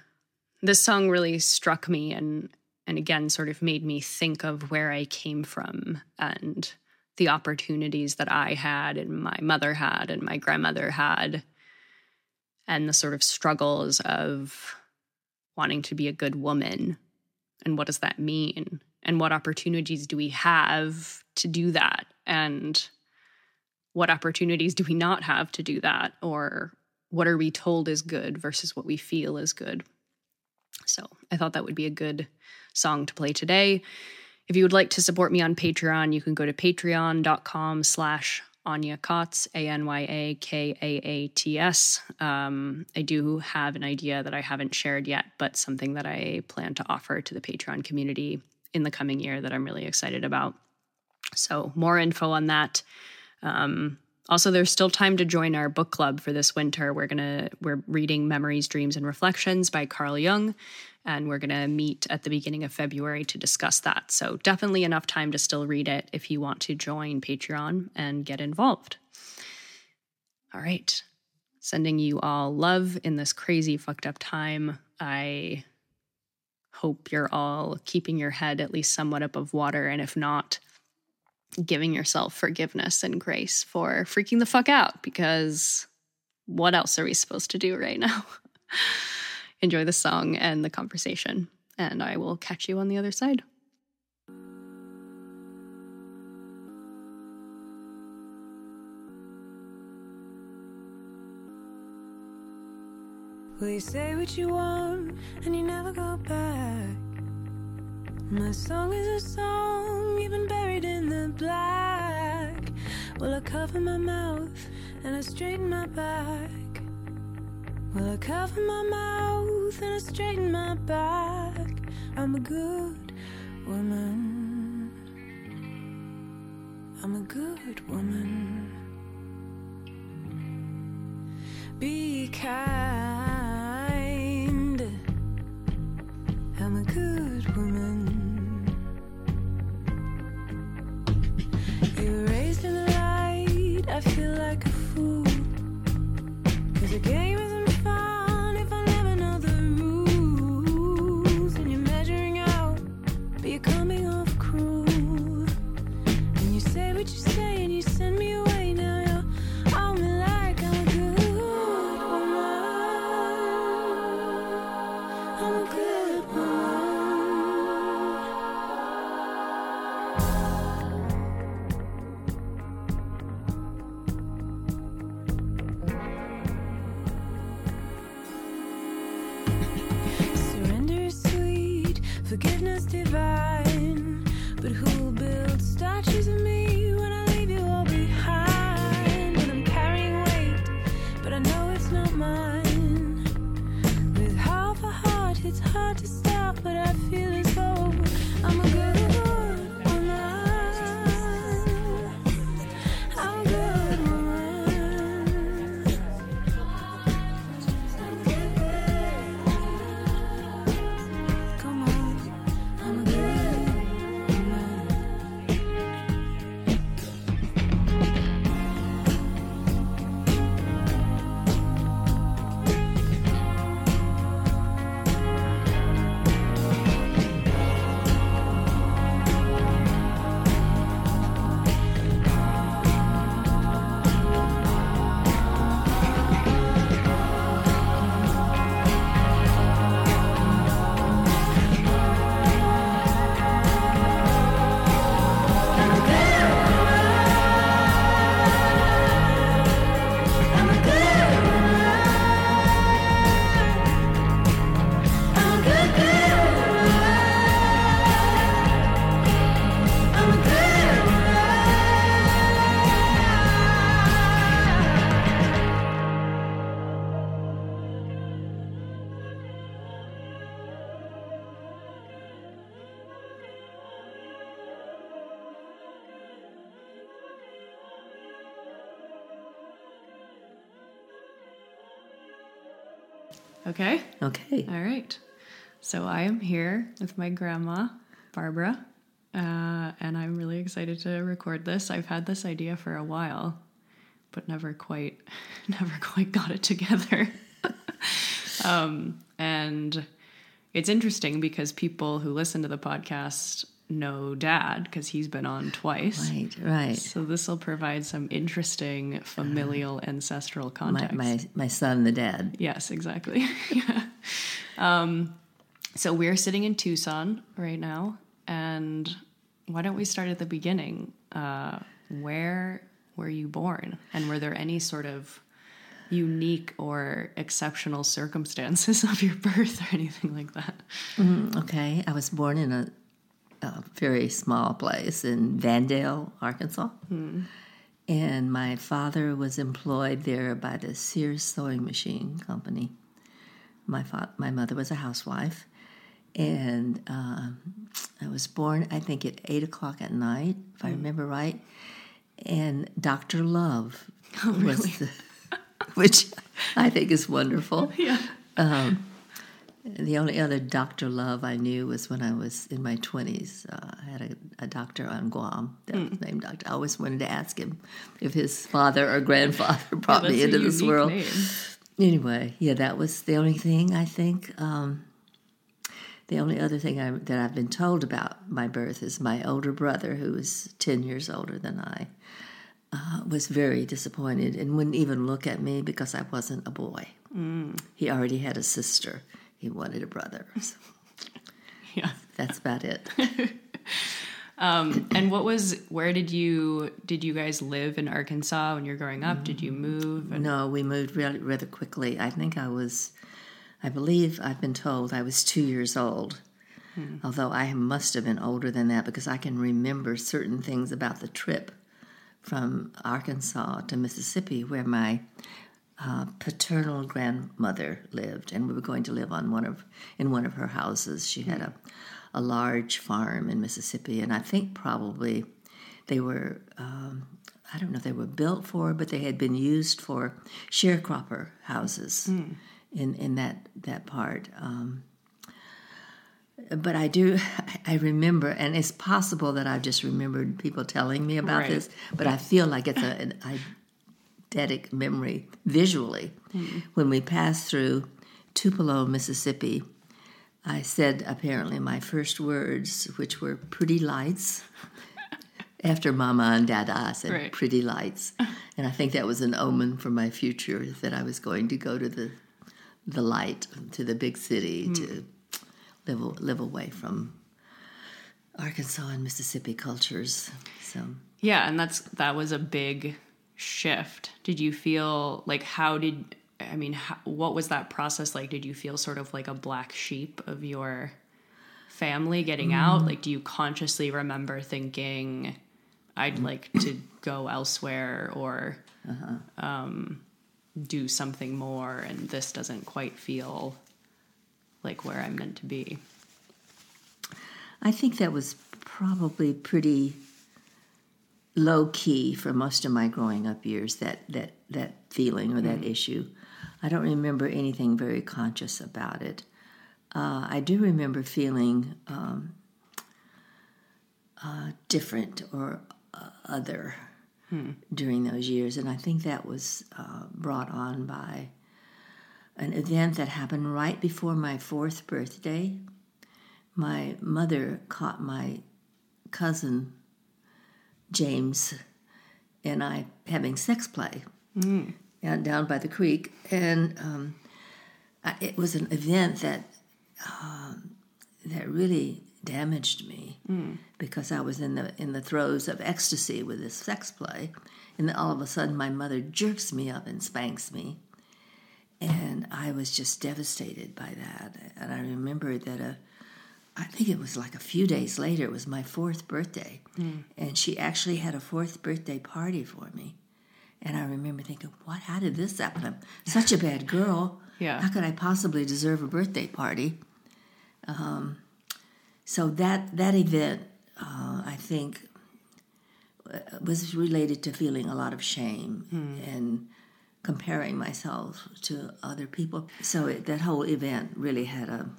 this 0.61 0.81
song 0.81 1.09
really 1.09 1.39
struck 1.39 1.87
me 1.87 2.13
and 2.13 2.49
and 2.87 2.97
again 2.97 3.29
sort 3.29 3.49
of 3.49 3.61
made 3.61 3.83
me 3.83 3.99
think 3.99 4.43
of 4.43 4.71
where 4.71 4.91
I 4.91 5.05
came 5.05 5.43
from 5.43 6.01
and 6.17 6.73
the 7.17 7.29
opportunities 7.29 8.15
that 8.15 8.31
I 8.31 8.53
had 8.53 8.97
and 8.97 9.09
my 9.09 9.37
mother 9.41 9.73
had 9.73 10.09
and 10.09 10.21
my 10.21 10.37
grandmother 10.37 10.89
had 10.91 11.43
and 12.65 12.87
the 12.87 12.93
sort 12.93 13.13
of 13.13 13.23
struggles 13.23 13.99
of 13.99 14.75
wanting 15.57 15.81
to 15.83 15.95
be 15.95 16.07
a 16.07 16.13
good 16.13 16.35
woman 16.35 16.97
and 17.65 17.77
what 17.77 17.87
does 17.87 17.99
that 17.99 18.19
mean 18.19 18.79
and 19.07 19.19
what 19.19 19.31
opportunities 19.31 20.05
do 20.05 20.17
we 20.17 20.29
have 20.29 21.23
to 21.37 21.47
do 21.47 21.71
that? 21.71 22.05
And 22.25 22.87
what 23.93 24.09
opportunities 24.09 24.75
do 24.75 24.83
we 24.83 24.93
not 24.93 25.23
have 25.23 25.51
to 25.53 25.63
do 25.63 25.79
that? 25.81 26.13
Or 26.21 26.73
what 27.09 27.27
are 27.27 27.37
we 27.37 27.49
told 27.49 27.87
is 27.87 28.01
good 28.01 28.37
versus 28.37 28.75
what 28.75 28.85
we 28.85 28.97
feel 28.97 29.37
is 29.37 29.53
good? 29.53 29.83
So 30.85 31.07
i 31.31 31.37
thought 31.37 31.53
that 31.53 31.65
would 31.65 31.75
be 31.75 31.85
a 31.85 31.89
good 31.89 32.27
song 32.73 33.05
to 33.05 33.13
play 33.13 33.33
today. 33.33 33.81
If 34.47 34.55
you 34.55 34.63
would 34.63 34.73
like 34.73 34.91
to 34.91 35.01
support 35.01 35.31
me 35.31 35.41
on 35.41 35.55
patreon 35.55 36.13
you 36.13 36.21
can 36.21 36.33
go 36.33 36.45
to 36.45 36.53
patreon.com 36.53 37.83
slash 37.83 38.43
Anya 38.65 38.97
Kaats, 38.97 39.47
A 39.55 39.67
N 39.67 39.85
Y 39.85 40.05
A 40.09 40.35
K 40.35 40.77
A 40.81 40.97
A 40.97 41.27
T 41.29 41.57
S. 41.57 42.01
Um, 42.19 42.85
I 42.95 43.01
do 43.01 43.39
have 43.39 43.77
an 43.77 43.83
idea 43.83 44.21
that 44.21 44.33
I 44.33 44.41
haven't 44.41 44.75
shared 44.75 45.07
yet, 45.07 45.23
but 45.37 45.55
something 45.55 45.93
that 45.93 46.05
I 46.05 46.41
plan 46.49 46.73
to 46.75 46.85
offer 46.89 47.21
to 47.21 47.33
the 47.33 47.39
Patreon 47.39 47.85
community 47.85 48.41
in 48.77 48.83
the 48.83 48.91
coming 48.91 49.19
year 49.19 49.41
that 49.41 49.51
I'm 49.51 49.65
really 49.65 49.85
excited 49.85 50.23
about. 50.23 50.53
So, 51.35 51.73
more 51.75 51.99
info 51.99 52.31
on 52.31 52.47
that. 52.47 52.81
Um, 53.43 53.97
also, 54.29 54.51
there's 54.51 54.71
still 54.71 54.89
time 54.89 55.17
to 55.17 55.25
join 55.25 55.55
our 55.55 55.69
book 55.69 55.91
club 55.91 56.19
for 56.19 56.33
this 56.33 56.55
winter. 56.55 56.93
We're 56.93 57.07
gonna 57.07 57.49
we're 57.61 57.81
reading 57.87 58.27
Memories, 58.27 58.67
Dreams, 58.67 58.97
and 58.97 59.05
Reflections 59.05 59.69
by 59.69 59.85
Carl 59.85 60.17
Jung, 60.17 60.53
and 61.05 61.27
we're 61.27 61.37
gonna 61.37 61.67
meet 61.67 62.07
at 62.09 62.23
the 62.23 62.29
beginning 62.29 62.63
of 62.63 62.73
February 62.73 63.23
to 63.25 63.37
discuss 63.37 63.79
that. 63.81 64.11
So 64.11 64.37
definitely 64.43 64.83
enough 64.83 65.07
time 65.07 65.31
to 65.31 65.37
still 65.37 65.65
read 65.65 65.87
it 65.87 66.09
if 66.11 66.29
you 66.29 66.41
want 66.41 66.61
to 66.61 66.75
join 66.75 67.21
Patreon 67.21 67.89
and 67.95 68.25
get 68.25 68.41
involved. 68.41 68.97
All 70.53 70.61
right, 70.61 71.01
sending 71.59 71.99
you 71.99 72.19
all 72.19 72.53
love 72.53 72.97
in 73.03 73.15
this 73.15 73.31
crazy 73.31 73.77
fucked 73.77 74.05
up 74.05 74.17
time. 74.19 74.79
I 74.99 75.63
hope 76.77 77.11
you're 77.11 77.29
all 77.31 77.77
keeping 77.85 78.17
your 78.17 78.29
head 78.29 78.61
at 78.61 78.71
least 78.71 78.93
somewhat 78.93 79.23
above 79.23 79.53
water, 79.53 79.87
and 79.87 80.01
if 80.01 80.15
not 80.15 80.59
giving 81.65 81.93
yourself 81.93 82.33
forgiveness 82.33 83.03
and 83.03 83.19
grace 83.19 83.63
for 83.63 84.03
freaking 84.05 84.39
the 84.39 84.45
fuck 84.45 84.69
out 84.69 85.01
because 85.01 85.87
what 86.45 86.75
else 86.75 86.99
are 86.99 87.03
we 87.03 87.13
supposed 87.13 87.51
to 87.51 87.57
do 87.57 87.75
right 87.77 87.99
now? 87.99 88.25
Enjoy 89.61 89.83
the 89.83 89.93
song 89.93 90.37
and 90.37 90.63
the 90.63 90.69
conversation, 90.69 91.47
and 91.77 92.03
I 92.03 92.17
will 92.17 92.37
catch 92.37 92.69
you 92.69 92.77
on 92.79 92.89
the 92.89 92.97
other 92.97 93.11
side. 93.11 93.43
Will 103.59 103.69
you 103.69 103.79
say 103.79 104.15
what 104.15 104.37
you 104.37 104.49
want 104.49 105.17
and 105.43 105.55
you 105.55 105.63
never 105.63 105.91
go 105.91 106.17
back? 106.17 106.95
My 108.29 108.51
song 108.51 108.93
is 108.93 109.07
a 109.07 109.27
song, 109.27 110.19
even 110.21 110.47
buried 110.47 110.85
in 110.85 111.09
the 111.09 111.29
black. 111.29 112.55
Will 113.19 113.33
I 113.33 113.39
cover 113.39 113.79
my 113.79 113.97
mouth 113.97 114.69
and 115.03 115.15
I 115.15 115.21
straighten 115.21 115.71
my 115.71 115.87
back? 115.87 116.51
Will 117.95 118.11
I 118.11 118.17
cover 118.17 118.61
my 118.61 118.83
mouth 118.83 119.81
and 119.81 119.95
I 119.95 119.97
straighten 119.97 120.51
my 120.51 120.75
back? 120.75 121.67
I'm 122.15 122.35
a 122.35 122.39
good 122.39 123.11
woman. 123.65 124.91
I'm 127.01 127.15
a 127.15 127.21
good 127.21 127.89
woman. 127.89 128.66
Be 131.79 132.27
kind. 132.29 132.57
I'm 136.59 136.75
a 136.77 136.83
good 136.83 137.55
woman. 137.55 138.65
You 142.01 142.11
were 142.11 142.25
raised 142.25 142.65
in 142.65 142.73
the 142.73 142.85
light. 142.91 143.87
I 143.89 144.01
feel 144.01 144.31
like 144.31 144.65
a 144.65 144.69
fool. 144.69 145.23
Cause 146.79 146.89
the 146.89 146.99
game 146.99 147.46
Okay. 283.79 284.01
Okay. 284.23 284.65
All 284.67 284.81
right. 284.81 285.15
So 285.81 286.05
I 286.05 286.21
am 286.21 286.39
here 286.39 286.91
with 286.99 287.15
my 287.15 287.29
grandma, 287.29 287.89
Barbara, 288.33 288.83
uh, 289.35 289.91
and 289.99 290.17
I'm 290.17 290.35
really 290.35 290.57
excited 290.57 290.99
to 291.01 291.19
record 291.19 291.63
this. 291.63 291.91
I've 291.91 292.07
had 292.07 292.25
this 292.25 292.43
idea 292.43 292.75
for 292.75 292.95
a 292.95 293.03
while, 293.03 293.59
but 294.31 294.47
never 294.47 294.73
quite, 294.73 295.19
never 295.67 295.93
quite 296.01 296.31
got 296.31 296.49
it 296.49 296.63
together. 296.63 297.29
um, 298.65 299.19
and 299.37 300.07
it's 300.73 300.89
interesting 300.89 301.39
because 301.39 301.71
people 301.71 302.17
who 302.17 302.33
listen 302.33 302.63
to 302.63 302.67
the 302.67 302.79
podcast 302.79 303.65
know 303.89 304.35
Dad 304.35 304.83
because 304.83 305.07
he's 305.07 305.27
been 305.27 305.45
on 305.45 305.71
twice. 305.71 306.29
Right, 306.29 306.55
right. 306.61 306.97
So 306.97 307.23
this 307.23 307.47
will 307.47 307.57
provide 307.57 308.05
some 308.05 308.27
interesting 308.31 309.21
familial 309.21 310.01
ancestral 310.03 310.69
context. 310.69 311.15
my 311.15 311.39
my 311.55 311.67
son, 311.67 312.03
the 312.03 312.11
dad. 312.11 312.55
Yes, 312.59 312.91
exactly. 312.91 313.47
yeah. 313.71 314.03
Um, 314.77 315.33
so 315.95 316.13
we're 316.13 316.35
sitting 316.35 316.63
in 316.63 316.75
Tucson 316.75 317.41
right 317.57 317.79
now, 317.79 318.19
and 318.47 319.09
why 319.65 319.81
don't 319.81 319.95
we 319.95 320.05
start 320.05 320.29
at 320.29 320.37
the 320.37 320.45
beginning? 320.45 321.13
Uh, 321.31 321.79
where 322.21 322.83
were 323.15 323.27
you 323.29 323.47
born, 323.47 323.97
and 324.13 324.29
were 324.29 324.37
there 324.37 324.55
any 324.55 324.77
sort 324.77 325.07
of 325.07 325.39
unique 326.11 326.73
or 326.77 327.31
exceptional 327.35 328.03
circumstances 328.03 329.03
of 329.11 329.23
your 329.23 329.35
birth 329.35 329.81
or 329.81 329.87
anything 329.95 330.35
like 330.35 330.53
that? 330.53 330.75
Okay, 331.57 332.03
I 332.05 332.13
was 332.13 332.29
born 332.29 332.57
in 332.57 332.71
a, 332.71 332.87
a 333.61 333.83
very 333.95 334.29
small 334.29 334.73
place 334.73 335.23
in 335.23 335.59
Vanndale, 335.59 336.31
Arkansas. 336.41 336.89
And 338.09 338.51
my 338.53 338.75
father 338.77 339.35
was 339.35 339.59
employed 339.59 340.23
there 340.23 340.55
by 340.55 340.77
the 340.77 340.95
Sears 340.95 341.43
Sewing 341.43 341.83
Machine 341.83 342.39
Company. 342.39 342.91
My 343.85 344.03
fa- 344.03 344.29
my 344.37 344.49
mother 344.51 344.75
was 344.75 344.91
a 344.91 344.95
housewife, 344.95 345.65
and 346.35 347.01
um 347.07 347.57
I 348.21 348.27
was 348.27 348.47
born, 348.47 348.87
I 348.91 348.99
think, 348.99 349.25
at 349.25 349.41
eight 349.45 349.63
o'clock 349.63 350.01
at 350.01 350.11
night, 350.13 350.55
if 350.75 350.83
I 350.85 350.89
remember 350.89 351.25
right. 351.25 351.59
And 352.45 352.89
Dr. 352.99 353.43
Love 353.43 354.09
was 354.45 354.97
the, 354.99 355.09
which 355.95 356.27
I 356.75 356.89
think 356.89 357.11
is 357.11 357.27
wonderful. 357.29 357.91
Yeah. 357.97 358.17
The 359.95 360.17
only 360.17 360.39
other 360.39 360.59
Dr. 360.59 361.09
Love 361.09 361.43
I 361.43 361.55
knew 361.55 361.87
was 361.87 362.09
when 362.09 362.21
I 362.21 362.33
was 362.33 362.67
in 362.67 362.83
my 362.83 362.97
20s. 362.97 363.65
Uh, 363.71 363.91
I 364.05 364.09
had 364.09 364.21
a, 364.21 364.63
a 364.63 364.67
doctor 364.67 365.07
on 365.07 365.29
Guam 365.29 365.77
that 365.85 365.95
Hmm. 365.95 366.09
was 366.09 366.21
named 366.21 366.41
Doctor. 366.41 366.67
I 366.67 366.71
always 366.73 366.99
wanted 366.99 367.19
to 367.19 367.31
ask 367.31 367.57
him 367.57 367.79
if 368.19 368.33
his 368.33 368.65
father 368.65 369.09
or 369.13 369.21
grandfather 369.21 369.79
brought 369.95 370.23
That's 370.23 370.33
me 370.33 370.43
into 370.43 370.59
this 370.59 370.81
world. 370.81 371.11
name. 371.11 371.25
Anyway, 371.99 372.53
yeah, 372.59 372.73
that 372.75 372.97
was 372.97 373.21
the 373.23 373.35
only 373.37 373.57
thing 373.57 373.95
I 373.95 374.05
think. 374.05 374.53
Um, 374.61 375.05
the 376.27 376.39
only 376.39 376.59
other 376.59 376.77
thing 376.77 376.99
I, 376.99 377.11
that 377.11 377.39
I've 377.39 377.55
been 377.55 377.69
told 377.69 378.03
about 378.03 378.49
my 378.51 378.67
birth 378.67 379.01
is 379.01 379.19
my 379.21 379.41
older 379.43 379.71
brother, 379.71 380.15
who 380.15 380.33
was 380.33 380.73
10 380.79 381.03
years 381.03 381.29
older 381.29 381.57
than 381.57 381.79
I, 381.79 382.07
uh, 382.91 383.21
was 383.25 383.47
very 383.47 383.85
disappointed 383.85 384.55
and 384.55 384.75
wouldn't 384.75 384.95
even 384.95 385.25
look 385.25 385.47
at 385.47 385.61
me 385.61 385.81
because 385.81 386.13
I 386.13 386.23
wasn't 386.29 386.67
a 386.67 386.71
boy. 386.71 387.07
Mm. 387.35 387.79
He 387.95 388.11
already 388.11 388.39
had 388.39 388.57
a 388.57 388.63
sister. 388.63 389.21
He 389.57 389.69
wanted 389.69 390.03
a 390.03 390.07
brother. 390.07 390.45
So 390.61 390.75
Yeah. 391.95 392.11
that's 392.35 392.57
about 392.59 392.83
it. 392.83 393.07
Um, 394.59 395.07
and 395.13 395.29
what 395.29 395.43
was? 395.45 395.79
Where 395.89 396.11
did 396.13 396.31
you 396.31 396.91
did 397.05 397.23
you 397.23 397.31
guys 397.33 397.61
live 397.61 397.99
in 397.99 398.07
Arkansas 398.07 398.73
when 398.73 398.85
you're 398.85 398.95
growing 398.95 399.23
up? 399.23 399.43
Did 399.43 399.61
you 399.61 399.71
move? 399.71 400.31
And, 400.31 400.43
No, 400.43 400.67
we 400.67 400.81
moved 400.81 401.15
really 401.15 401.37
rather 401.37 401.67
quickly. 401.67 402.19
I 402.19 402.31
think 402.31 402.57
I 402.57 402.67
was, 402.67 403.11
I 403.83 403.89
believe 403.89 404.39
I've 404.41 404.59
been 404.59 404.73
told 404.73 405.13
I 405.13 405.21
was 405.21 405.43
two 405.43 405.61
years 405.61 405.95
old. 405.95 406.41
Hmm. 406.95 407.17
Although 407.23 407.51
I 407.51 407.71
must 407.75 408.15
have 408.15 408.25
been 408.25 408.39
older 408.39 408.71
than 408.71 408.87
that 408.87 409.05
because 409.05 409.27
I 409.27 409.37
can 409.37 409.59
remember 409.59 410.17
certain 410.17 410.59
things 410.63 410.91
about 410.91 411.19
the 411.19 411.27
trip 411.27 411.71
from 412.41 412.93
Arkansas 413.05 413.81
to 413.81 413.95
Mississippi, 413.95 414.63
where 414.63 414.83
my 414.83 415.19
uh, 416.03 416.25
paternal 416.39 417.03
grandmother 417.05 418.07
lived, 418.11 418.51
and 418.53 418.67
we 418.67 418.73
were 418.73 418.81
going 418.81 419.03
to 419.03 419.11
live 419.11 419.31
on 419.31 419.51
one 419.51 419.65
of 419.65 419.83
in 420.17 420.31
one 420.31 420.45
of 420.45 420.53
her 420.53 420.67
houses. 420.67 421.29
She 421.29 421.41
had 421.43 421.61
a 421.61 421.73
a 422.33 422.41
large 422.41 422.99
farm 422.99 423.49
in 423.49 423.59
Mississippi, 423.61 424.21
and 424.21 424.31
I 424.33 424.39
think 424.39 424.73
probably 424.75 425.45
they 426.07 426.19
were 426.19 426.61
um, 426.77 427.27
I 427.73 427.79
don't 427.79 427.91
know 427.91 427.97
if 427.97 428.03
they 428.03 428.11
were 428.11 428.27
built 428.27 428.65
for, 428.65 428.93
but 428.93 429.09
they 429.09 429.19
had 429.19 429.37
been 429.37 429.55
used 429.55 429.99
for 430.01 430.33
sharecropper 430.71 431.49
houses 431.63 432.27
in 432.27 433.15
in 433.15 433.35
that 433.35 433.67
that 433.81 434.05
part. 434.05 434.49
Um, 434.59 435.03
but 436.69 436.95
I 436.95 437.07
do, 437.07 437.37
I 437.87 437.95
remember, 437.97 438.49
and 438.49 438.75
it's 438.75 438.91
possible 438.91 439.53
that 439.53 439.67
I've 439.67 439.81
just 439.83 440.03
remembered 440.03 440.57
people 440.59 440.85
telling 440.85 441.25
me 441.25 441.37
about 441.37 441.61
Right. 441.61 441.69
this, 441.69 441.89
but 442.15 442.27
I 442.27 442.37
feel 442.37 442.67
like 442.67 442.87
it's 442.87 443.01
a, 443.01 443.21
an 443.21 443.33
eidetic 444.51 444.93
memory 444.93 445.47
visually. 445.65 446.31
Hmm. 446.51 446.79
When 446.93 447.09
we 447.09 447.21
passed 447.21 447.69
through 447.69 448.07
Tupelo, 448.53 449.05
Mississippi, 449.05 449.83
I 450.65 450.81
said 450.81 451.23
apparently 451.25 451.79
my 451.79 451.99
first 451.99 452.39
words, 452.39 453.05
which 453.17 453.41
were 453.41 453.55
pretty 453.55 453.99
lights. 453.99 454.63
After 455.83 456.11
Mama 456.11 456.53
and 456.55 456.67
Dada, 456.67 456.97
I 456.97 457.11
said 457.11 457.31
Right. 457.31 457.51
pretty 457.51 457.83
lights, 457.83 458.33
and 458.77 458.87
I 458.87 458.89
think 458.89 459.11
that 459.11 459.27
was 459.27 459.41
an 459.41 459.53
omen 459.53 459.97
for 459.97 460.09
my 460.09 460.31
future 460.31 460.83
that 461.01 461.13
I 461.13 461.21
was 461.21 461.39
going 461.39 461.67
to 461.67 461.77
go 461.77 461.97
to 461.97 462.09
the 462.09 462.31
the 463.09 463.21
light, 463.21 463.67
to 463.91 464.03
the 464.03 464.15
big 464.15 464.37
city, 464.37 464.87
hmm. 464.87 464.93
to 464.93 465.25
live 466.07 466.41
live 466.41 466.59
away 466.59 466.89
from 466.89 467.33
Arkansas 468.57 469.07
and 469.07 469.23
Mississippi 469.23 469.75
cultures. 469.75 470.49
So 470.81 471.01
Yeah, 471.41 471.69
and 471.69 471.79
that's 471.79 471.99
that 472.17 472.35
was 472.35 472.51
a 472.51 472.59
big 472.59 473.15
shift. 473.57 474.31
Did 474.43 474.59
you 474.59 474.71
feel 474.71 475.43
like 475.45 475.63
how 475.63 475.97
did 475.97 476.35
I 476.59 476.75
mean 476.75 476.93
how, 476.93 477.17
what 477.25 477.53
was 477.53 477.67
that 477.67 477.89
process 477.89 478.33
like? 478.33 478.49
Did 478.49 478.63
you 478.63 478.73
feel 478.73 478.97
sort 478.97 479.17
of 479.17 479.33
like 479.33 479.47
a 479.47 479.53
black 479.53 479.91
sheep 479.91 480.41
of 480.47 480.63
your 480.63 481.11
family 481.89 482.43
getting 482.43 482.69
mm. 482.69 482.75
out? 482.75 483.05
Like, 483.05 483.21
do 483.21 483.31
you 483.31 483.39
consciously 483.39 484.11
remember 484.11 484.61
thinking, 484.61 485.55
I'd 486.15 486.37
mm. 486.37 486.43
like 486.43 486.71
to 486.79 487.01
go 487.21 487.47
elsewhere 487.47 488.31
or 488.33 488.77
uh-huh. 489.09 489.65
um, 489.65 490.21
do 490.87 491.07
something 491.07 491.55
more, 491.55 491.97
and 491.97 492.29
this 492.29 492.51
doesn't 492.51 492.85
quite 492.85 493.17
feel 493.17 493.75
like 494.83 495.03
where 495.03 495.19
I'm 495.19 495.35
meant 495.35 495.57
to 495.57 495.65
be? 495.65 495.97
I 497.81 497.91
think 497.91 498.17
that 498.17 498.31
was 498.31 498.55
probably 498.81 499.53
pretty 499.53 500.13
low 501.57 501.87
key 501.87 502.33
for 502.33 502.53
most 502.53 502.85
of 502.85 502.91
my 502.91 503.09
growing 503.09 503.45
up 503.45 503.65
years. 503.65 503.97
That 503.97 504.19
that 504.29 504.53
that 504.69 504.95
feeling 505.09 505.53
or 505.53 505.61
that 505.61 505.83
issue, 505.83 506.29
I 506.81 506.87
don't 506.87 507.01
remember 507.01 507.47
anything 507.47 507.97
very 507.97 508.21
conscious 508.21 508.79
about 508.79 509.21
it. 509.21 509.43
Uh, 510.15 510.47
I 510.49 510.61
do 510.61 510.79
remember 510.79 511.23
feeling 511.23 511.95
um, 512.07 512.55
uh, 514.43 514.71
different 514.87 515.43
or 515.51 515.81
uh, 516.13 516.29
other 516.45 516.95
during 517.93 518.23
those 518.23 518.49
years, 518.49 518.77
and 518.77 518.89
I 518.89 518.95
think 518.95 519.23
that 519.23 519.45
was 519.45 519.85
uh, 519.97 520.25
brought 520.31 520.69
on 520.69 521.05
by 521.05 521.49
an 522.57 522.73
event 522.73 523.15
that 523.15 523.29
happened 523.29 523.73
right 523.73 523.99
before 524.01 524.35
my 524.35 524.57
fourth 524.57 525.07
birthday. 525.07 525.77
My 526.75 527.15
mother 527.21 527.81
caught 527.87 528.21
my 528.21 528.61
cousin 529.31 529.93
James 531.11 531.73
and 532.63 532.83
I 532.83 533.05
having 533.27 533.55
sex 533.55 533.87
play 533.87 534.23
and 535.21 535.43
down 535.45 535.65
by 535.65 535.77
the 535.77 535.87
creek, 535.87 536.31
and 536.51 536.97
um, 536.99 537.35
I, 538.23 538.35
it 538.41 538.57
was 538.57 538.75
an 538.75 538.87
event 538.91 539.41
that 539.41 539.63
um, 540.41 540.91
that 541.45 541.67
really 541.69 542.23
damaged 542.43 543.07
me 543.07 543.39
because 543.97 544.31
I 544.31 544.41
was 544.41 544.59
in 544.59 544.75
the 544.75 544.93
in 544.97 545.13
the 545.13 545.21
throes 545.21 545.67
of 545.67 545.79
ecstasy 545.81 546.43
with 546.43 546.59
this 546.59 546.73
sex 546.75 547.11
play, 547.11 547.51
and 547.97 548.09
then 548.09 548.15
all 548.15 548.31
of 548.31 548.41
a 548.41 548.47
sudden 548.47 548.75
my 548.75 548.89
mother 548.89 549.19
jerks 549.21 549.71
me 549.71 549.89
up 549.89 550.07
and 550.07 550.21
spanks 550.23 550.71
me, 550.71 550.97
and 552.01 552.47
I 552.51 552.71
was 552.71 552.89
just 552.95 553.21
devastated 553.21 553.95
by 553.95 554.13
that. 554.17 554.55
And 554.79 554.91
I 554.91 554.99
remember 554.99 555.57
that 555.57 555.79
a 555.79 555.97
I 556.77 556.83
think 556.83 557.09
it 557.09 557.17
was 557.19 557.35
like 557.35 557.55
a 557.55 557.59
few 557.59 557.87
days 557.87 558.19
later, 558.19 558.43
it 558.43 558.51
was 558.51 558.67
my 558.67 558.83
fourth 558.83 559.27
birthday. 559.27 559.81
And 560.37 560.57
she 560.57 560.77
actually 560.77 561.17
had 561.17 561.33
a 561.33 561.39
fourth 561.39 561.81
birthday 561.81 562.19
party 562.19 562.63
for 562.63 562.91
me. 562.93 563.15
And 563.81 563.97
I 563.97 564.03
remember 564.05 564.43
thinking, 564.43 564.71
what? 564.85 564.99
How 564.99 565.19
did 565.19 565.35
this 565.35 565.57
happen? 565.57 565.85
I'm 565.85 565.99
such 566.25 566.51
a 566.51 566.57
bad 566.57 566.85
girl. 566.87 567.39
Yeah. 567.59 567.81
How 567.81 567.89
could 567.89 568.03
I 568.03 568.11
possibly 568.11 568.65
deserve 568.65 569.01
a 569.01 569.07
birthday 569.07 569.47
party? 569.47 569.97
Um, 570.87 571.37
so 572.25 572.47
that, 572.49 572.95
that 572.95 573.15
event, 573.15 573.61
uh, 573.99 574.43
I 574.45 574.55
think, 574.59 575.07
uh, 576.31 576.39
was 576.61 576.93
related 576.95 577.41
to 577.43 577.51
feeling 577.51 577.87
a 577.87 577.95
lot 577.95 578.13
of 578.13 578.21
shame 578.21 578.85
and 579.25 579.67
comparing 580.23 580.77
myself 580.77 581.47
to 581.61 581.91
other 582.03 582.27
people. 582.27 582.67
So 582.81 583.07
it, 583.07 583.25
that 583.25 583.41
whole 583.41 583.65
event 583.65 584.11
really 584.15 584.45
had 584.45 584.69
a 584.69 584.89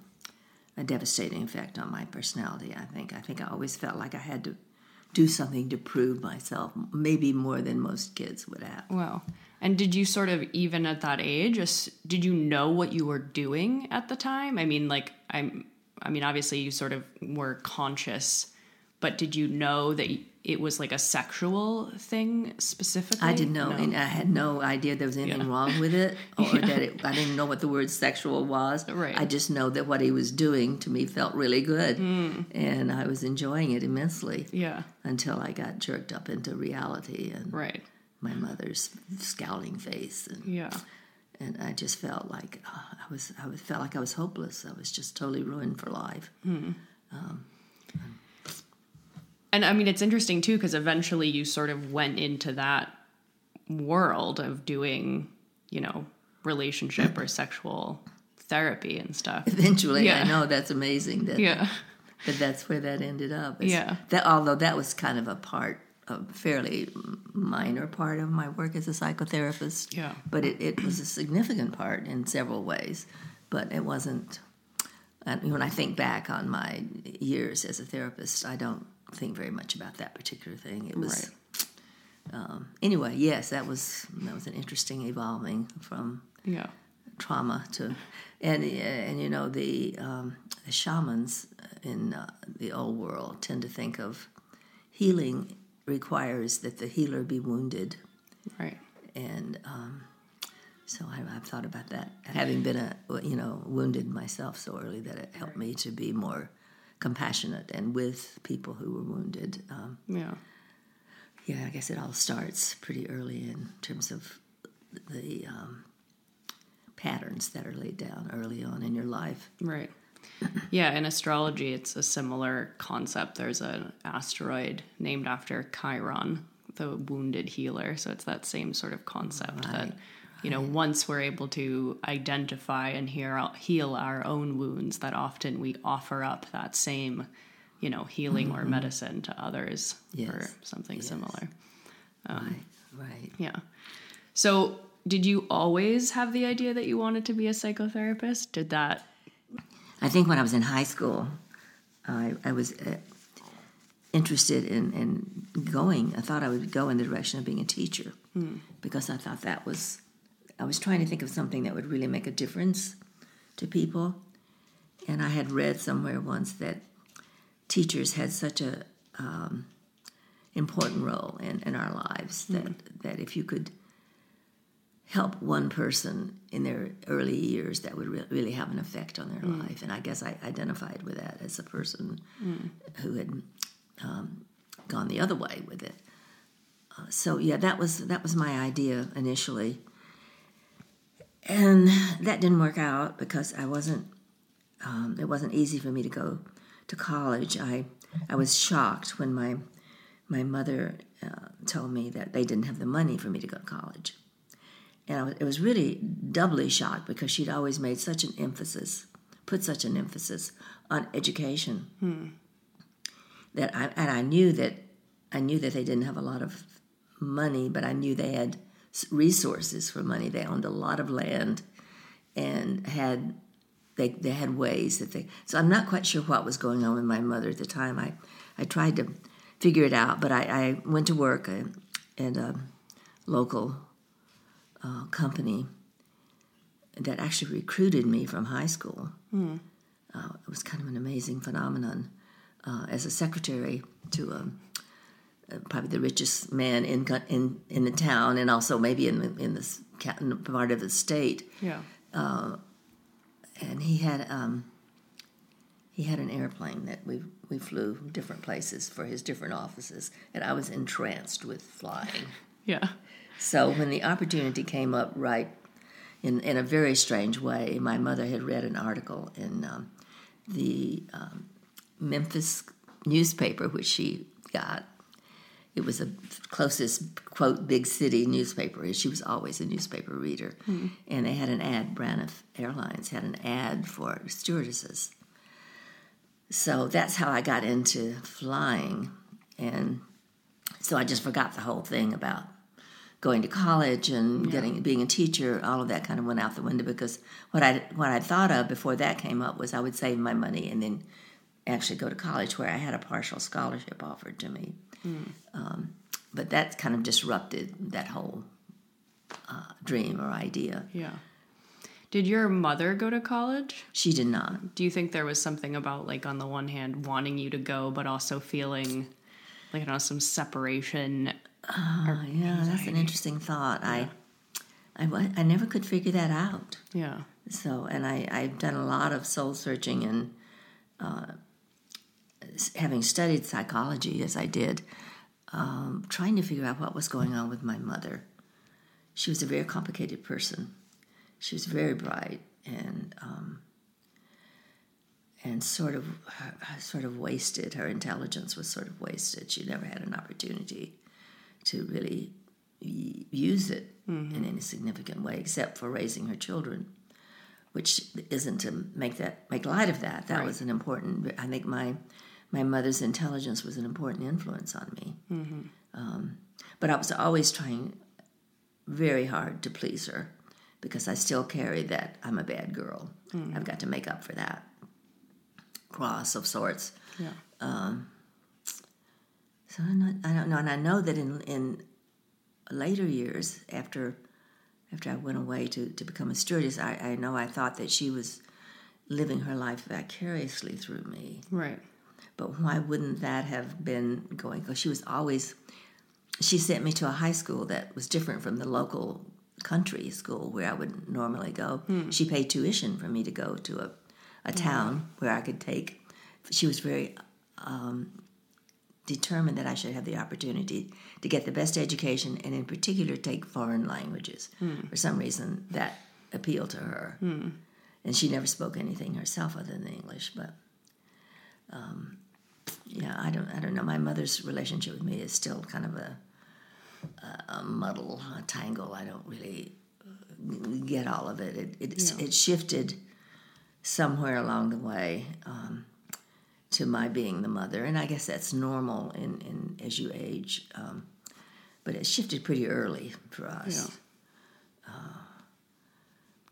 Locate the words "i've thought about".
101.35-101.89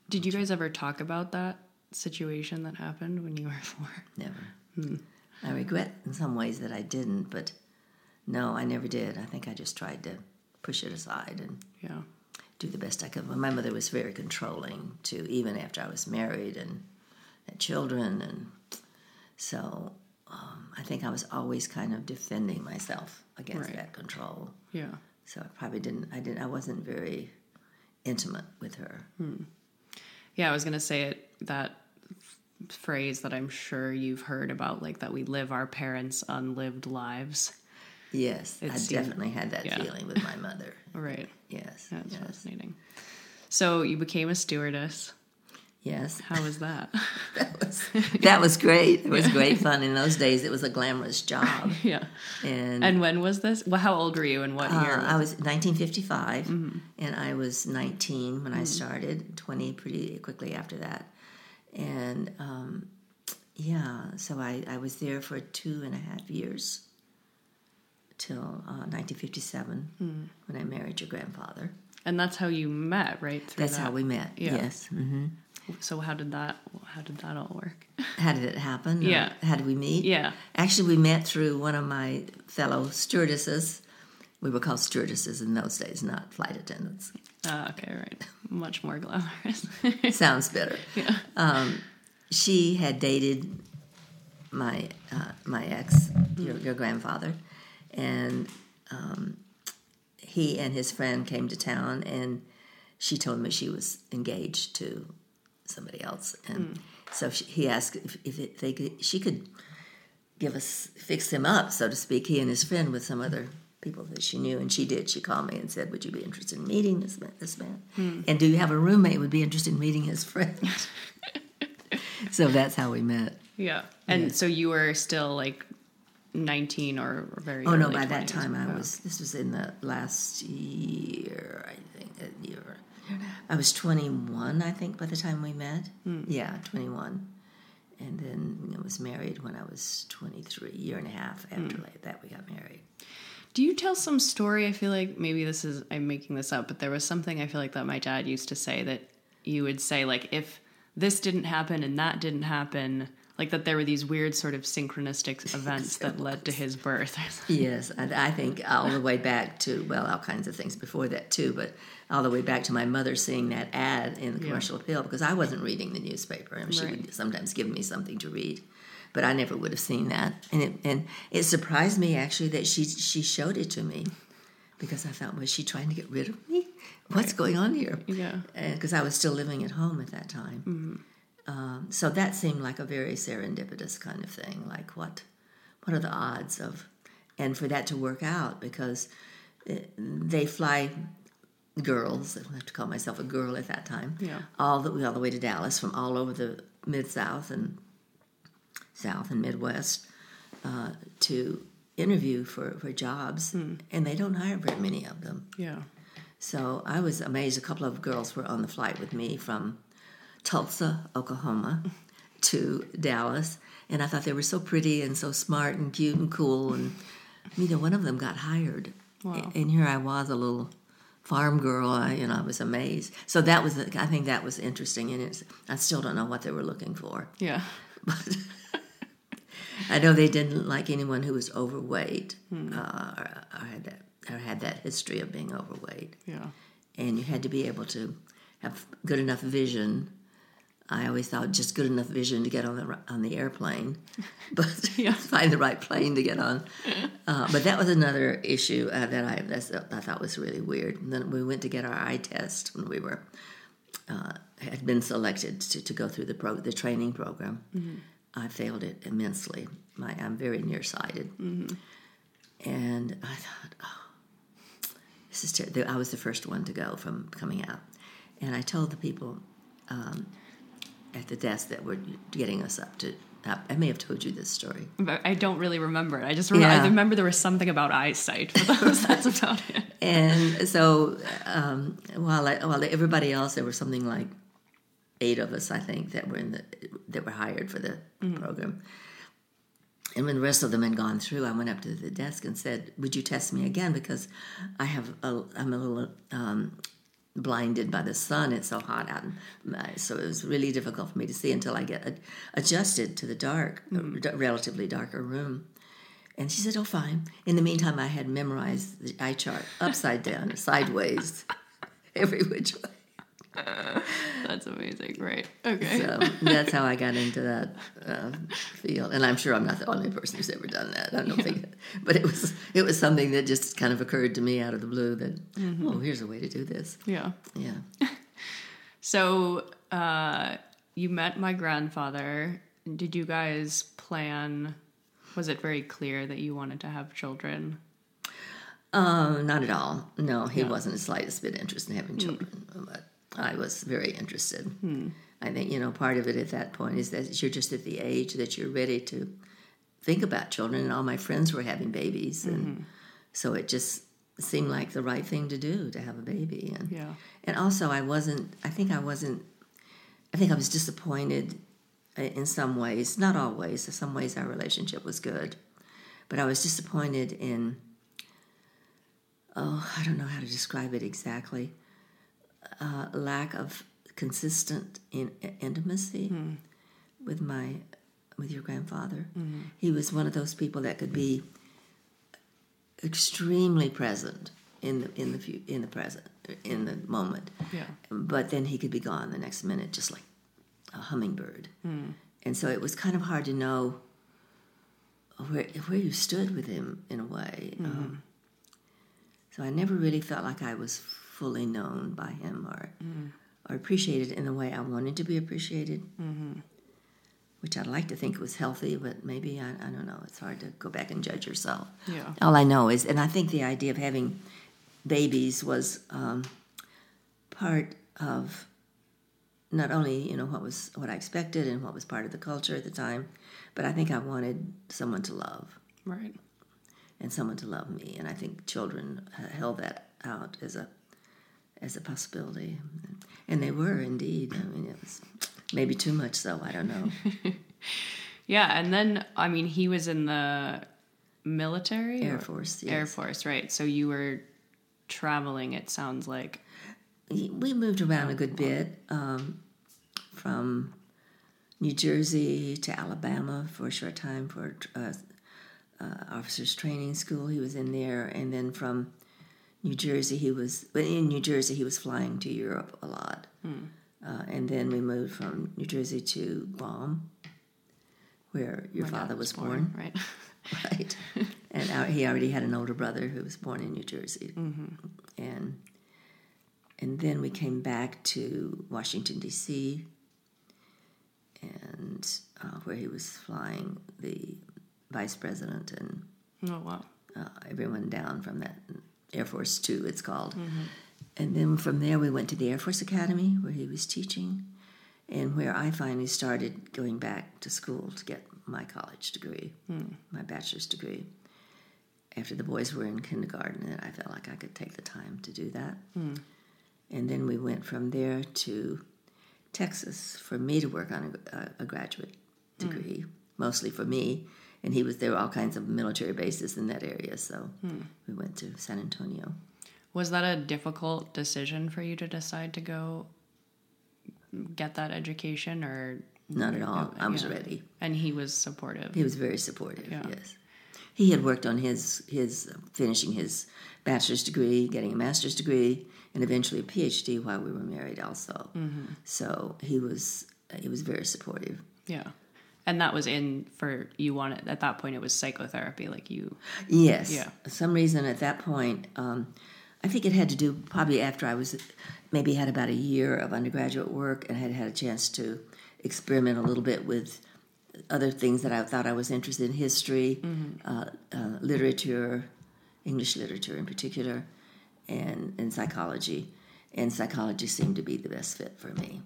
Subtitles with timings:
[0.09, 1.59] Did you guys ever talk about that
[1.93, 3.89] situation that happened when you were four?
[4.17, 5.01] Never.
[5.47, 7.53] I regret in some ways that I didn't, but
[8.27, 9.17] no, I never did.
[9.17, 10.19] I think I just tried to
[10.63, 12.03] push it aside and Yeah.
[12.59, 13.29] do the best I could.
[13.29, 16.83] But my mother was very controlling too, even after I was married and
[17.49, 18.47] had children, and
[19.37, 19.93] so
[20.29, 23.77] um, I think I was always kind of defending myself against Right.
[23.77, 24.51] that control.
[24.73, 24.91] Yeah.
[25.27, 26.09] So I probably didn't.
[26.13, 26.43] I didn't.
[26.43, 27.31] I wasn't very
[28.05, 29.07] intimate with her.
[30.35, 31.73] Yeah, I was gonna say it that
[32.69, 37.53] phrase that I'm sure you've heard about, like that we live our parents' unlived lives.
[38.13, 39.77] Yes, It I definitely had that yeah.
[39.83, 40.75] feeling with my mother.
[40.95, 41.29] Right.
[41.51, 42.75] Yes, That's yes, fascinating.
[43.51, 45.13] So you became a stewardess.
[45.83, 46.89] Yes, How was that?
[47.37, 47.85] that was
[48.23, 49.05] that was great.
[49.05, 50.43] It was great fun in those days.
[50.43, 52.05] It was a glamorous job, yeah.
[52.43, 53.63] and, And when was this?
[53.67, 54.95] Well, how old were you and what year?
[54.95, 59.37] uh, was I was 1955, and I was 19 when I started.
[59.37, 61.05] 20 pretty quickly after that,
[61.77, 62.89] and um,
[63.55, 66.81] yeah, so I, I was there for two and a half years
[68.19, 71.71] till uh, 1957 when I married your grandfather.
[72.05, 73.47] And that's how you met, right?
[73.47, 74.31] Through That's how we met.
[74.37, 74.55] Yeah.
[74.57, 74.87] Yes.
[74.87, 75.27] hmm
[75.81, 76.57] So how did that?
[76.85, 77.87] How did that all work?
[78.17, 78.99] How did it happen?
[78.99, 79.33] Or Yeah.
[79.43, 80.05] How did we meet?
[80.05, 80.33] Yeah.
[80.55, 83.83] Actually, we met through one of my fellow stewardesses.
[84.41, 87.13] We were called stewardesses in those days, not flight attendants.
[87.47, 88.27] Ah, okay, right.
[88.49, 89.67] Much more glamorous.
[90.11, 90.77] Sounds better.
[90.95, 91.69] yeah.
[92.31, 93.61] She had dated
[94.51, 97.35] my uh, my ex, your, your grandfather,
[97.93, 98.49] and
[98.91, 99.37] um,
[100.19, 102.43] he and his friend came to town, and
[102.99, 105.07] she told me she was engaged to
[105.67, 106.81] somebody else, and
[107.13, 109.49] so she, he asked if, if it, they could, she could
[110.41, 113.49] give us fix him up, so to speak, he and his friend with some other
[113.87, 115.09] people that she knew, and she did.
[115.09, 117.33] She called me and said, "Would you be interested in meeting this man?
[117.39, 117.83] This man?
[117.95, 118.21] Hmm.
[118.29, 120.59] And do you have a roommate who would be interested in meeting his friend?"
[122.31, 123.39] so that's how we met.
[123.57, 123.83] Yeah.
[124.09, 125.65] And so you were still like
[126.35, 127.91] 19 or very Oh no!
[127.91, 128.33] By that 20s.
[128.33, 128.77] time, I Wow.
[128.77, 128.99] was.
[128.99, 132.13] This was in the last year, I think.
[132.21, 132.79] A year.
[133.49, 135.85] I was twenty-one, I think, by the time we met.
[136.05, 136.25] Hmm.
[136.27, 137.15] Yeah, twenty-one,
[138.01, 140.73] and then I was married when I was twenty-three.
[140.73, 142.81] Year and a half after like that, we got married.
[143.57, 144.67] Do you tell some story?
[144.67, 147.47] I feel like maybe this is I'm making this up, but there was something I
[147.47, 149.01] feel like that my dad used to say that
[149.45, 150.61] you would say like if
[150.95, 154.65] this didn't happen and that didn't happen, like that there were these weird sort of
[154.65, 157.17] synchronistic events that led to his birth.
[157.49, 161.09] Yes, and I think all the way back to well, all kinds of things before
[161.09, 161.73] that too, but
[162.11, 165.23] all the way back to my mother seeing that ad in the commercial appeal because
[165.23, 167.01] I wasn't reading the newspaper, and she Right.
[167.01, 168.63] would sometimes give me something to read,
[169.17, 172.67] but I never would have seen that, and it and it surprised me actually that
[172.67, 174.05] she she showed it to me
[174.79, 176.67] because I thought was she trying to get rid of me?
[177.09, 177.99] What's going on here?
[178.07, 178.41] Yeah.
[178.75, 181.03] because I was still living at home at that time.
[181.47, 184.65] Um, so that seemed like a very serendipitous kind of thing.
[184.69, 185.23] Like what,
[185.85, 186.87] what are the odds of,
[187.39, 189.09] and for that to work out because
[189.71, 190.91] uh, they fly
[191.83, 192.37] girls.
[192.37, 194.19] I have to call myself a girl at that time.
[194.21, 194.43] Yeah.
[194.59, 197.79] all the all the way to Dallas from all over the mid South and
[198.97, 200.07] South and Midwest
[200.65, 200.91] uh,
[201.21, 201.65] to
[201.97, 205.47] interview for for jobs, and they don't hire very many of them.
[205.59, 205.83] yeah.
[206.39, 207.57] So I was amazed.
[207.59, 209.79] A couple of girls were on the flight with me from
[210.45, 211.83] Tulsa, Oklahoma,
[212.43, 216.31] to Dallas, and I thought they were so pretty and so smart and cute and
[216.31, 216.75] cool.
[216.75, 216.95] And
[217.57, 218.93] neither one of them got hired.
[219.25, 219.51] Wow.
[219.55, 220.71] And here I was, a little
[221.23, 223.13] farm girl, I, and I was amazed.
[223.27, 226.27] So that was, the, I think that was interesting, and it's, I still don't know
[226.27, 227.29] what they were looking for.
[227.39, 227.63] Yeah.
[228.05, 228.37] But
[229.91, 232.73] I know they didn't like anyone who was overweight Hmm.
[232.73, 233.31] uh, or,
[233.61, 234.01] or had that
[234.31, 236.47] or had that history of being overweight Yeah.
[236.99, 238.17] and you had to be able to
[238.61, 240.11] have good enough vision.
[240.89, 243.99] I always thought just good enough vision to get on the on the airplane,
[244.53, 245.13] but Yeah.
[245.35, 246.65] find the right plane to get on.
[247.29, 251.03] Uh, but that was another issue uh, that I that's, I thought was really weird.
[251.03, 253.21] And then we went to get our eye test when we were
[254.09, 254.31] uh,
[254.61, 257.65] had been selected to, to go through the pro, the training program.
[258.37, 259.67] I failed it immensely.
[259.97, 261.31] My I'm very nearsighted,
[262.65, 264.91] and I thought, oh,
[265.31, 267.81] this is ter- I was the first one to go from coming out,
[268.41, 269.39] and I told the people
[269.89, 270.27] um,
[271.15, 271.99] at the desk that were
[272.31, 273.15] getting us up to.
[273.47, 274.87] I I may have told you this story.
[274.99, 276.25] But I don't really remember it.
[276.25, 276.83] I just remember, Yeah.
[276.83, 279.83] I remember there was something about eyesight, was, that's about it.
[280.03, 281.17] And so,
[281.47, 284.27] um, while I, while everybody else, there was something like
[285.21, 286.65] eight of us, I think, that were in the
[287.09, 288.35] that were hired for the mm-hmm.
[288.35, 288.83] program.
[290.15, 292.45] And when the rest of them had gone through, I went up to the desk
[292.45, 293.93] and said, "Would you test me again?
[293.93, 294.29] Because
[294.81, 296.79] I have a, I'm a little um,
[297.35, 298.53] blinded by the sun.
[298.53, 301.77] It's so hot out, and so it was really difficult for me to see until
[301.77, 302.21] I get ad-
[302.55, 304.35] adjusted to the dark, uh, mm-hmm.
[304.35, 305.67] a relatively darker room."
[306.39, 310.23] And she said, "Oh, fine." In the meantime, I had memorized the eye chart upside
[310.23, 311.45] down, sideways,
[312.17, 312.96] every which way.
[314.47, 315.17] That's amazing.
[315.19, 315.47] Right.
[315.65, 316.01] Okay.
[316.01, 317.75] So that's how I got into that
[318.07, 321.15] uh, field, and I'm sure I'm not the only person who's ever done that.
[321.15, 321.65] I don't think,
[322.05, 324.81] but it was it was something that just kind of occurred to me out of
[324.81, 325.39] the blue that
[325.85, 326.99] oh, here's a way to do this.
[327.07, 327.33] Yeah.
[327.55, 327.75] Yeah.
[329.01, 330.57] So uh,
[330.97, 332.61] you met my grandfather.
[332.97, 334.75] Did you guys plan?
[335.37, 337.79] Was it very clear that you wanted to have children?
[338.93, 340.11] Uh, not at all.
[340.19, 340.69] No, he Yeah.
[340.69, 343.05] wasn't the slightest bit interested in having children, but
[343.37, 344.71] I was very interested.
[344.83, 347.73] I I think you know part of it at that point is that you're just
[347.73, 349.33] at the age that you're ready to
[350.03, 352.83] think about children, and all my friends were having babies, and mm-hmm.
[353.33, 354.03] so it just
[354.39, 356.75] seemed like the right thing to do to have a baby.
[356.79, 357.15] And Yeah.
[357.45, 358.55] and also I wasn't.
[358.65, 359.43] I think I wasn't.
[360.35, 361.59] I think I was disappointed
[362.17, 363.87] in some ways, not always.
[363.87, 365.57] In some ways, our relationship was good,
[366.29, 367.77] but I was disappointed in.
[369.55, 371.73] Oh, I don't know how to describe it exactly.
[372.81, 373.85] Uh, lack of
[374.17, 376.33] consistent in, intimacy
[377.25, 377.77] with my
[378.37, 379.27] with your grandfather.
[379.79, 381.43] He was one of those people that could be
[383.03, 384.51] extremely present
[384.83, 386.27] in the in the in the present
[386.65, 387.51] in the moment.
[387.73, 387.85] Yeah.
[388.11, 390.23] But then he could be gone the next minute, just like
[390.95, 391.69] a hummingbird.
[392.45, 394.01] And so it was kind of hard to know
[395.49, 397.75] where where you stood with him in a way.
[397.81, 398.23] Um,
[399.51, 401.03] so I never really felt like I was
[401.39, 402.83] fully known by him or
[403.69, 406.01] or appreciated in the way I wanted to be appreciated.
[407.61, 410.21] Which I'd like to think was healthy, but maybe I, I don't know.
[410.25, 411.89] It's hard to go back and judge yourself.
[412.07, 412.33] Yeah.
[412.41, 414.39] All I know is, and I think the idea of having
[415.07, 416.45] babies was um,
[417.51, 418.67] part of
[419.73, 422.39] not only you know what was what I expected and what was part of the
[422.39, 423.29] culture at the time,
[423.75, 425.67] but I think I wanted someone to love
[426.05, 426.35] Right.
[427.21, 429.29] and someone to love me, and I think children
[429.61, 430.87] held that out as a
[431.83, 432.79] as a possibility,
[433.49, 434.53] and they were indeed.
[434.55, 435.21] I mean, it was
[435.73, 437.53] maybe too much, so I don't know.
[438.49, 440.83] Yeah, and then I mean he was in the
[441.45, 443.05] military Air or- Force, Air.
[443.07, 443.73] Force, right?
[443.73, 444.41] So you were
[445.09, 445.73] traveling.
[445.73, 446.61] It sounds like.
[447.29, 449.59] we moved around a good bit um,
[450.33, 450.95] from
[451.81, 455.13] New Jersey to Alabama for a short time for uh,
[456.01, 457.49] uh, officers training school.
[457.49, 459.13] He was in there, and then from
[459.83, 463.47] New Jersey, he was but in New Jersey he was flying to Europe a lot,
[464.27, 467.31] uh, and then we moved from New Jersey to Guam,
[468.53, 470.17] where your father was born right?
[470.85, 471.17] right?
[471.71, 474.53] and our, he already had an older brother who was born in New Jersey,
[475.39, 475.81] and
[476.99, 480.05] and then we came back to Washington D.C.
[481.63, 482.29] and
[482.63, 484.57] uh, where he was flying the
[485.11, 486.23] vice president and
[486.71, 487.05] oh wow.
[487.37, 488.77] uh, everyone down from that
[489.37, 490.55] Air Force Two, it's called.
[490.55, 490.83] Mm-hmm.
[491.37, 494.65] And then from there, we went to the Air Force Academy where he was teaching,
[495.29, 500.15] and where I finally started going back to school to get my college degree, hmm.
[500.33, 501.27] my bachelor's degree.
[502.37, 505.39] After the boys were in kindergarten, and I felt like I could take the time
[505.43, 505.97] to do that.
[506.15, 506.35] Hmm.
[507.11, 509.01] And then we went from there to
[509.73, 512.35] Texas for me to work on a, a, a graduate
[512.81, 512.89] hmm.
[512.89, 513.25] degree,
[513.59, 514.47] mostly for me.
[514.87, 517.69] And he was there were all kinds of military bases in that area, so
[518.29, 519.53] we went to San Antonio.
[520.15, 523.27] Was that a difficult decision for you to decide to go
[524.77, 527.13] get that education, or Not at all.
[527.19, 527.49] I was Yeah.
[527.51, 527.83] ready.
[528.01, 529.13] and he was supportive?
[529.15, 530.09] He was very supportive.
[530.11, 530.23] Yeah.
[530.29, 530.55] Yes,
[531.13, 533.67] he had worked on his his finishing his
[534.05, 538.21] bachelor's degree, getting a master's degree, and eventually a PhD while we were married.
[538.21, 539.07] Also, Mm-hmm.
[539.25, 540.47] so he was
[540.81, 541.81] he was very supportive.
[542.07, 542.29] Yeah.
[542.87, 546.57] And that was in for you wanted at that point it was psychotherapy like you
[546.89, 547.33] Yes.
[547.33, 547.49] Yeah.
[547.67, 549.53] Some reason at that point, um,
[550.05, 551.77] I think it had to do probably after I was
[552.31, 555.59] maybe had about a year of undergraduate work and had had a chance to
[556.05, 557.41] experiment a little bit with
[558.11, 560.41] other things that I thought I was interested in history,
[560.85, 562.45] uh, uh, literature,
[563.05, 564.45] English literature in particular,
[565.09, 566.49] and, and psychology.
[566.95, 569.23] And psychology seemed to be the best fit for me.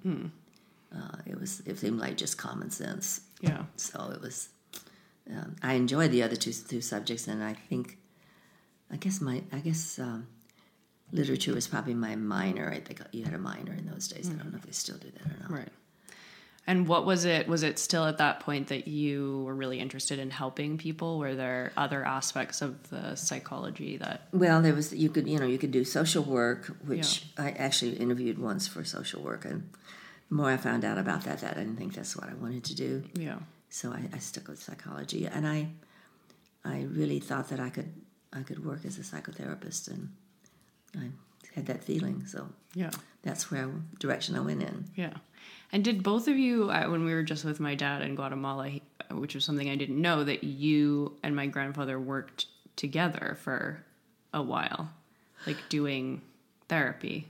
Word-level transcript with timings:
Uh, 0.95 1.16
it 1.26 1.38
was 1.38 1.61
it 1.66 1.78
seemed 1.78 2.01
like 2.01 2.16
just 2.16 2.36
common 2.38 2.70
sense. 2.70 3.20
yeah. 3.41 3.64
So 3.76 4.12
it 4.14 4.20
was. 4.20 4.49
Um, 5.30 5.55
I 5.62 5.74
enjoyed 5.74 6.11
the 6.11 6.22
other 6.22 6.36
two 6.36 6.53
two 6.53 6.80
subjects, 6.80 7.28
and 7.28 7.43
I 7.45 7.55
think, 7.55 7.99
I 8.91 8.97
guess 8.97 9.20
my 9.20 9.43
I 9.53 9.59
guess 9.59 9.99
um, 9.99 10.26
literature 11.12 11.55
was 11.55 11.68
probably 11.68 11.95
my 11.95 12.16
minor. 12.16 12.70
I 12.70 12.80
think 12.80 13.01
you 13.12 13.24
had 13.24 13.34
a 13.34 13.38
minor 13.38 13.72
in 13.72 13.86
those 13.86 14.09
days. 14.09 14.28
I 14.28 14.32
don't 14.32 14.51
know 14.51 14.59
if 14.59 14.66
they 14.66 14.72
still 14.72 14.97
do 14.97 15.11
that 15.11 15.26
or 15.26 15.36
not. 15.43 15.51
Right. 15.51 15.68
And 16.66 16.86
what 16.86 17.07
was 17.07 17.24
it 17.24 17.49
was 17.49 17.62
it 17.62 17.78
still 17.78 18.07
at 18.07 18.18
that 18.18 18.41
point 18.41 18.68
that 18.68 18.86
you 18.86 19.43
were 19.47 19.55
really 19.55 19.80
interested 19.80 20.18
in 20.18 20.30
helping 20.30 20.78
people? 20.78 21.18
Were 21.18 21.34
there 21.34 21.72
other 21.76 22.05
aspects 22.05 22.62
of 22.62 22.91
the 22.91 23.16
psychology 23.16 23.97
that 23.97 24.28
Well, 24.32 24.62
there 24.62 24.74
was 24.74 24.93
you 24.93 25.09
could 25.09 25.28
you 25.28 25.38
know 25.38 25.47
you 25.47 25.59
could 25.59 25.72
do 25.72 25.84
social 25.84 26.22
work, 26.22 26.76
which 26.84 27.26
I 27.38 27.51
actually 27.53 27.97
interviewed 27.97 28.38
once 28.38 28.68
for 28.68 28.84
social 28.84 29.22
work, 29.22 29.45
and 29.45 29.70
the 30.30 30.34
more 30.36 30.50
I 30.50 30.56
found 30.56 30.84
out 30.84 30.96
about 30.96 31.24
that, 31.24 31.40
that 31.40 31.56
I 31.56 31.60
didn't 31.60 31.76
think 31.76 31.94
that's 31.94 32.16
what 32.16 32.28
I 32.30 32.34
wanted 32.34 32.64
to 32.64 32.74
do. 32.74 33.02
yeah. 33.14 33.38
So 33.72 33.92
I, 33.92 34.08
I 34.12 34.18
stuck 34.18 34.48
with 34.48 34.62
psychology, 34.62 35.26
and 35.26 35.46
I 35.46 35.68
I 36.64 36.82
really 36.90 37.20
thought 37.20 37.48
that 37.50 37.60
I 37.60 37.68
could 37.70 37.92
I 38.32 38.42
could 38.42 38.64
work 38.64 38.84
as 38.84 38.98
a 38.98 39.02
psychotherapist, 39.02 39.88
and 39.88 40.08
I 40.96 41.10
had 41.54 41.66
that 41.66 41.82
feeling. 41.84 42.26
So 42.26 42.48
Yeah. 42.74 42.90
that's 43.22 43.50
where 43.50 43.68
direction 43.98 44.34
I 44.36 44.40
went 44.40 44.62
in. 44.62 44.86
Yeah. 44.96 45.14
And 45.72 45.84
did 45.84 46.02
both 46.02 46.26
of 46.28 46.36
you, 46.36 46.68
I- 46.70 46.86
when 46.88 47.04
we 47.04 47.12
were 47.14 47.22
just 47.22 47.44
with 47.44 47.60
my 47.60 47.74
dad 47.76 48.02
in 48.02 48.14
Guatemala, 48.16 48.68
he, 48.68 48.82
uh, 49.10 49.16
which 49.16 49.34
was 49.36 49.44
something 49.44 49.68
I 49.70 49.76
didn't 49.76 50.00
know, 50.00 50.24
that 50.24 50.42
you 50.44 51.16
and 51.22 51.34
my 51.36 51.46
grandfather 51.46 51.98
worked 51.98 52.46
together 52.76 53.36
for 53.40 53.84
a 54.34 54.42
while, 54.42 54.90
like 55.46 55.58
doing 55.68 56.22
therapy 56.68 57.28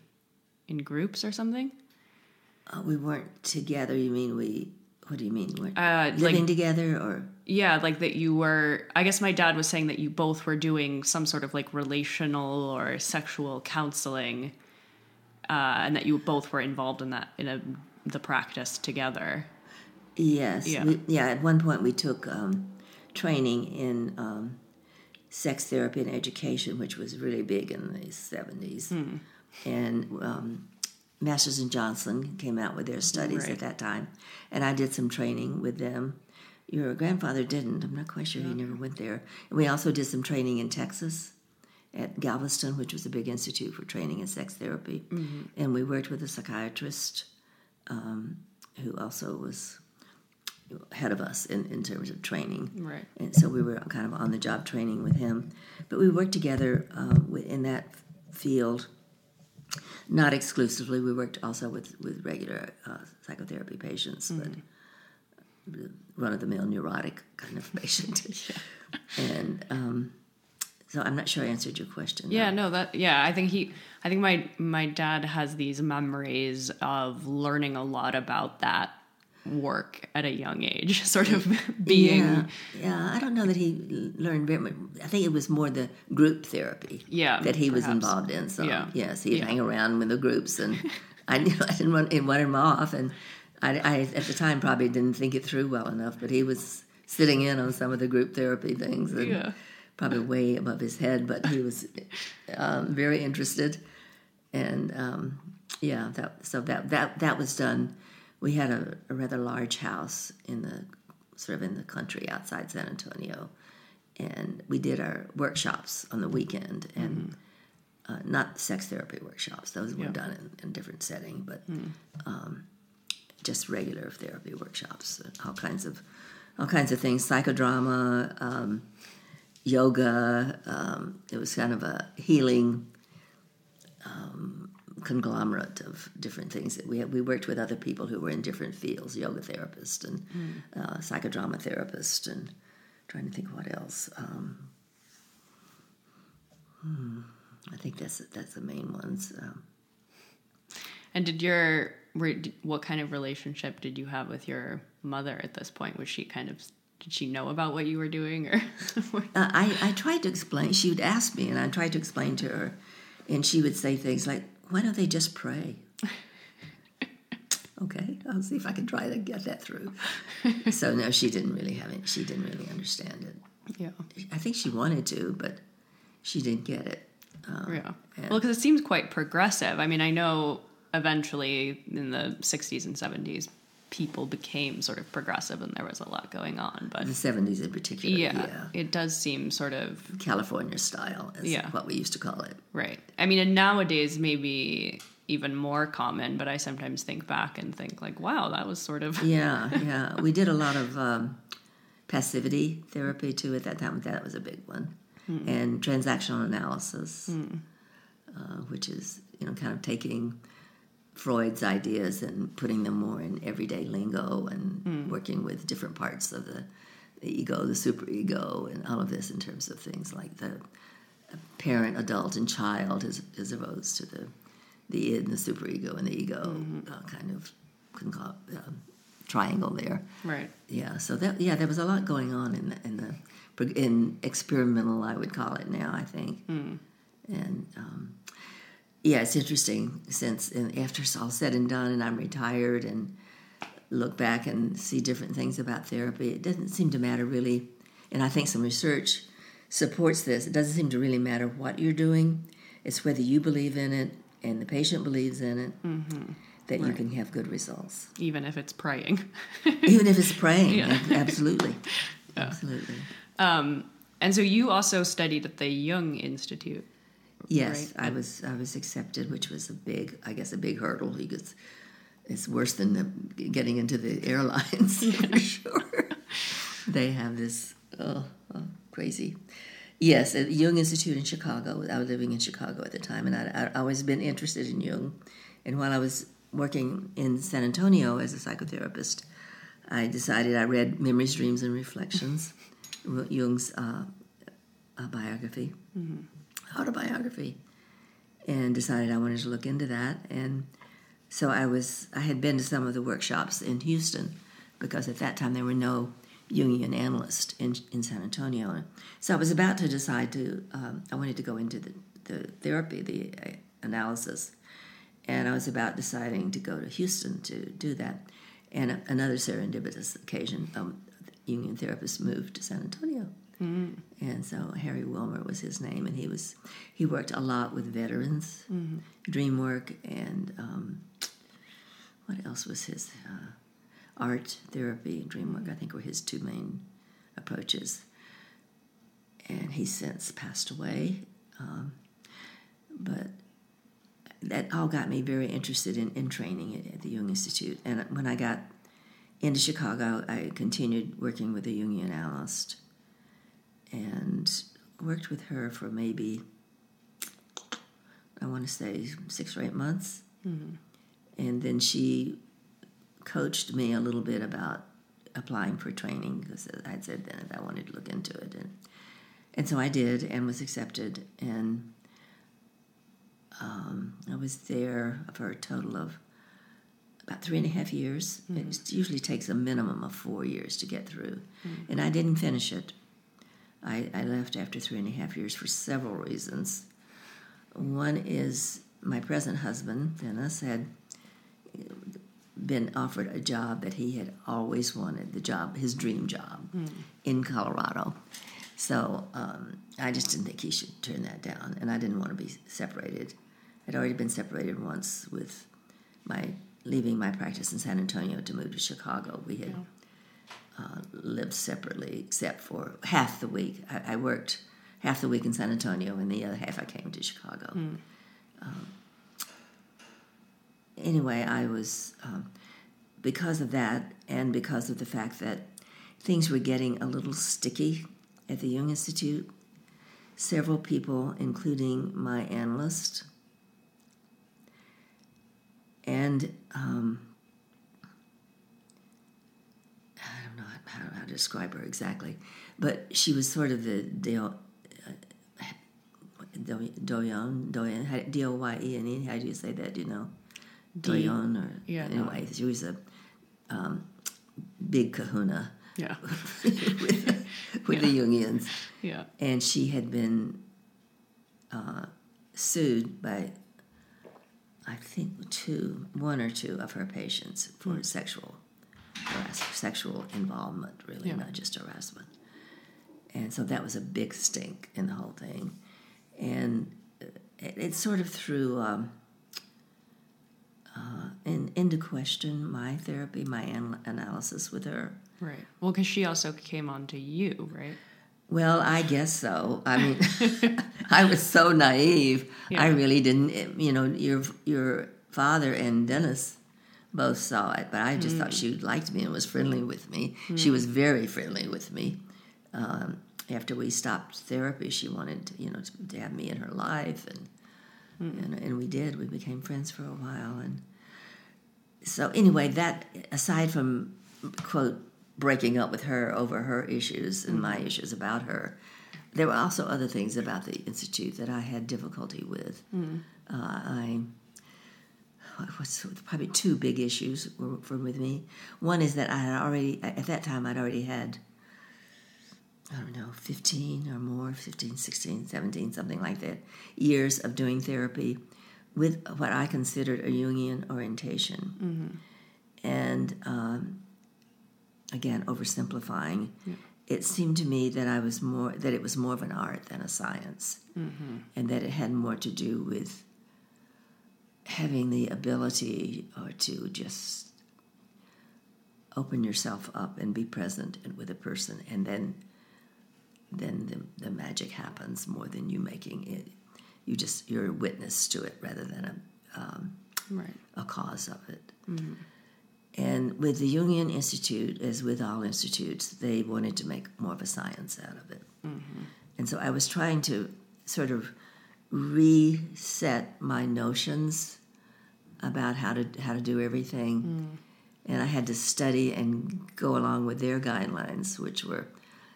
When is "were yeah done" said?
119.95-120.30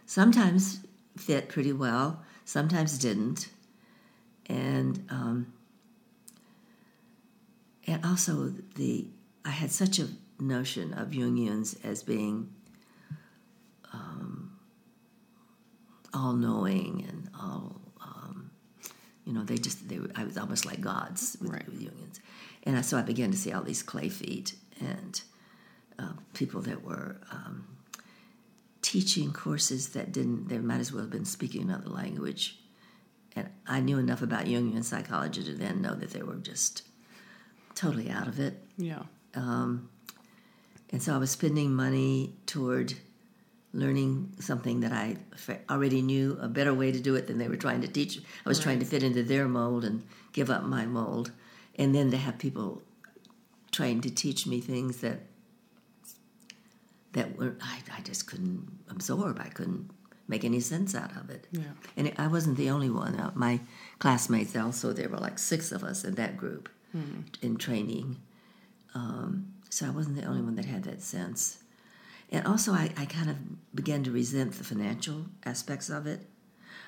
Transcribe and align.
sometimes 0.07 0.81
fit 1.17 1.49
pretty 1.49 1.73
well, 1.73 2.23
sometimes 2.45 2.99
didn't. 2.99 3.49
And 4.47 5.05
um, 5.11 5.53
and 7.87 8.05
also 8.05 8.53
the 8.77 9.07
I 9.45 9.51
had 9.51 9.71
such 9.71 9.99
a 9.99 10.09
notion 10.39 10.93
of 10.95 11.09
Jungians 11.11 11.83
as 11.85 12.03
being 12.03 12.51
um, 13.93 14.53
all 16.13 16.33
knowing 16.35 17.05
and 17.09 17.29
all 17.39 17.81
um, 18.03 18.51
you 19.25 19.33
know 19.33 19.45
they 19.45 19.57
just 19.59 19.89
they 19.89 19.99
I 20.15 20.25
was 20.25 20.37
almost 20.37 20.67
like 20.67 20.81
gods 20.81 21.37
with, 21.41 21.51
Right. 21.53 21.67
with 21.67 21.81
Jungians, 21.81 22.21
and 22.65 22.77
I, 22.77 22.81
so 22.81 22.99
I 22.99 23.03
began 23.03 23.31
to 23.31 23.37
see 23.37 23.53
all 23.53 23.63
these 23.63 23.83
clay 23.83 24.09
feet 24.09 24.55
and 24.81 25.21
uh, 25.99 26.13
people 26.33 26.61
that 26.63 26.83
were 26.85 27.17
um, 27.31 27.67
teaching 28.83 29.33
courses 29.33 29.91
that 29.91 30.13
didn't. 30.13 30.49
They 30.49 30.59
might 30.59 30.81
as 30.81 30.93
well 30.93 31.03
have 31.03 31.11
been 31.11 31.25
speaking 31.25 31.63
another 31.63 31.89
language. 31.89 32.59
And 33.37 33.49
I 33.67 33.81
knew 33.81 33.99
enough 33.99 34.23
about 34.23 34.47
Jungian 34.47 34.85
psychology 34.85 35.43
to 35.45 35.53
then 35.55 35.83
know 35.83 35.95
that 35.95 36.11
they 36.11 36.23
were 36.23 36.37
just 36.37 36.83
totally 37.75 38.11
out 38.11 38.29
of 38.29 38.41
it. 38.41 38.63
Yeah. 38.77 39.03
And 40.91 41.03
so 41.03 41.15
I 41.15 41.19
was 41.19 41.31
spending 41.33 41.73
money 41.73 42.35
toward 42.47 42.95
learning 43.73 44.33
something 44.39 44.81
that 44.81 44.93
I 44.93 45.17
already 45.69 46.01
knew 46.03 46.39
a 46.41 46.47
better 46.47 46.73
way 46.73 46.93
to 46.93 47.01
do 47.01 47.17
it 47.17 47.27
than 47.27 47.39
they 47.39 47.49
were 47.49 47.57
trying 47.57 47.81
to 47.81 47.89
teach. 47.89 48.19
I 48.19 48.49
was 48.49 48.61
trying 48.61 48.79
to 48.79 48.85
fit 48.85 49.03
into 49.03 49.25
their 49.25 49.49
mold 49.49 49.85
and 49.85 50.05
give 50.33 50.51
up 50.51 50.63
my 50.63 50.87
mold. 50.87 51.33
And 51.77 51.95
then 51.95 52.11
to 52.11 52.17
have 52.17 52.39
people 52.39 52.83
trying 53.73 54.01
to 54.03 54.11
teach 54.11 54.47
me 54.47 54.61
things 54.61 54.99
that 54.99 55.21
that 57.13 57.37
were 57.37 57.57
I, 57.63 57.79
I 57.97 58.01
just 58.03 58.27
couldn't 58.27 58.67
absorb. 58.89 59.39
I 59.41 59.49
couldn't 59.49 59.91
make 60.27 60.45
any 60.45 60.61
sense 60.61 60.95
out 60.95 61.17
of 61.17 61.31
it. 61.31 61.47
Yeah. 61.53 61.63
And 61.97 62.09
it, 62.09 62.15
I 62.19 62.27
wasn't 62.29 62.57
the 62.57 62.71
only 62.71 62.91
one. 62.91 63.15
Uh, 63.15 63.31
My 63.35 63.61
classmates 63.99 64.57
also, 64.57 64.93
there 64.93 65.09
were 65.09 65.19
like 65.19 65.39
six 65.39 65.71
of 65.71 65.85
us 65.85 66.05
in 66.05 66.15
that 66.15 66.37
group 66.37 66.69
in 67.43 67.57
training. 67.57 68.19
Um, 68.95 69.53
so 69.69 69.87
I 69.87 69.91
wasn't 69.91 70.17
the 70.17 70.25
only 70.25 70.43
one 70.43 70.55
that 70.55 70.65
had 70.65 70.85
that 70.85 71.03
sense. 71.03 71.59
And 72.31 72.47
also, 72.47 72.73
I, 72.73 72.93
I 72.97 73.05
kind 73.05 73.29
of 73.29 73.37
began 73.75 74.05
to 74.05 74.13
resent 74.13 74.53
the 74.53 74.65
financial 74.65 75.27
aspects 75.45 75.91
of 75.91 76.07
it. 76.07 76.27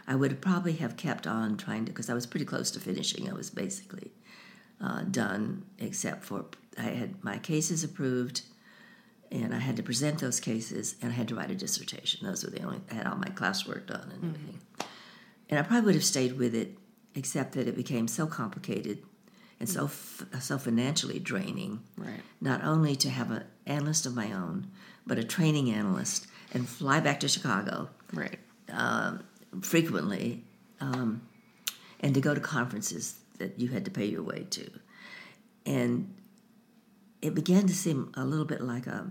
I 0.06 0.14
would 0.14 0.40
probably 0.40 0.74
have 0.74 0.96
kept 0.96 1.26
on 1.26 1.56
trying 1.56 1.84
to, 1.86 1.92
because 1.92 2.08
I 2.08 2.14
was 2.14 2.26
pretty 2.26 2.46
close 2.46 2.70
to 2.72 2.80
finishing. 2.80 3.28
I 3.28 3.34
was 3.34 3.50
basically 3.50 4.12
uh, 4.80 5.02
done, 5.02 5.64
except 5.78 6.24
for 6.24 6.44
I 6.78 6.82
had 6.82 7.22
my 7.24 7.38
cases 7.38 7.82
approved, 7.84 8.42
and 9.30 9.54
I 9.54 9.58
had 9.58 9.76
to 9.76 9.82
present 9.82 10.18
those 10.20 10.40
cases, 10.40 10.96
and 11.00 11.12
I 11.12 11.14
had 11.16 11.28
to 11.28 11.34
write 11.34 11.50
a 11.50 11.54
dissertation. 11.54 12.26
Those 12.26 12.44
were 12.44 12.50
the 12.50 12.62
only. 12.62 12.80
I 12.90 12.94
had 12.94 13.06
all 13.06 13.16
my 13.16 13.28
classwork 13.28 13.86
done 13.86 14.10
and 14.14 14.24
everything. 14.34 14.60
And 15.48 15.58
I 15.60 15.62
probably 15.62 15.86
would 15.86 15.94
have 15.94 16.04
stayed 16.04 16.36
with 16.38 16.54
it, 16.54 16.76
except 17.14 17.52
that 17.52 17.66
it 17.68 17.76
became 17.76 18.08
so 18.08 18.26
complicated 18.26 18.98
and 19.58 19.68
so 19.68 19.84
f- 19.84 20.24
so 20.40 20.58
financially 20.58 21.18
draining. 21.18 21.80
Right. 21.96 22.20
Not 22.40 22.62
only 22.62 22.94
to 22.96 23.08
have 23.10 23.30
an 23.30 23.44
analyst 23.66 24.04
of 24.06 24.14
my 24.14 24.32
own, 24.32 24.66
but 25.06 25.18
a 25.18 25.24
training 25.24 25.70
analyst, 25.70 26.26
and 26.52 26.68
fly 26.68 27.00
back 27.00 27.20
to 27.20 27.28
Chicago 27.28 27.88
Right. 28.12 28.38
frequently, 29.62 30.44
um, 30.80 31.22
and 32.00 32.14
to 32.14 32.20
go 32.20 32.34
to 32.34 32.40
conferences 32.40 33.16
that 33.38 33.58
you 33.58 33.68
had 33.68 33.84
to 33.84 33.90
pay 33.90 34.06
your 34.06 34.22
way 34.22 34.46
to, 34.50 34.70
and 35.64 36.14
it 37.22 37.34
began 37.34 37.66
to 37.66 37.74
seem 37.74 38.12
a 38.14 38.24
little 38.24 38.44
bit 38.44 38.60
like 38.60 38.86
a, 38.86 39.06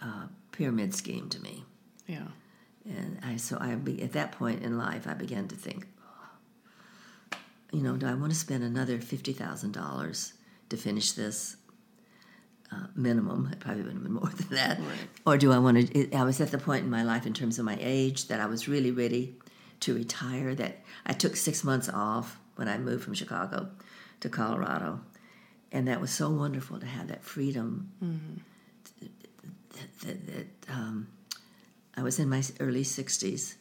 a 0.00 0.28
pyramid 0.52 0.94
scheme 0.94 1.28
to 1.30 1.40
me. 1.40 1.64
Yeah. 2.06 2.28
And 2.84 3.18
I 3.24 3.36
so 3.36 3.56
I 3.60 3.74
be, 3.76 4.02
at 4.02 4.12
that 4.12 4.32
point 4.32 4.62
in 4.62 4.76
life 4.76 5.06
I 5.06 5.14
began 5.14 5.48
to 5.48 5.56
think, 5.56 5.86
you 7.72 7.80
know, 7.80 7.96
do 7.96 8.06
I 8.06 8.14
want 8.14 8.32
to 8.32 8.38
spend 8.38 8.62
another 8.62 9.00
fifty 9.00 9.32
thousand 9.32 9.72
dollars 9.72 10.34
to 10.68 10.76
finish 10.76 11.12
this? 11.12 11.56
Uh, 12.72 12.86
minimum, 12.96 13.48
it 13.52 13.60
probably 13.60 13.82
would 13.82 13.92
have 13.92 14.02
been 14.02 14.12
more 14.12 14.30
than 14.30 14.48
that. 14.48 14.80
Or 15.24 15.38
do 15.38 15.52
I 15.52 15.58
want 15.58 15.76
to? 15.76 15.98
It, 15.98 16.14
I 16.14 16.24
was 16.24 16.40
at 16.40 16.50
the 16.50 16.58
point 16.58 16.82
in 16.82 16.90
my 16.90 17.04
life, 17.04 17.24
in 17.24 17.32
terms 17.32 17.58
of 17.58 17.64
my 17.64 17.78
age, 17.80 18.26
that 18.28 18.40
I 18.40 18.46
was 18.46 18.66
really 18.66 18.90
ready 18.90 19.36
to 19.80 19.94
retire. 19.94 20.54
That 20.54 20.82
I 21.06 21.12
took 21.12 21.36
six 21.36 21.62
months 21.62 21.88
off 21.88 22.38
when 22.56 22.68
I 22.68 22.78
moved 22.78 23.04
from 23.04 23.14
Chicago 23.14 23.68
to 24.20 24.28
Colorado, 24.28 25.00
and 25.72 25.88
that 25.88 26.00
was 26.00 26.10
so 26.10 26.30
wonderful 26.30 26.78
to 26.78 26.86
have 26.86 27.08
that 27.08 27.24
freedom. 27.24 27.92
That, 29.00 29.98
that, 30.06 30.26
that 30.26 30.72
um, 30.72 31.08
I 31.96 32.02
was 32.02 32.18
in 32.20 32.28
my 32.28 32.42
early 32.60 32.84
60s, 32.84 33.56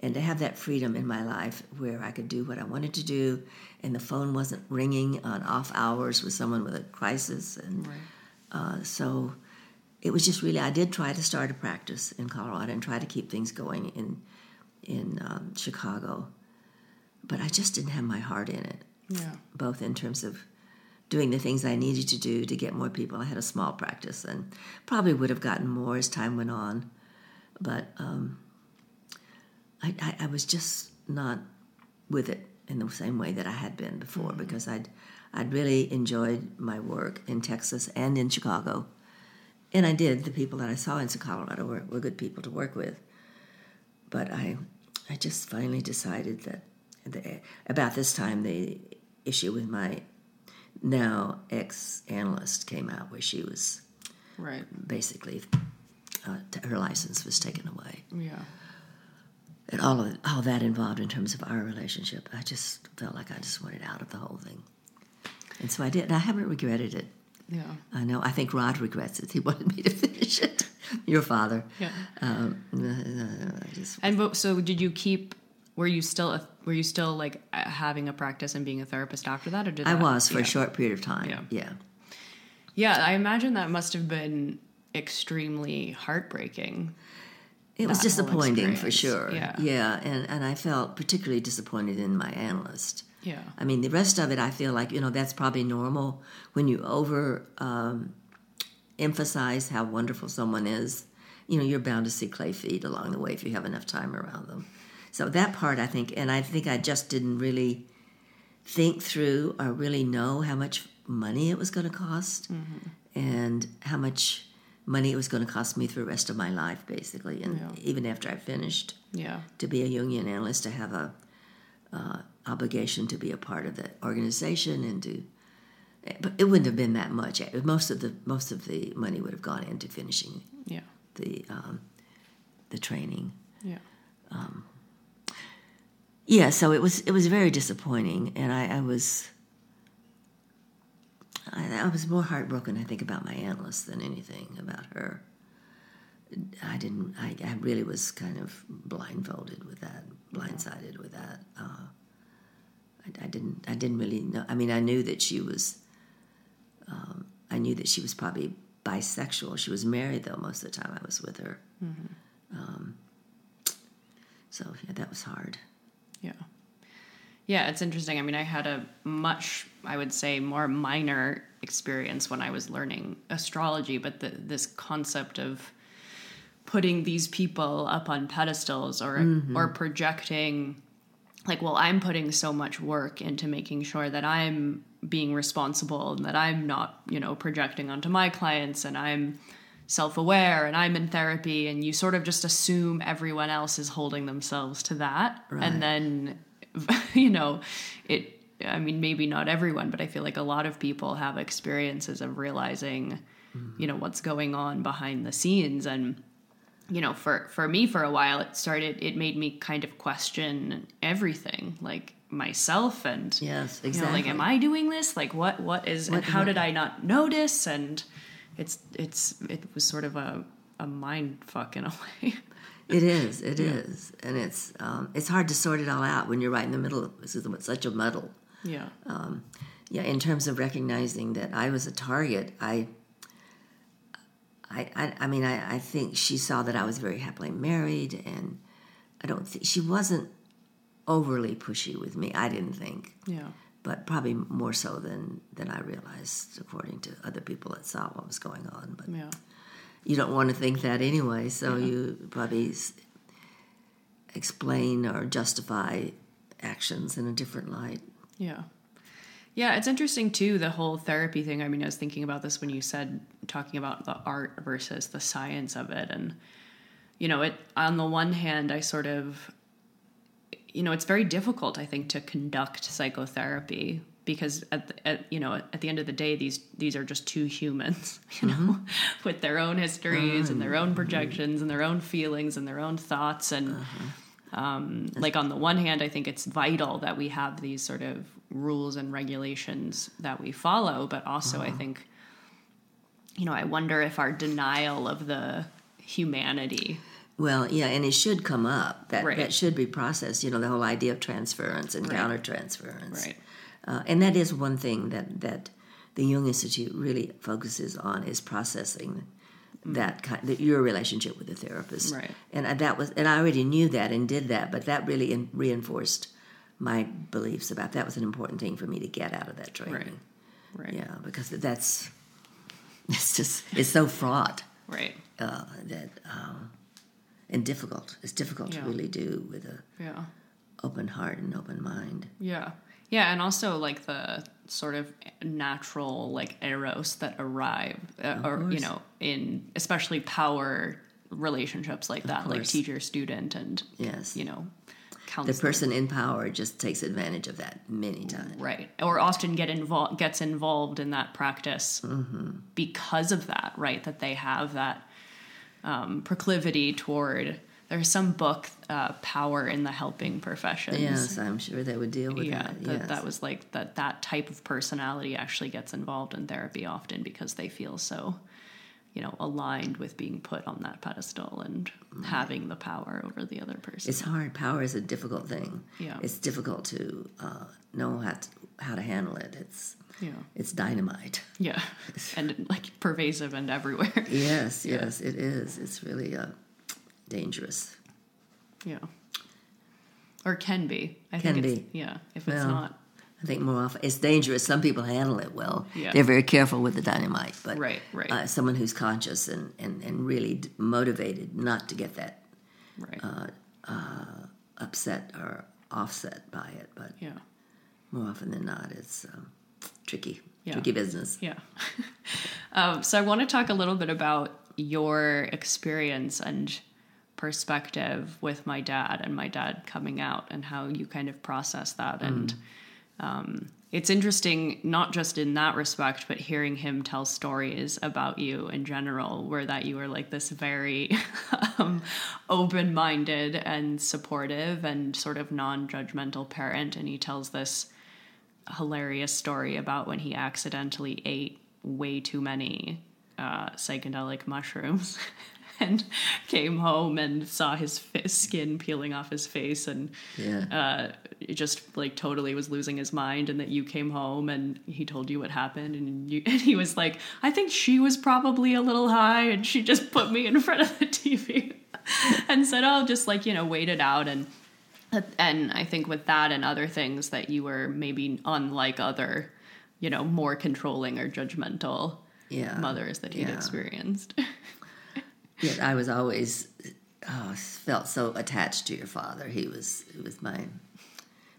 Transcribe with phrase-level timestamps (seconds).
[0.00, 2.94] and to have that freedom in my life where I could do what I wanted
[2.94, 3.42] to do,
[3.82, 7.88] and the phone wasn't ringing on off hours with someone with a crisis, and
[8.52, 9.34] uh, so
[10.00, 10.60] it was just really.
[10.60, 13.88] I did try to start a practice in Colorado and try to keep things going
[13.90, 14.22] in
[14.84, 16.28] in um, Chicago,
[17.24, 19.36] but I just didn't have my heart in it Yeah.
[19.54, 20.40] both in terms of
[21.10, 23.18] doing the things I needed to do to get more people.
[23.20, 24.52] I had a small practice and
[24.86, 26.90] probably would have gotten more as time went on,
[27.60, 28.38] but um,
[29.82, 31.38] I, I, I was just not
[32.10, 34.88] with it in the same way that I had been before because I'd
[35.32, 38.86] I'd really enjoyed my work in Texas and in Chicago,
[39.72, 40.24] and I did.
[40.24, 42.98] The people that I saw in Colorado were, were good people to work with,
[44.10, 44.56] but I
[45.10, 46.62] I just finally decided that
[47.08, 48.78] the, about this time the
[49.24, 50.00] issue with my
[50.82, 53.82] now ex analyst came out where she was
[54.36, 54.64] Right.
[54.86, 55.42] basically
[56.26, 58.38] uh, her license was taken away Yeah.
[59.68, 63.30] and all of all that involved in terms of our relationship i just felt like
[63.32, 64.62] i just wanted out of the whole thing
[65.60, 67.06] and so i did and i haven't regretted it
[67.48, 67.62] Yeah.
[67.92, 70.62] i know i think rod regrets it he wanted me to finish it
[71.06, 71.90] your father Yeah.
[72.22, 72.64] um,
[73.62, 75.34] I just And so did you keep?
[75.78, 79.28] Were you still a, were you still like having a practice and being a therapist
[79.28, 80.40] after that, or did i that- was for yeah.
[80.40, 81.42] a short period of time Yeah.
[81.50, 81.72] yeah
[82.74, 84.58] Yeah, I imagine that must have been
[84.92, 86.96] extremely heartbreaking.
[87.76, 89.30] It was disappointing for sure.
[89.32, 89.54] Yeah.
[89.60, 93.04] Yeah, and, and I felt particularly disappointed in my analyst.
[93.22, 93.42] Yeah.
[93.56, 96.22] I mean, the rest of it, I feel like, you know, that's probably normal
[96.54, 98.14] when you over um,
[98.98, 101.04] emphasize how wonderful someone is.
[101.46, 103.86] You know, you're bound to see clay feet along the way if you have enough
[103.86, 104.66] time around them.
[105.12, 107.86] So that part, I think, and I think I just didn't really
[108.64, 112.48] think through or really know how much money it was going to cost
[113.14, 114.46] and how much
[114.86, 117.42] money it was going to cost me for the rest of my life, basically.
[117.42, 117.70] And Yeah.
[117.90, 119.40] even after I finished, Yeah.
[119.58, 121.14] to be a Jungian analyst, to have a
[121.92, 125.24] uh, obligation to be a part of the organization and to.
[126.20, 127.40] But it wouldn't have been that much.
[127.64, 130.82] Most of the most of the money would have gone into finishing Yeah.
[131.14, 131.80] the um,
[132.70, 133.32] the training.
[133.62, 133.78] Yeah.
[136.28, 139.28] Yeah, so it was it was very disappointing, and I, I was
[141.50, 145.22] I, I was more heartbroken, I think, about my analyst than anything about her.
[146.62, 147.14] I didn't.
[147.18, 151.40] I, I really was kind of blindfolded with that, blindsided with that.
[151.58, 151.86] Uh,
[153.06, 153.64] I, I didn't.
[153.66, 154.44] I didn't really know.
[154.50, 155.78] I mean, I knew that she was.
[156.88, 158.52] Um, I knew that she was probably
[158.84, 159.56] bisexual.
[159.56, 161.58] She was married though most of the time I was with her.
[162.52, 162.98] Um,
[164.50, 165.56] so yeah, that was hard.
[166.20, 166.32] Yeah.
[167.46, 168.18] Yeah, it's interesting.
[168.18, 172.68] I mean, I had a much, I would say, more minor experience when I was
[172.68, 175.72] learning astrology, but the, this concept of
[176.68, 179.56] putting these people up on pedestals or mm-hmm.
[179.56, 180.76] or projecting
[181.46, 186.26] like well i'm putting so much work into making sure that i'm being responsible and
[186.26, 189.38] that i'm not you know projecting onto my clients and i'm
[189.88, 194.26] self-aware and i'm in therapy and you sort of just assume everyone else is holding
[194.26, 195.44] themselves to that.
[195.50, 195.64] Right.
[195.64, 196.38] and then
[197.14, 197.60] you know
[198.08, 201.38] it i mean maybe not everyone but i feel like a lot of people have
[201.38, 203.18] experiences of realizing
[203.78, 205.84] you know what's going on behind the scenes.
[205.86, 206.22] And
[206.90, 209.98] you know for for me for a while it started it made me kind of
[209.98, 215.16] question everything like myself and Yes, you know like am i doing this?
[215.16, 217.66] Like what what is and how what- did i not notice?
[217.66, 218.02] And
[218.58, 220.44] it's it's it was sort of a
[220.78, 222.34] a mind fuck in a way
[222.88, 223.42] It is.
[223.42, 226.64] It is, and it's um, it's hard to sort it all out when you're right
[226.64, 227.12] in the middle of
[227.62, 228.30] such a muddle.
[228.64, 228.88] yeah
[229.90, 232.88] Yeah, in terms of recognizing that I was a target, I,
[234.70, 238.22] I, I, I mean, I, I think she saw that I was very happily married,
[238.26, 238.58] and
[239.22, 240.28] I don't think she wasn't
[241.06, 242.32] overly pushy with me.
[242.34, 243.48] I didn't think, yeah
[243.88, 248.26] but probably more so than than I realized, according to other people that saw what
[248.26, 248.94] was going on.
[248.96, 249.30] But yeah
[250.04, 252.94] you don't want to think that anyway, so you probably s-
[254.34, 256.04] explain or justify
[256.62, 258.00] actions in a different light.
[258.38, 258.62] Yeah.
[259.54, 261.62] Yeah, it's interesting too, the whole therapy thing.
[261.62, 265.08] I mean, I was thinking about this when you said talking about the art versus
[265.08, 266.08] the science of it.
[266.10, 266.36] And,
[267.18, 269.50] you know, it, on the one hand, I sort of,
[270.72, 275.40] you know, it's very difficult, I think, to conduct psychotherapy because at, the, at you
[275.40, 278.54] know at the end of the day these these are just two humans you know
[278.54, 278.84] mm-hmm.
[279.24, 280.90] with their own histories and their mm-hmm.
[280.90, 283.52] own projections and their own feelings and their own thoughts.
[283.52, 284.60] And uh-huh.
[284.60, 288.02] um, like on the one hand i think it's vital that we have these sort
[288.02, 291.78] of rules and regulations that we follow but also i uh-huh.
[291.78, 292.06] think
[293.36, 295.64] you know i wonder if our denial of the
[296.02, 297.00] humanity
[297.38, 299.10] Well, yeah, and it should come up.
[299.10, 299.36] That Right.
[299.36, 300.42] that should be processed.
[300.44, 302.18] You know, the whole idea of transference and Right.
[302.18, 303.24] countertransference.
[303.26, 303.36] Right.
[303.86, 305.70] Uh, and that is one thing that that
[306.16, 309.26] the Jung Institute really focuses on is processing
[309.84, 312.12] that kind that your relationship with the therapist.
[312.12, 312.32] Right.
[312.52, 315.32] And I, that was and I already knew that and did that, but that really
[315.32, 316.28] in, reinforced
[316.80, 319.74] my beliefs about that was an important thing for me to get out of that
[319.74, 320.18] training.
[320.74, 322.10] right Yeah, because that's
[323.08, 326.70] it's just it's so fraught right uh, that um,
[327.50, 328.16] and difficult.
[328.22, 328.82] It's difficult Yeah.
[328.82, 330.24] to really do with a yeah
[330.84, 332.26] open heart and open mind.
[332.38, 332.70] Yeah.
[333.10, 335.10] Yeah, and also like the sort of
[335.42, 341.00] natural like eros that arrive uh, or you know in especially power
[341.30, 344.66] relationships like that like teacher student and Yes, you know
[345.44, 348.56] the person in power just takes advantage of that many times.
[348.60, 352.50] right or often get involved gets involved in that practice Mm-hmm.
[352.74, 355.07] because of that right that they have that
[355.84, 361.82] um, proclivity toward there's some book uh, power in the helping professions Yes, I'm sure
[361.82, 362.82] they would deal with yeah that.
[362.84, 363.08] that, Yes.
[363.08, 367.54] that was like that that type of personality actually gets involved in therapy often because
[367.54, 368.34] they feel so
[369.14, 371.90] you know aligned with being put on that pedestal and
[372.24, 374.52] having the power over the other person it's hard.
[374.54, 375.82] Power is a difficult thing.
[375.98, 376.18] Yeah.
[376.22, 377.64] it's difficult to uh,
[377.94, 378.48] know how to
[378.80, 379.56] how to handle it.
[379.58, 381.42] It's yeah it's dynamite.
[381.58, 381.80] yeah
[382.36, 385.78] and like pervasive and everywhere Yes, yes, it is.
[385.78, 386.46] It's really uh,
[387.28, 387.96] dangerous.
[388.84, 388.98] yeah
[390.44, 391.86] or can be i Can think it's, be.
[391.98, 392.98] yeah if it's Well, not
[393.42, 394.64] I think more often it's dangerous.
[394.66, 395.86] Some people handle it well.
[395.94, 396.10] Yeah.
[396.12, 398.28] They're very careful with the dynamite, but Right, right.
[398.32, 402.42] Uh, someone who's conscious and, and, and really d- motivated not to get that
[402.98, 403.20] right
[403.86, 404.46] uh,
[404.78, 407.38] upset or offset by it, but yeah
[408.10, 409.52] more often than not, it's um,
[410.08, 410.72] tricky, Yeah.
[410.72, 411.38] tricky business.
[411.40, 411.54] Yeah.
[412.72, 416.80] um, so I want to talk a little bit about your experience and
[417.36, 421.92] perspective with my dad and my dad coming out and how you kind of process
[421.92, 422.20] that.
[422.22, 422.54] And
[423.20, 428.68] um, it's interesting, not just in that respect, but hearing him tell stories about you
[428.68, 431.10] in general, where that you were like this very
[431.78, 432.02] um,
[432.50, 436.96] open minded and supportive and sort of non judgmental parent.
[436.96, 437.86] And he tells this
[438.76, 443.02] hilarious story about when he accidentally ate way too many
[443.38, 445.16] uh, psychedelic mushrooms
[445.80, 446.04] and
[446.48, 450.64] came home and saw his fa- skin peeling off his face and Yeah.
[450.72, 455.04] uh, just like totally was losing his mind and that you came home and he
[455.04, 458.74] told you what happened and you and he was like I think she was probably
[458.74, 461.74] a little high and she just put me in front of the TV
[462.48, 464.48] and said oh just like you know wait it out and
[465.38, 469.50] And I think with that and other things that you were maybe unlike other,
[470.00, 472.18] you know, more controlling or judgmental
[472.50, 472.78] Yeah.
[472.78, 473.54] mothers that he'd Yeah.
[473.54, 474.34] experienced.
[475.60, 476.68] Yet I was always
[477.28, 479.48] oh, felt so attached to your father.
[479.48, 480.66] He was he was my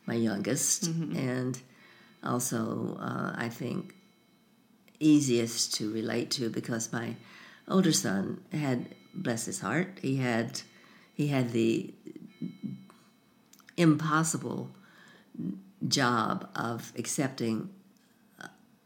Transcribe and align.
my 0.05 0.15
youngest, 0.15 0.85
and 0.87 1.59
also 2.23 2.97
uh, 2.99 3.33
I 3.35 3.49
think 3.49 3.93
easiest 4.99 5.73
to 5.75 5.91
relate 5.91 6.29
to 6.31 6.49
because 6.49 6.91
my 6.91 7.15
older 7.67 7.91
son 7.91 8.41
had 8.51 8.95
bless 9.13 9.45
his 9.45 9.59
heart 9.61 9.97
he 10.01 10.17
had 10.17 10.61
he 11.13 11.27
had 11.27 11.51
the 11.51 11.93
impossible 13.79 14.69
job 15.87 16.49
of 16.55 16.91
accepting 16.97 17.69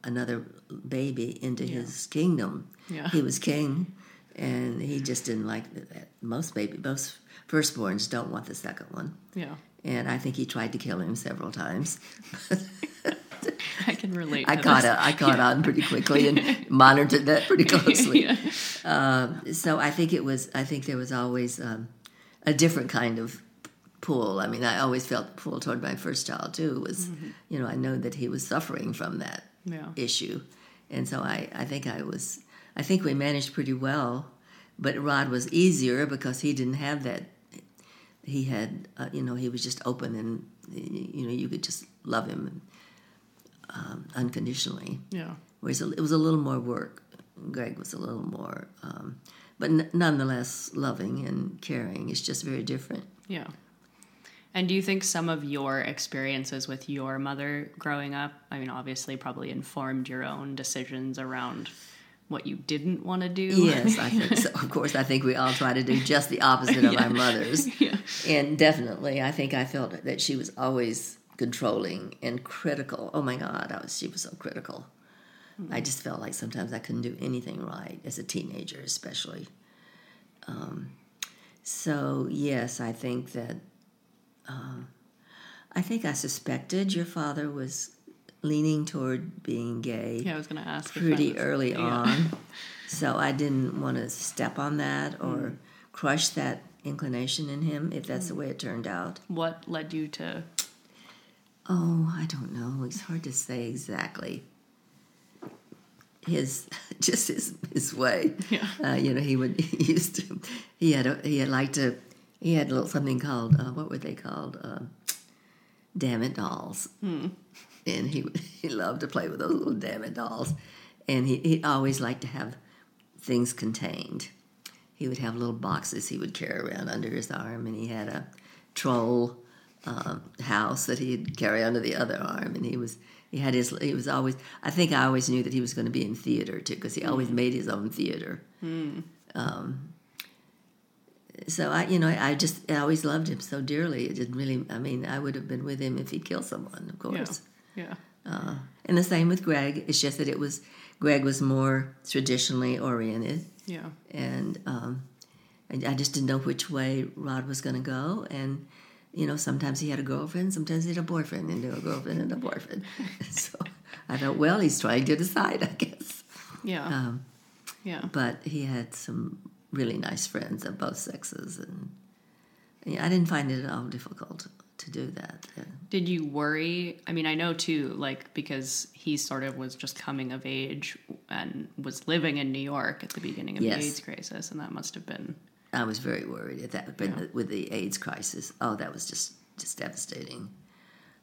another 0.04 0.46
baby 0.88 1.44
into 1.44 1.64
his 1.64 2.08
kingdom. 2.08 2.70
Yeah. 2.90 3.10
He 3.10 3.22
was 3.22 3.40
king, 3.40 3.94
and 4.36 4.82
he 4.82 5.00
just 5.00 5.26
didn't 5.26 5.48
like 5.48 5.74
that. 5.74 6.10
Most 6.22 6.54
baby, 6.54 6.78
most 6.78 7.18
firstborns 7.48 8.10
don't 8.10 8.30
want 8.30 8.46
the 8.46 8.56
second 8.56 8.88
one, 8.92 9.18
yeah. 9.34 9.56
and 9.84 10.10
I 10.10 10.18
think 10.18 10.36
he 10.36 10.46
tried 10.46 10.72
to 10.74 10.78
kill 10.78 11.00
him 11.00 11.16
several 11.16 11.52
times. 11.52 12.00
I 13.88 13.96
can 13.96 14.14
relate. 14.14 14.46
I 14.48 14.56
caught 14.56 14.86
a, 14.86 15.02
I 15.02 15.12
caught 15.12 15.40
on 15.40 15.64
pretty 15.64 15.82
quickly 15.82 16.28
and 16.28 16.66
monitored 16.70 17.26
that 17.26 17.44
pretty 17.48 17.66
closely. 17.66 18.24
Yeah. 18.24 18.38
Um, 18.86 19.54
so 19.54 19.80
I 19.80 19.90
think 19.92 20.14
it 20.14 20.24
was. 20.24 20.50
I 20.56 20.64
think 20.64 20.86
there 20.86 20.98
was 20.98 21.12
always 21.12 21.60
um, 21.60 21.90
a 22.46 22.54
different 22.54 22.90
kind 22.90 23.20
of 23.20 23.42
pull. 24.08 24.40
I 24.40 24.48
mean, 24.48 24.64
I 24.64 24.80
always 24.84 25.06
felt 25.12 25.36
pull 25.44 25.60
toward 25.60 25.82
my 25.82 25.96
first 25.96 26.28
child 26.28 26.54
too. 26.54 26.72
Was 26.88 27.10
you 27.52 27.58
know 27.60 27.68
I 27.74 27.76
know 27.76 27.96
that 28.06 28.16
he 28.22 28.28
was 28.36 28.46
suffering 28.54 28.94
from 28.94 29.20
that 29.26 29.42
Yeah. 29.66 29.90
issue, 29.96 30.38
and 30.96 31.08
so 31.12 31.18
I 31.36 31.38
I 31.64 31.66
think 31.72 31.84
I 31.88 32.02
was 32.12 32.24
I 32.80 32.84
think 32.88 33.04
we 33.04 33.14
managed 33.28 33.54
pretty 33.58 33.74
well, 33.74 34.14
but 34.78 34.94
Rod 35.10 35.30
was 35.30 35.48
easier 35.52 36.06
because 36.06 36.42
he 36.46 36.52
didn't 36.54 36.80
have 36.88 37.00
that. 37.10 37.24
He 38.36 38.42
had 38.56 38.70
uh, 39.02 39.10
you 39.18 39.24
know 39.24 39.36
he 39.36 39.50
was 39.50 39.64
just 39.64 39.80
open 39.86 40.16
and 40.22 40.32
you 41.16 41.24
know 41.26 41.34
you 41.42 41.48
could 41.50 41.64
just 41.70 41.86
love 42.06 42.28
him 42.34 42.62
um, 43.70 44.06
unconditionally 44.16 45.00
Yeah. 45.12 45.36
whereas 45.62 45.82
it 45.82 46.00
was 46.00 46.12
a 46.12 46.18
little 46.18 46.40
more 46.50 46.60
work. 46.60 47.02
Greg 47.52 47.78
was 47.80 47.94
a 47.94 47.98
little 47.98 48.22
more, 48.40 48.68
um, 48.84 49.20
but 49.60 49.70
n- 49.70 49.90
nonetheless 49.94 50.72
loving 50.74 51.28
and 51.28 51.60
caring. 51.62 52.10
It's 52.10 52.22
just 52.22 52.44
very 52.46 52.64
different. 52.64 53.04
Yeah. 53.28 53.48
And 54.54 54.68
do 54.68 54.76
you 54.76 54.82
think 54.82 55.04
some 55.04 55.30
of 55.30 55.44
your 55.44 55.80
experiences 55.82 56.68
with 56.68 56.88
your 56.88 57.18
mother 57.18 57.72
growing 57.80 58.14
up, 58.14 58.34
I 58.52 58.60
mean, 58.60 58.70
obviously, 58.70 59.18
probably 59.18 59.50
informed 59.50 60.08
your 60.08 60.24
own 60.24 60.56
decisions 60.56 61.18
around 61.18 61.70
what 62.28 62.46
you 62.46 62.56
didn't 62.56 63.04
want 63.04 63.24
to 63.24 63.30
do? 63.30 63.44
Yes, 63.46 63.98
I 63.98 64.10
think 64.10 64.38
so. 64.38 64.50
Of 64.54 64.70
course, 64.70 64.96
I 64.96 65.04
think 65.04 65.24
we 65.24 65.36
all 65.36 65.52
try 65.54 65.74
to 65.74 65.84
do 65.84 66.00
just 66.00 66.30
the 66.30 66.42
opposite 66.42 66.84
of 66.86 66.96
our 66.98 67.10
mothers. 67.24 67.68
Yeah. 67.82 67.98
And 68.28 68.58
definitely, 68.58 69.22
I 69.22 69.32
think 69.32 69.54
I 69.54 69.66
felt 69.66 70.04
that 70.04 70.22
she 70.22 70.36
was 70.36 70.52
always 70.58 71.18
controlling 71.38 72.16
and 72.22 72.44
critical. 72.44 73.10
Oh 73.14 73.22
my 73.22 73.36
God, 73.36 73.72
I 73.72 73.82
was, 73.82 73.98
she 73.98 74.08
was 74.08 74.22
so 74.22 74.32
critical. 74.38 74.86
I 75.72 75.82
just 75.82 76.02
felt 76.02 76.20
like 76.20 76.34
sometimes 76.34 76.74
I 76.74 76.80
couldn't 76.80 77.04
do 77.04 77.16
anything 77.20 77.64
right 77.64 78.00
as 78.04 78.18
a 78.18 78.24
teenager, 78.24 78.80
especially. 78.80 79.48
Um, 80.48 80.92
so 81.64 82.28
yes, 82.30 82.80
I 82.80 82.92
think 82.92 83.34
that 83.34 83.58
um, 84.48 84.88
I 85.72 85.82
think 85.82 86.06
I 86.06 86.14
suspected 86.14 86.94
your 86.94 87.06
father 87.06 87.50
was 87.50 87.92
leaning 88.42 88.86
toward 88.86 89.42
being 89.44 89.82
gay 89.82 90.22
Yeah, 90.26 90.34
I 90.34 90.38
was 90.38 90.48
going 90.48 90.62
to 90.62 90.68
ask. 90.68 90.94
pretty 90.94 91.38
early 91.38 91.72
yeah. 91.72 91.78
on. 91.80 92.30
So 92.88 93.16
I 93.18 93.32
didn't 93.32 93.82
want 93.82 93.98
to 93.98 94.08
step 94.08 94.60
on 94.60 94.78
that 94.78 95.20
or 95.20 95.54
crush 95.94 96.28
that 96.30 96.62
inclination 96.84 97.50
in 97.50 97.64
him 97.64 97.92
if 97.92 98.06
that's 98.06 98.28
the 98.28 98.36
way 98.36 98.50
it 98.50 98.60
turned 98.60 98.86
out. 98.86 99.20
What 99.28 99.68
led 99.68 99.94
you 99.94 100.08
to? 100.10 100.44
Oh, 101.68 102.14
I 102.16 102.26
don't 102.28 102.52
know. 102.54 102.84
It's 102.84 103.02
hard 103.02 103.24
to 103.24 103.34
say 103.34 103.68
exactly. 103.68 104.44
His 106.28 106.68
just 107.00 107.30
his 107.30 107.56
his 107.74 107.94
way. 107.96 108.34
Yeah. 108.50 108.68
Uh, 108.84 108.94
you 108.96 109.14
know, 109.16 109.22
he 109.22 109.36
would 109.38 109.60
he 109.60 109.92
used 109.94 110.16
to 110.18 110.40
he 110.78 110.92
had 110.92 111.08
a, 111.08 111.16
he 111.24 111.40
had 111.40 111.50
liked 111.50 111.74
to 111.76 111.96
he 112.44 112.56
had 112.56 112.70
a 112.70 112.74
little 112.74 112.90
something 112.90 113.20
called 113.20 113.60
uh, 113.60 113.72
what 113.72 113.90
were 113.90 113.98
they 113.98 114.16
called? 114.16 114.60
Uh, 114.62 114.80
damn 115.98 116.22
it 116.22 116.36
dolls. 116.36 116.90
And 117.88 118.10
he 118.10 118.26
he 118.62 118.70
loved 118.70 119.00
to 119.00 119.08
play 119.08 119.30
with 119.30 119.40
those 119.40 119.54
little 119.54 119.74
damn 119.74 120.04
it 120.04 120.14
dolls, 120.14 120.54
and 121.08 121.26
he 121.26 121.38
he 121.38 121.64
always 121.64 122.02
liked 122.02 122.22
to 122.22 122.28
have 122.28 122.58
things 123.20 123.54
contained. 123.54 124.28
He 124.94 125.08
would 125.08 125.20
have 125.20 125.36
little 125.36 125.54
boxes 125.54 126.10
he 126.10 126.18
would 126.18 126.34
carry 126.34 126.60
around 126.60 126.90
under 126.90 127.10
his 127.10 127.32
arm, 127.32 127.66
and 127.66 127.76
he 127.76 127.88
had 127.88 128.10
a 128.10 128.28
troll 128.76 129.38
um, 129.86 130.24
house 130.42 130.86
that 130.86 131.00
he'd 131.00 131.38
carry 131.38 131.64
under 131.64 131.80
the 131.80 131.96
other 131.96 132.18
arm, 132.22 132.56
and 132.56 132.66
he 132.66 132.76
was 132.76 132.98
he 133.32 133.38
had 133.38 133.54
his 133.54 133.70
he 133.82 133.94
was 133.94 134.08
always 134.10 134.36
I 134.62 134.70
think 134.70 134.92
I 134.92 135.06
always 135.06 135.30
knew 135.30 135.44
that 135.44 135.54
he 135.54 135.62
was 135.62 135.74
going 135.74 135.86
to 135.86 135.92
be 135.92 136.06
in 136.06 136.16
theater 136.16 136.60
too 136.60 136.76
because 136.76 136.96
he 136.96 137.06
always 137.06 137.30
made 137.30 137.54
his 137.54 137.70
own 137.70 137.90
theater. 137.90 138.44
Um, 139.36 139.93
so 141.48 141.70
I 141.72 141.86
you 141.88 142.00
know 142.00 142.08
I 142.08 142.36
just 142.36 142.70
I 142.72 142.78
always 142.78 143.04
loved 143.06 143.28
him 143.28 143.40
so 143.40 143.62
dearly. 143.62 144.06
It 144.06 144.16
didn't 144.16 144.36
really 144.36 144.66
I 144.70 144.78
mean 144.80 145.06
I 145.06 145.20
would 145.20 145.36
have 145.36 145.48
been 145.48 145.64
with 145.64 145.80
him 145.80 145.98
if 145.98 146.12
he'd 146.12 146.26
killed 146.26 146.46
someone, 146.46 146.90
of 146.90 147.14
Yeah. 147.14 147.18
course. 147.26 147.42
Yeah. 147.76 147.94
Uh, 148.26 148.56
and 148.86 148.98
the 148.98 149.04
same 149.04 149.28
with 149.28 149.44
Greg. 149.44 149.84
It's 149.88 150.00
just 150.00 150.18
that 150.20 150.28
it 150.28 150.40
was 150.40 150.62
Greg 151.00 151.24
was 151.26 151.42
more 151.42 151.96
traditionally 152.10 152.80
oriented 152.80 153.46
Yeah. 153.66 153.90
and 154.12 154.60
um, 154.66 155.04
I, 155.72 155.92
I 155.92 155.94
just 155.94 156.14
didn't 156.14 156.28
know 156.28 156.38
which 156.40 156.70
way 156.70 157.06
Rod 157.16 157.48
was 157.48 157.62
going 157.62 157.76
to 157.76 157.82
go. 157.82 158.26
And 158.30 158.68
you 159.14 159.28
know, 159.28 159.36
sometimes 159.36 159.80
he 159.80 159.90
had 159.90 160.00
a 160.00 160.04
girlfriend, 160.04 160.54
sometimes 160.54 160.86
he 160.86 160.90
had 160.90 160.98
a 160.98 161.04
boyfriend, 161.04 161.50
and 161.50 161.64
a 161.66 161.80
girlfriend 161.82 162.20
and 162.22 162.32
a 162.32 162.36
boyfriend. 162.36 162.84
so 163.30 163.60
I 164.10 164.18
thought, 164.18 164.38
well, 164.38 164.60
he's 164.60 164.80
trying 164.80 165.06
to 165.06 165.16
decide, 165.16 165.62
I 165.64 165.68
guess. 165.78 166.24
Yeah. 166.64 166.86
Um, 166.86 167.26
yeah. 167.84 168.02
but 168.12 168.38
he 168.44 168.64
had 168.66 168.94
some 168.96 169.38
really 169.74 169.98
nice 169.98 170.26
friends 170.28 170.64
of 170.66 170.78
both 170.78 170.98
sexes, 170.98 171.58
and 171.60 171.90
yeah, 172.86 173.06
I 173.06 173.10
didn't 173.10 173.28
find 173.28 173.52
it 173.52 173.66
at 173.66 173.72
all 173.72 173.84
difficult 173.86 174.48
to 174.78 174.92
do 174.92 175.08
that. 175.12 175.46
Uh, 175.58 175.64
Did 175.90 176.08
you 176.08 176.26
worry? 176.26 177.00
I 177.08 177.12
mean, 177.12 177.26
I 177.26 177.36
know 177.36 177.54
too, 177.54 177.90
like, 177.90 178.34
because 178.34 178.88
he 178.94 179.18
sort 179.18 179.44
of 179.44 179.58
was 179.58 179.76
just 179.76 179.98
coming 179.98 180.32
of 180.32 180.46
age 180.46 180.98
and 181.30 181.68
was 181.82 182.08
living 182.08 182.38
in 182.38 182.52
New 182.52 182.60
York 182.60 183.04
at 183.04 183.10
the 183.12 183.22
beginning 183.22 183.58
of 183.58 183.64
Yes. 183.64 183.80
the 183.80 183.86
AIDS 183.88 184.00
crisis, 184.00 184.52
and 184.52 184.60
that 184.60 184.72
must 184.72 184.94
have 184.96 185.06
been. 185.06 185.36
I 185.74 185.84
was 185.86 186.00
very 186.00 186.26
worried 186.26 186.62
at 186.64 186.72
that, 186.72 186.98
but 186.98 187.10
Yeah. 187.10 187.26
with 187.34 187.50
the 187.50 187.72
AIDS 187.72 187.98
crisis, 187.98 188.54
oh, 188.62 188.76
that 188.78 188.94
was 188.94 189.06
just 189.06 189.34
just 189.58 189.78
devastating. 189.78 190.50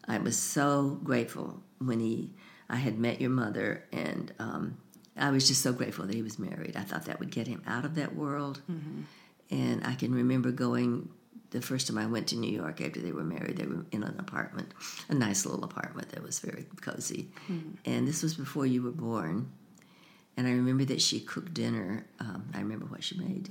I 0.07 0.19
was 0.19 0.39
so 0.39 1.01
grateful 1.03 1.63
when 1.79 1.99
he, 1.99 2.31
I 2.69 2.77
had 2.77 2.97
met 2.99 3.21
your 3.21 3.31
mother, 3.31 3.85
and 3.93 4.33
um, 4.39 4.79
I 5.21 5.31
was 5.31 5.47
just 5.47 5.63
so 5.63 5.73
grateful 5.73 6.07
that 6.07 6.15
he 6.15 6.23
was 6.23 6.39
married. 6.39 6.77
I 6.77 6.81
thought 6.81 7.05
that 7.05 7.21
would 7.21 7.31
get 7.31 7.47
him 7.47 7.63
out 7.67 7.85
of 7.85 7.95
that 7.97 8.17
world, 8.17 8.63
mm-hmm. 8.71 9.03
and 9.51 9.87
I 9.87 9.95
can 9.95 10.15
remember 10.15 10.51
going 10.51 11.11
the 11.51 11.61
first 11.61 11.89
time 11.89 11.99
I 11.99 12.07
went 12.07 12.29
to 12.29 12.37
New 12.37 12.51
York 12.51 12.81
after 12.81 13.01
they 13.01 13.13
were 13.13 13.25
married. 13.25 13.57
They 13.57 13.67
were 13.67 13.85
in 13.93 14.03
an 14.03 14.19
apartment, 14.19 14.73
a 15.09 15.15
nice 15.15 15.45
little 15.45 15.65
apartment 15.65 16.11
that 16.11 16.23
was 16.23 16.39
very 16.41 16.67
cozy, 16.81 17.29
mm-hmm. 17.49 17.73
and 17.85 18.09
this 18.09 18.23
was 18.23 18.35
before 18.35 18.67
you 18.67 18.83
were 18.83 18.91
born. 18.91 19.51
And 20.37 20.47
I 20.47 20.53
remember 20.53 20.85
that 20.87 21.03
she 21.03 21.21
cooked 21.21 21.53
dinner. 21.53 22.07
Um, 22.19 22.49
I 22.55 22.61
remember 22.61 22.87
what 22.87 23.05
she 23.05 23.19
made 23.19 23.51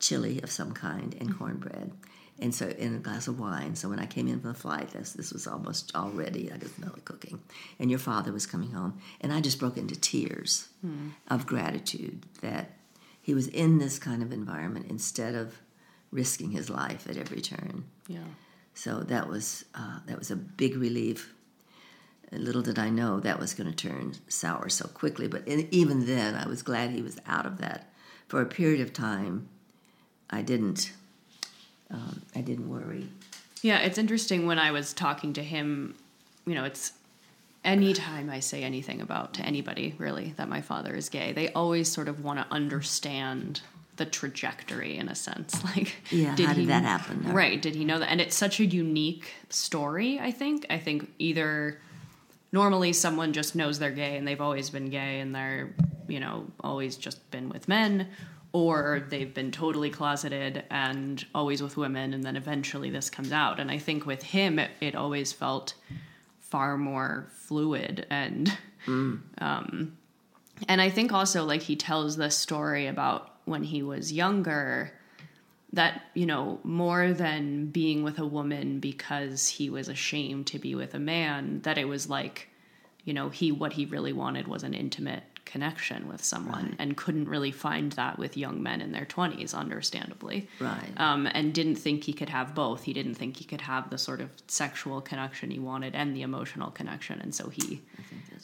chili 0.00 0.40
of 0.42 0.50
some 0.50 0.72
kind 0.72 1.14
and 1.20 1.30
mm-hmm. 1.30 1.38
cornbread. 1.38 1.92
And 2.40 2.52
so, 2.52 2.66
in 2.66 2.96
a 2.96 2.98
glass 2.98 3.28
of 3.28 3.38
wine. 3.38 3.76
So 3.76 3.88
when 3.88 4.00
I 4.00 4.06
came 4.06 4.26
in 4.26 4.40
from 4.40 4.52
the 4.52 4.58
flight, 4.58 4.90
this 4.90 5.12
this 5.12 5.32
was 5.32 5.46
almost 5.46 5.92
all 5.94 6.10
ready. 6.10 6.50
I 6.52 6.58
could 6.58 6.74
smell 6.74 6.92
it 6.96 7.04
cooking, 7.04 7.40
and 7.78 7.90
your 7.90 8.00
father 8.00 8.32
was 8.32 8.44
coming 8.44 8.72
home, 8.72 8.98
and 9.20 9.32
I 9.32 9.40
just 9.40 9.60
broke 9.60 9.76
into 9.76 9.98
tears 9.98 10.68
of 11.28 11.46
gratitude 11.46 12.26
that 12.40 12.72
he 13.22 13.34
was 13.34 13.46
in 13.48 13.78
this 13.78 13.98
kind 13.98 14.22
of 14.22 14.32
environment 14.32 14.86
instead 14.90 15.34
of 15.34 15.60
risking 16.10 16.50
his 16.50 16.68
life 16.68 17.08
at 17.08 17.16
every 17.16 17.40
turn. 17.40 17.84
Yeah. 18.08 18.18
So 18.74 19.00
that 19.00 19.28
was 19.28 19.64
uh, 19.74 20.00
that 20.06 20.18
was 20.18 20.30
a 20.30 20.36
big 20.36 20.76
relief. 20.76 21.34
Little 22.32 22.62
did 22.62 22.78
I 22.78 22.90
know 22.90 23.20
that 23.20 23.38
was 23.38 23.54
going 23.54 23.72
to 23.72 23.88
turn 23.88 24.14
sour 24.26 24.68
so 24.68 24.88
quickly. 24.88 25.28
But 25.28 25.46
in, 25.46 25.68
even 25.70 26.06
then, 26.06 26.34
I 26.34 26.48
was 26.48 26.62
glad 26.62 26.90
he 26.90 27.02
was 27.02 27.18
out 27.26 27.46
of 27.46 27.58
that 27.58 27.92
for 28.26 28.40
a 28.40 28.46
period 28.46 28.80
of 28.80 28.92
time. 28.92 29.48
I 30.30 30.42
didn't. 30.42 30.92
Um, 31.90 32.22
I 32.34 32.40
didn't 32.40 32.68
worry. 32.68 33.08
Yeah, 33.62 33.78
it's 33.78 33.98
interesting 33.98 34.46
when 34.46 34.58
I 34.58 34.70
was 34.72 34.92
talking 34.92 35.32
to 35.34 35.42
him, 35.42 35.94
you 36.46 36.54
know, 36.54 36.64
it's 36.64 36.92
anytime 37.64 38.28
I 38.28 38.40
say 38.40 38.62
anything 38.62 39.00
about 39.00 39.34
to 39.34 39.42
anybody 39.42 39.94
really 39.98 40.34
that 40.36 40.48
my 40.48 40.60
father 40.60 40.94
is 40.94 41.08
gay, 41.08 41.32
they 41.32 41.50
always 41.52 41.90
sort 41.90 42.08
of 42.08 42.22
want 42.22 42.38
to 42.40 42.46
understand 42.54 43.62
the 43.96 44.04
trajectory 44.04 44.96
in 44.98 45.08
a 45.08 45.14
sense. 45.14 45.62
Like, 45.76 45.96
Yeah, 46.10 46.30
how 46.30 46.34
did 46.36 46.56
he- 46.56 46.66
that 46.66 46.82
happen? 46.82 47.32
Right? 47.32 47.60
Did 47.60 47.74
he 47.74 47.84
know 47.84 47.98
that? 48.00 48.10
And 48.10 48.20
it's 48.20 48.34
such 48.36 48.60
a 48.60 48.66
unique 48.66 49.32
story. 49.50 50.18
I 50.20 50.30
think. 50.30 50.66
I 50.68 50.78
think 50.78 51.10
either 51.18 51.80
normally 52.52 52.92
someone 52.92 53.32
just 53.32 53.54
knows 53.56 53.78
they're 53.78 53.90
gay 53.90 54.16
and 54.16 54.26
they've 54.28 54.40
always 54.40 54.70
been 54.70 54.90
gay 54.90 55.20
and 55.20 55.34
they're 55.34 55.74
you 56.06 56.20
know 56.20 56.46
always 56.62 56.96
just 56.96 57.28
been 57.30 57.48
with 57.48 57.66
men 57.66 58.08
or 58.54 59.04
they've 59.10 59.34
been 59.34 59.50
totally 59.50 59.90
closeted 59.90 60.62
and 60.70 61.26
always 61.34 61.60
with 61.60 61.76
women 61.76 62.14
and 62.14 62.22
then 62.22 62.36
eventually 62.36 62.88
this 62.88 63.10
comes 63.10 63.32
out. 63.32 63.60
And 63.60 63.70
i 63.70 63.76
think 63.78 64.06
with 64.06 64.22
him 64.22 64.58
it, 64.58 64.70
it 64.80 64.94
always 64.94 65.32
felt 65.32 65.74
far 66.38 66.78
more 66.78 67.26
fluid 67.32 68.06
and 68.10 68.56
um 68.86 69.96
and 70.68 70.80
i 70.80 70.88
think 70.88 71.12
also 71.12 71.44
like 71.44 71.62
he 71.62 71.74
tells 71.74 72.16
this 72.16 72.36
story 72.36 72.86
about 72.86 73.32
when 73.44 73.64
he 73.64 73.82
was 73.82 74.12
younger 74.12 74.92
that 75.72 76.02
you 76.14 76.26
know 76.26 76.60
more 76.62 77.12
than 77.12 77.66
being 77.66 78.04
with 78.04 78.20
a 78.20 78.26
woman 78.26 78.78
because 78.78 79.48
he 79.48 79.68
was 79.68 79.88
ashamed 79.88 80.46
to 80.46 80.58
be 80.58 80.74
with 80.76 80.94
a 80.94 80.98
man 80.98 81.60
that 81.62 81.76
it 81.76 81.88
was 81.88 82.08
like 82.08 82.48
you 83.04 83.12
know 83.12 83.30
he 83.30 83.50
what 83.50 83.72
he 83.72 83.84
really 83.86 84.12
wanted 84.12 84.46
was 84.46 84.62
an 84.62 84.74
intimate 84.74 85.24
connection 85.44 86.08
with 86.08 86.24
someone 86.24 86.74
and 86.78 86.96
couldn't 86.96 87.28
really 87.28 87.50
find 87.52 87.92
that 87.92 88.18
with 88.18 88.36
young 88.36 88.62
men 88.62 88.80
in 88.80 88.92
their 88.92 89.04
20s 89.04 89.54
understandably 89.54 90.48
Right. 90.58 90.92
um, 90.96 91.26
and 91.26 91.52
didn't 91.52 91.76
think 91.76 92.04
he 92.04 92.12
could 92.12 92.30
have 92.30 92.54
both 92.54 92.84
he 92.84 92.92
didn't 92.92 93.14
think 93.14 93.36
he 93.36 93.44
could 93.44 93.60
have 93.60 93.90
the 93.90 93.98
sort 93.98 94.20
of 94.20 94.30
sexual 94.48 95.00
connection 95.00 95.50
he 95.50 95.58
wanted 95.58 95.94
and 95.94 96.16
the 96.16 96.22
emotional 96.22 96.70
connection 96.70 97.20
and 97.20 97.34
so 97.34 97.50
he 97.50 97.82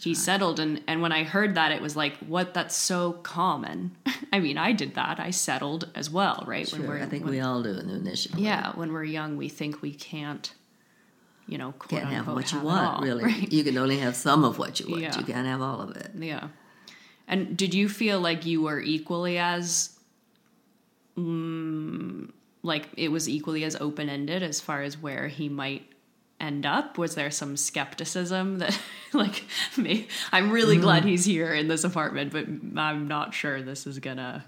he 0.01 0.15
settled 0.15 0.61
and 0.61 0.83
and 0.87 1.01
when 1.03 1.13
i 1.13 1.25
heard 1.25 1.55
that 1.55 1.73
it 1.73 1.81
was 1.83 1.97
like 1.97 2.17
what 2.19 2.53
that's 2.55 2.77
so 2.77 3.13
common 3.13 3.97
i 4.33 4.39
mean 4.39 4.59
i 4.59 4.71
did 4.73 4.95
that 4.95 5.19
i 5.19 5.31
settled 5.31 5.89
as 5.95 6.11
well 6.11 6.45
right 6.47 6.71
when 6.73 6.83
Sure, 6.83 6.91
we're 6.91 7.03
I 7.03 7.07
think 7.07 7.25
when- 7.25 7.33
we 7.33 7.41
all 7.41 7.63
do 7.63 7.71
in 7.71 7.89
the 7.89 7.95
initial. 7.95 8.39
yeah, 8.39 8.73
when 8.75 8.93
we're 8.93 9.05
young, 9.05 9.37
we 9.37 9.49
think 9.49 9.81
we 9.83 9.93
can't, 9.95 10.53
you 11.49 11.59
know, 11.59 11.73
Can't 11.89 12.05
have 12.05 12.29
unquote, 12.29 12.37
what 12.37 12.53
you 12.53 12.59
have 12.59 12.67
want, 12.67 12.97
all, 12.99 13.03
really. 13.03 13.25
right? 13.33 13.53
You 13.53 13.65
can 13.65 13.77
only 13.79 13.99
have 13.99 14.15
some 14.15 14.45
of 14.45 14.59
what 14.59 14.79
you 14.81 14.89
want. 14.91 15.03
Yeah. 15.03 15.19
You 15.19 15.25
can't 15.25 15.47
have 15.47 15.61
all 15.63 15.81
of 15.81 15.97
it. 15.97 16.11
Yeah. 16.19 16.49
And 17.31 17.57
did 17.57 17.73
you 17.75 17.89
feel 17.89 18.21
like 18.21 18.45
you 18.45 18.61
were 18.61 18.81
equally 18.81 19.39
as, 19.39 19.97
mm, 21.17 22.29
like 22.63 22.89
it 22.97 23.09
was 23.13 23.29
equally 23.29 23.63
as 23.65 23.77
open 23.77 24.09
ended 24.09 24.43
as 24.43 24.61
far 24.61 24.83
as 24.83 24.99
where 24.99 25.29
he 25.29 25.49
might 25.49 25.87
end 26.41 26.67
up? 26.67 26.99
Was 26.99 27.15
there 27.15 27.31
some 27.31 27.57
skepticism 27.57 28.59
that, 28.63 28.77
like, 29.13 29.45
me? 29.77 30.09
I'm 30.33 30.51
really 30.51 30.77
Mm. 30.79 30.83
glad 30.83 31.05
he's 31.05 31.25
here 31.25 31.55
in 31.55 31.69
this 31.69 31.85
apartment, 31.85 32.33
but 32.33 32.47
I'm 32.81 33.07
not 33.07 33.33
sure 33.33 33.63
this 33.63 33.87
is 33.87 34.01
gonna. 34.01 34.45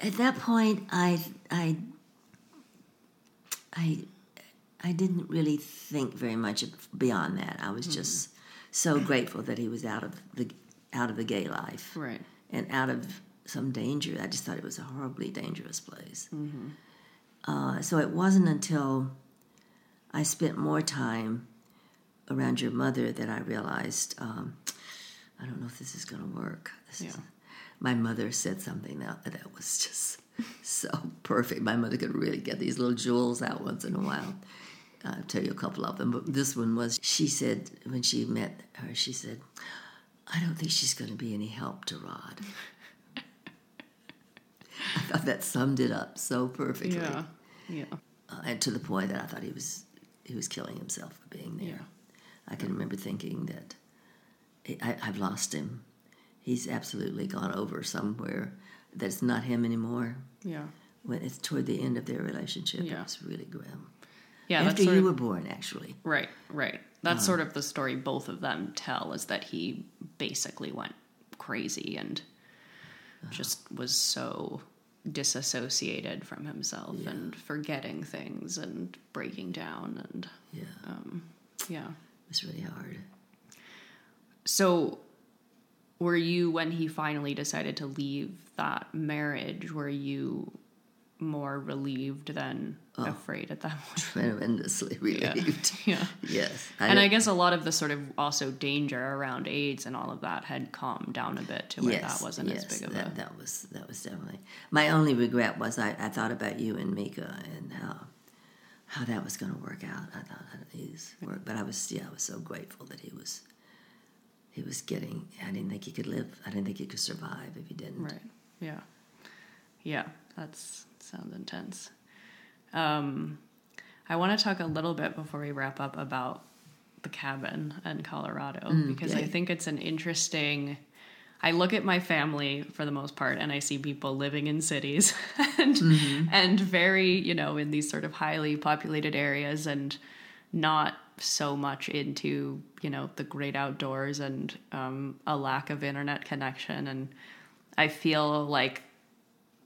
At 0.00 0.14
that 0.14 0.36
point, 0.40 0.88
I, 0.90 1.20
I, 1.50 1.76
I, 3.74 3.98
I 4.82 4.92
didn't 4.92 5.30
really 5.30 5.56
think 5.58 6.12
very 6.12 6.36
much 6.36 6.64
beyond 6.98 7.38
that. 7.38 7.60
I 7.62 7.70
was 7.70 7.86
just 7.86 8.30
so 8.72 8.98
grateful 9.00 9.42
that 9.42 9.58
he 9.58 9.68
was 9.68 9.84
out 9.86 10.02
of 10.02 10.20
the 10.34 10.48
out 10.96 11.10
of 11.10 11.16
the 11.16 11.24
gay 11.24 11.46
life 11.46 11.92
Right. 11.96 12.20
and 12.50 12.66
out 12.70 12.90
of 12.90 13.20
some 13.44 13.70
danger. 13.70 14.18
I 14.20 14.26
just 14.26 14.44
thought 14.44 14.56
it 14.58 14.64
was 14.64 14.78
a 14.78 14.82
horribly 14.82 15.30
dangerous 15.30 15.78
place. 15.78 16.28
Uh, 17.44 17.80
so 17.80 17.98
it 17.98 18.10
wasn't 18.10 18.48
until 18.48 19.10
I 20.12 20.22
spent 20.24 20.58
more 20.58 20.82
time 20.82 21.46
around 22.30 22.60
your 22.60 22.72
mother 22.72 23.12
that 23.12 23.28
I 23.28 23.38
realized 23.40 24.16
um, 24.18 24.56
I 25.40 25.44
don't 25.46 25.60
know 25.60 25.66
if 25.66 25.78
this 25.78 25.94
is 25.94 26.04
going 26.04 26.22
to 26.22 26.36
work. 26.40 26.72
This 26.88 27.02
is, 27.02 27.16
my 27.78 27.94
mother 27.94 28.32
said 28.32 28.60
something 28.60 28.98
that 28.98 29.22
that 29.24 29.54
was 29.54 29.78
just 29.78 30.20
so 30.66 30.88
perfect. 31.22 31.60
My 31.62 31.76
mother 31.76 31.96
could 31.96 32.14
really 32.16 32.38
get 32.38 32.58
these 32.58 32.78
little 32.78 32.94
jewels 32.96 33.42
out 33.42 33.62
once 33.62 33.84
in 33.84 33.94
a 33.94 34.00
while. 34.00 34.34
I'll 35.04 35.22
tell 35.28 35.44
you 35.44 35.52
a 35.52 35.54
couple 35.54 35.84
of 35.84 35.98
them, 35.98 36.10
but 36.10 36.32
this 36.32 36.56
one 36.56 36.74
was 36.74 36.98
she 37.00 37.28
said 37.28 37.70
when 37.84 38.02
she 38.02 38.24
met 38.24 38.60
her, 38.72 38.92
she 38.92 39.12
said, 39.12 39.40
I 40.32 40.40
don't 40.40 40.54
think 40.56 40.70
she's 40.72 40.94
going 40.94 41.10
to 41.10 41.16
be 41.16 41.34
any 41.34 41.46
help 41.46 41.84
to 41.86 41.98
Rod. 41.98 42.40
I 44.96 45.00
thought 45.08 45.24
that 45.26 45.42
summed 45.42 45.80
it 45.80 45.90
up 45.90 46.18
so 46.18 46.48
perfectly, 46.48 46.96
Yeah. 46.98 47.24
Yeah. 47.68 47.84
uh, 48.28 48.40
and 48.44 48.60
to 48.62 48.70
the 48.70 48.78
point 48.78 49.10
that 49.10 49.22
I 49.22 49.26
thought 49.26 49.42
he 49.42 49.50
was 49.52 49.84
he 50.24 50.34
was 50.34 50.48
killing 50.48 50.76
himself 50.76 51.12
for 51.12 51.28
being 51.36 51.56
there. 51.56 51.68
Yeah. 51.68 51.84
I 52.48 52.56
can 52.56 52.72
remember 52.72 52.96
thinking 52.96 53.46
that 53.46 53.76
I, 54.84 54.96
I've 55.02 55.18
lost 55.18 55.52
him. 55.54 55.84
He's 56.42 56.68
absolutely 56.68 57.26
gone 57.28 57.54
over 57.54 57.82
somewhere 57.84 58.52
that's 58.94 59.22
not 59.22 59.44
him 59.44 59.64
anymore. 59.64 60.16
Yeah. 60.44 60.64
When 61.04 61.22
it's 61.22 61.38
toward 61.38 61.66
the 61.66 61.80
end 61.80 61.96
of 61.96 62.06
their 62.06 62.20
relationship, 62.22 62.80
Yeah. 62.82 63.00
it 63.00 63.04
was 63.04 63.22
really 63.22 63.44
grim. 63.44 63.86
Yeah. 64.48 64.62
After 64.62 64.82
you 64.82 64.98
of- 64.98 65.04
were 65.04 65.12
born, 65.12 65.46
actually. 65.46 65.94
Right, 66.02 66.28
right. 66.50 66.80
That's 67.02 67.18
uh-huh. 67.18 67.26
sort 67.26 67.40
of 67.40 67.54
the 67.54 67.62
story 67.62 67.96
both 67.96 68.28
of 68.28 68.40
them 68.40 68.72
tell 68.74 69.12
is 69.12 69.26
that 69.26 69.44
he 69.44 69.84
basically 70.18 70.72
went 70.72 70.94
crazy 71.38 71.96
and 71.96 72.20
uh-huh. 73.22 73.32
just 73.32 73.70
was 73.72 73.94
so 73.94 74.60
disassociated 75.10 76.26
from 76.26 76.46
himself 76.46 76.96
and 77.06 77.34
forgetting 77.36 78.02
things 78.02 78.58
and 78.58 78.96
breaking 79.12 79.52
down 79.52 80.04
and 80.10 80.28
Yeah, 80.52 80.64
um, 80.86 81.22
yeah. 81.68 81.86
it 81.86 82.28
was 82.28 82.44
really 82.44 82.62
hard. 82.62 82.98
So 84.44 84.98
were 85.98 86.16
you 86.16 86.50
when 86.50 86.72
he 86.72 86.88
finally 86.88 87.34
decided 87.34 87.76
to 87.78 87.86
leave 87.86 88.32
that 88.56 88.92
marriage 88.92 89.70
were 89.72 89.88
you 89.88 90.50
more 91.18 91.58
relieved 91.58 92.34
than 92.34 92.76
oh. 92.98 93.06
afraid 93.06 93.50
at 93.50 93.60
that 93.60 93.70
point? 93.86 93.98
Tremendously 93.98 94.98
relieved. 95.00 95.72
Yeah. 95.86 96.04
Yes, 96.28 96.68
and 96.80 96.98
I 96.98 97.08
guess 97.08 97.26
a 97.26 97.32
lot 97.32 97.52
of 97.52 97.64
the 97.64 97.72
sort 97.72 97.90
of 97.90 98.00
also 98.18 98.50
danger 98.50 99.00
around 99.00 99.46
AIDS 99.46 99.86
and 99.86 99.94
all 99.96 100.10
of 100.10 100.22
that 100.22 100.44
had 100.44 100.72
calmed 100.72 101.12
down 101.12 101.38
a 101.38 101.42
bit 101.42 101.70
to 101.70 101.82
where 101.82 101.92
yes, 101.92 102.18
that 102.18 102.24
wasn't 102.24 102.48
yes, 102.48 102.64
as 102.64 102.78
big 102.78 102.88
of 102.88 102.94
that, 102.94 103.06
a 103.08 103.10
that 103.16 103.38
was 103.38 103.62
that 103.72 103.86
was 103.86 104.02
definitely 104.02 104.40
my 104.70 104.88
only 104.90 105.14
regret 105.14 105.58
was 105.58 105.78
I, 105.78 105.90
I 105.98 106.08
thought 106.08 106.32
about 106.32 106.58
you 106.58 106.76
and 106.76 106.92
Mika 106.92 107.36
and 107.56 107.72
how 107.72 108.00
how 108.86 109.04
that 109.04 109.22
was 109.22 109.36
going 109.36 109.52
to 109.52 109.58
work 109.58 109.84
out. 109.84 110.08
I 110.14 110.20
thought 110.20 110.44
how 110.52 110.58
he's 110.72 111.14
work, 111.22 111.42
but 111.44 111.56
I 111.56 111.62
was 111.62 111.90
yeah 111.92 112.02
I 112.08 112.12
was 112.12 112.22
so 112.22 112.38
grateful 112.38 112.86
that 112.86 113.00
he 113.00 113.12
was 113.16 113.42
he 114.50 114.62
was 114.62 114.80
getting. 114.80 115.28
I 115.46 115.50
didn't 115.50 115.70
think 115.70 115.84
he 115.84 115.92
could 115.92 116.06
live. 116.06 116.40
I 116.46 116.50
didn't 116.50 116.64
think 116.64 116.78
he 116.78 116.86
could 116.86 116.98
survive 117.00 117.52
if 117.56 117.68
he 117.68 117.74
didn't. 117.74 118.02
right. 118.02 118.14
Yeah, 118.60 118.80
yeah. 119.82 120.04
That's 120.36 120.86
sounds 121.06 121.34
intense. 121.34 121.90
Um, 122.72 123.38
I 124.08 124.16
want 124.16 124.38
to 124.38 124.44
talk 124.44 124.60
a 124.60 124.66
little 124.66 124.94
bit 124.94 125.16
before 125.16 125.40
we 125.40 125.52
wrap 125.52 125.80
up 125.80 125.96
about 125.96 126.44
the 127.02 127.08
cabin 127.08 127.74
in 127.84 128.02
Colorado 128.02 128.72
because 128.86 129.14
I 129.14 129.24
think 129.24 129.50
it's 129.50 129.66
an 129.66 129.78
interesting. 129.78 130.76
I 131.42 131.52
look 131.52 131.72
at 131.72 131.84
my 131.84 132.00
family 132.00 132.62
for 132.62 132.84
the 132.84 132.90
most 132.90 133.14
part 133.14 133.38
and 133.38 133.52
I 133.52 133.58
see 133.58 133.78
people 133.78 134.16
living 134.16 134.46
in 134.46 134.60
cities 134.60 135.14
and 135.58 135.76
and 136.32 136.58
very, 136.58 137.12
you 137.12 137.34
know, 137.34 137.56
in 137.56 137.70
these 137.70 137.88
sort 137.88 138.04
of 138.04 138.12
highly 138.12 138.56
populated 138.56 139.14
areas 139.14 139.66
and 139.66 139.96
not 140.52 140.94
so 141.18 141.56
much 141.56 141.88
into, 141.88 142.62
you 142.82 142.90
know, 142.90 143.10
the 143.16 143.24
great 143.24 143.56
outdoors 143.56 144.20
and 144.20 144.56
um, 144.72 145.18
a 145.26 145.36
lack 145.36 145.70
of 145.70 145.84
internet 145.84 146.24
connection 146.24 146.88
and 146.88 147.08
I 147.78 147.88
feel 147.88 148.46
like 148.46 148.82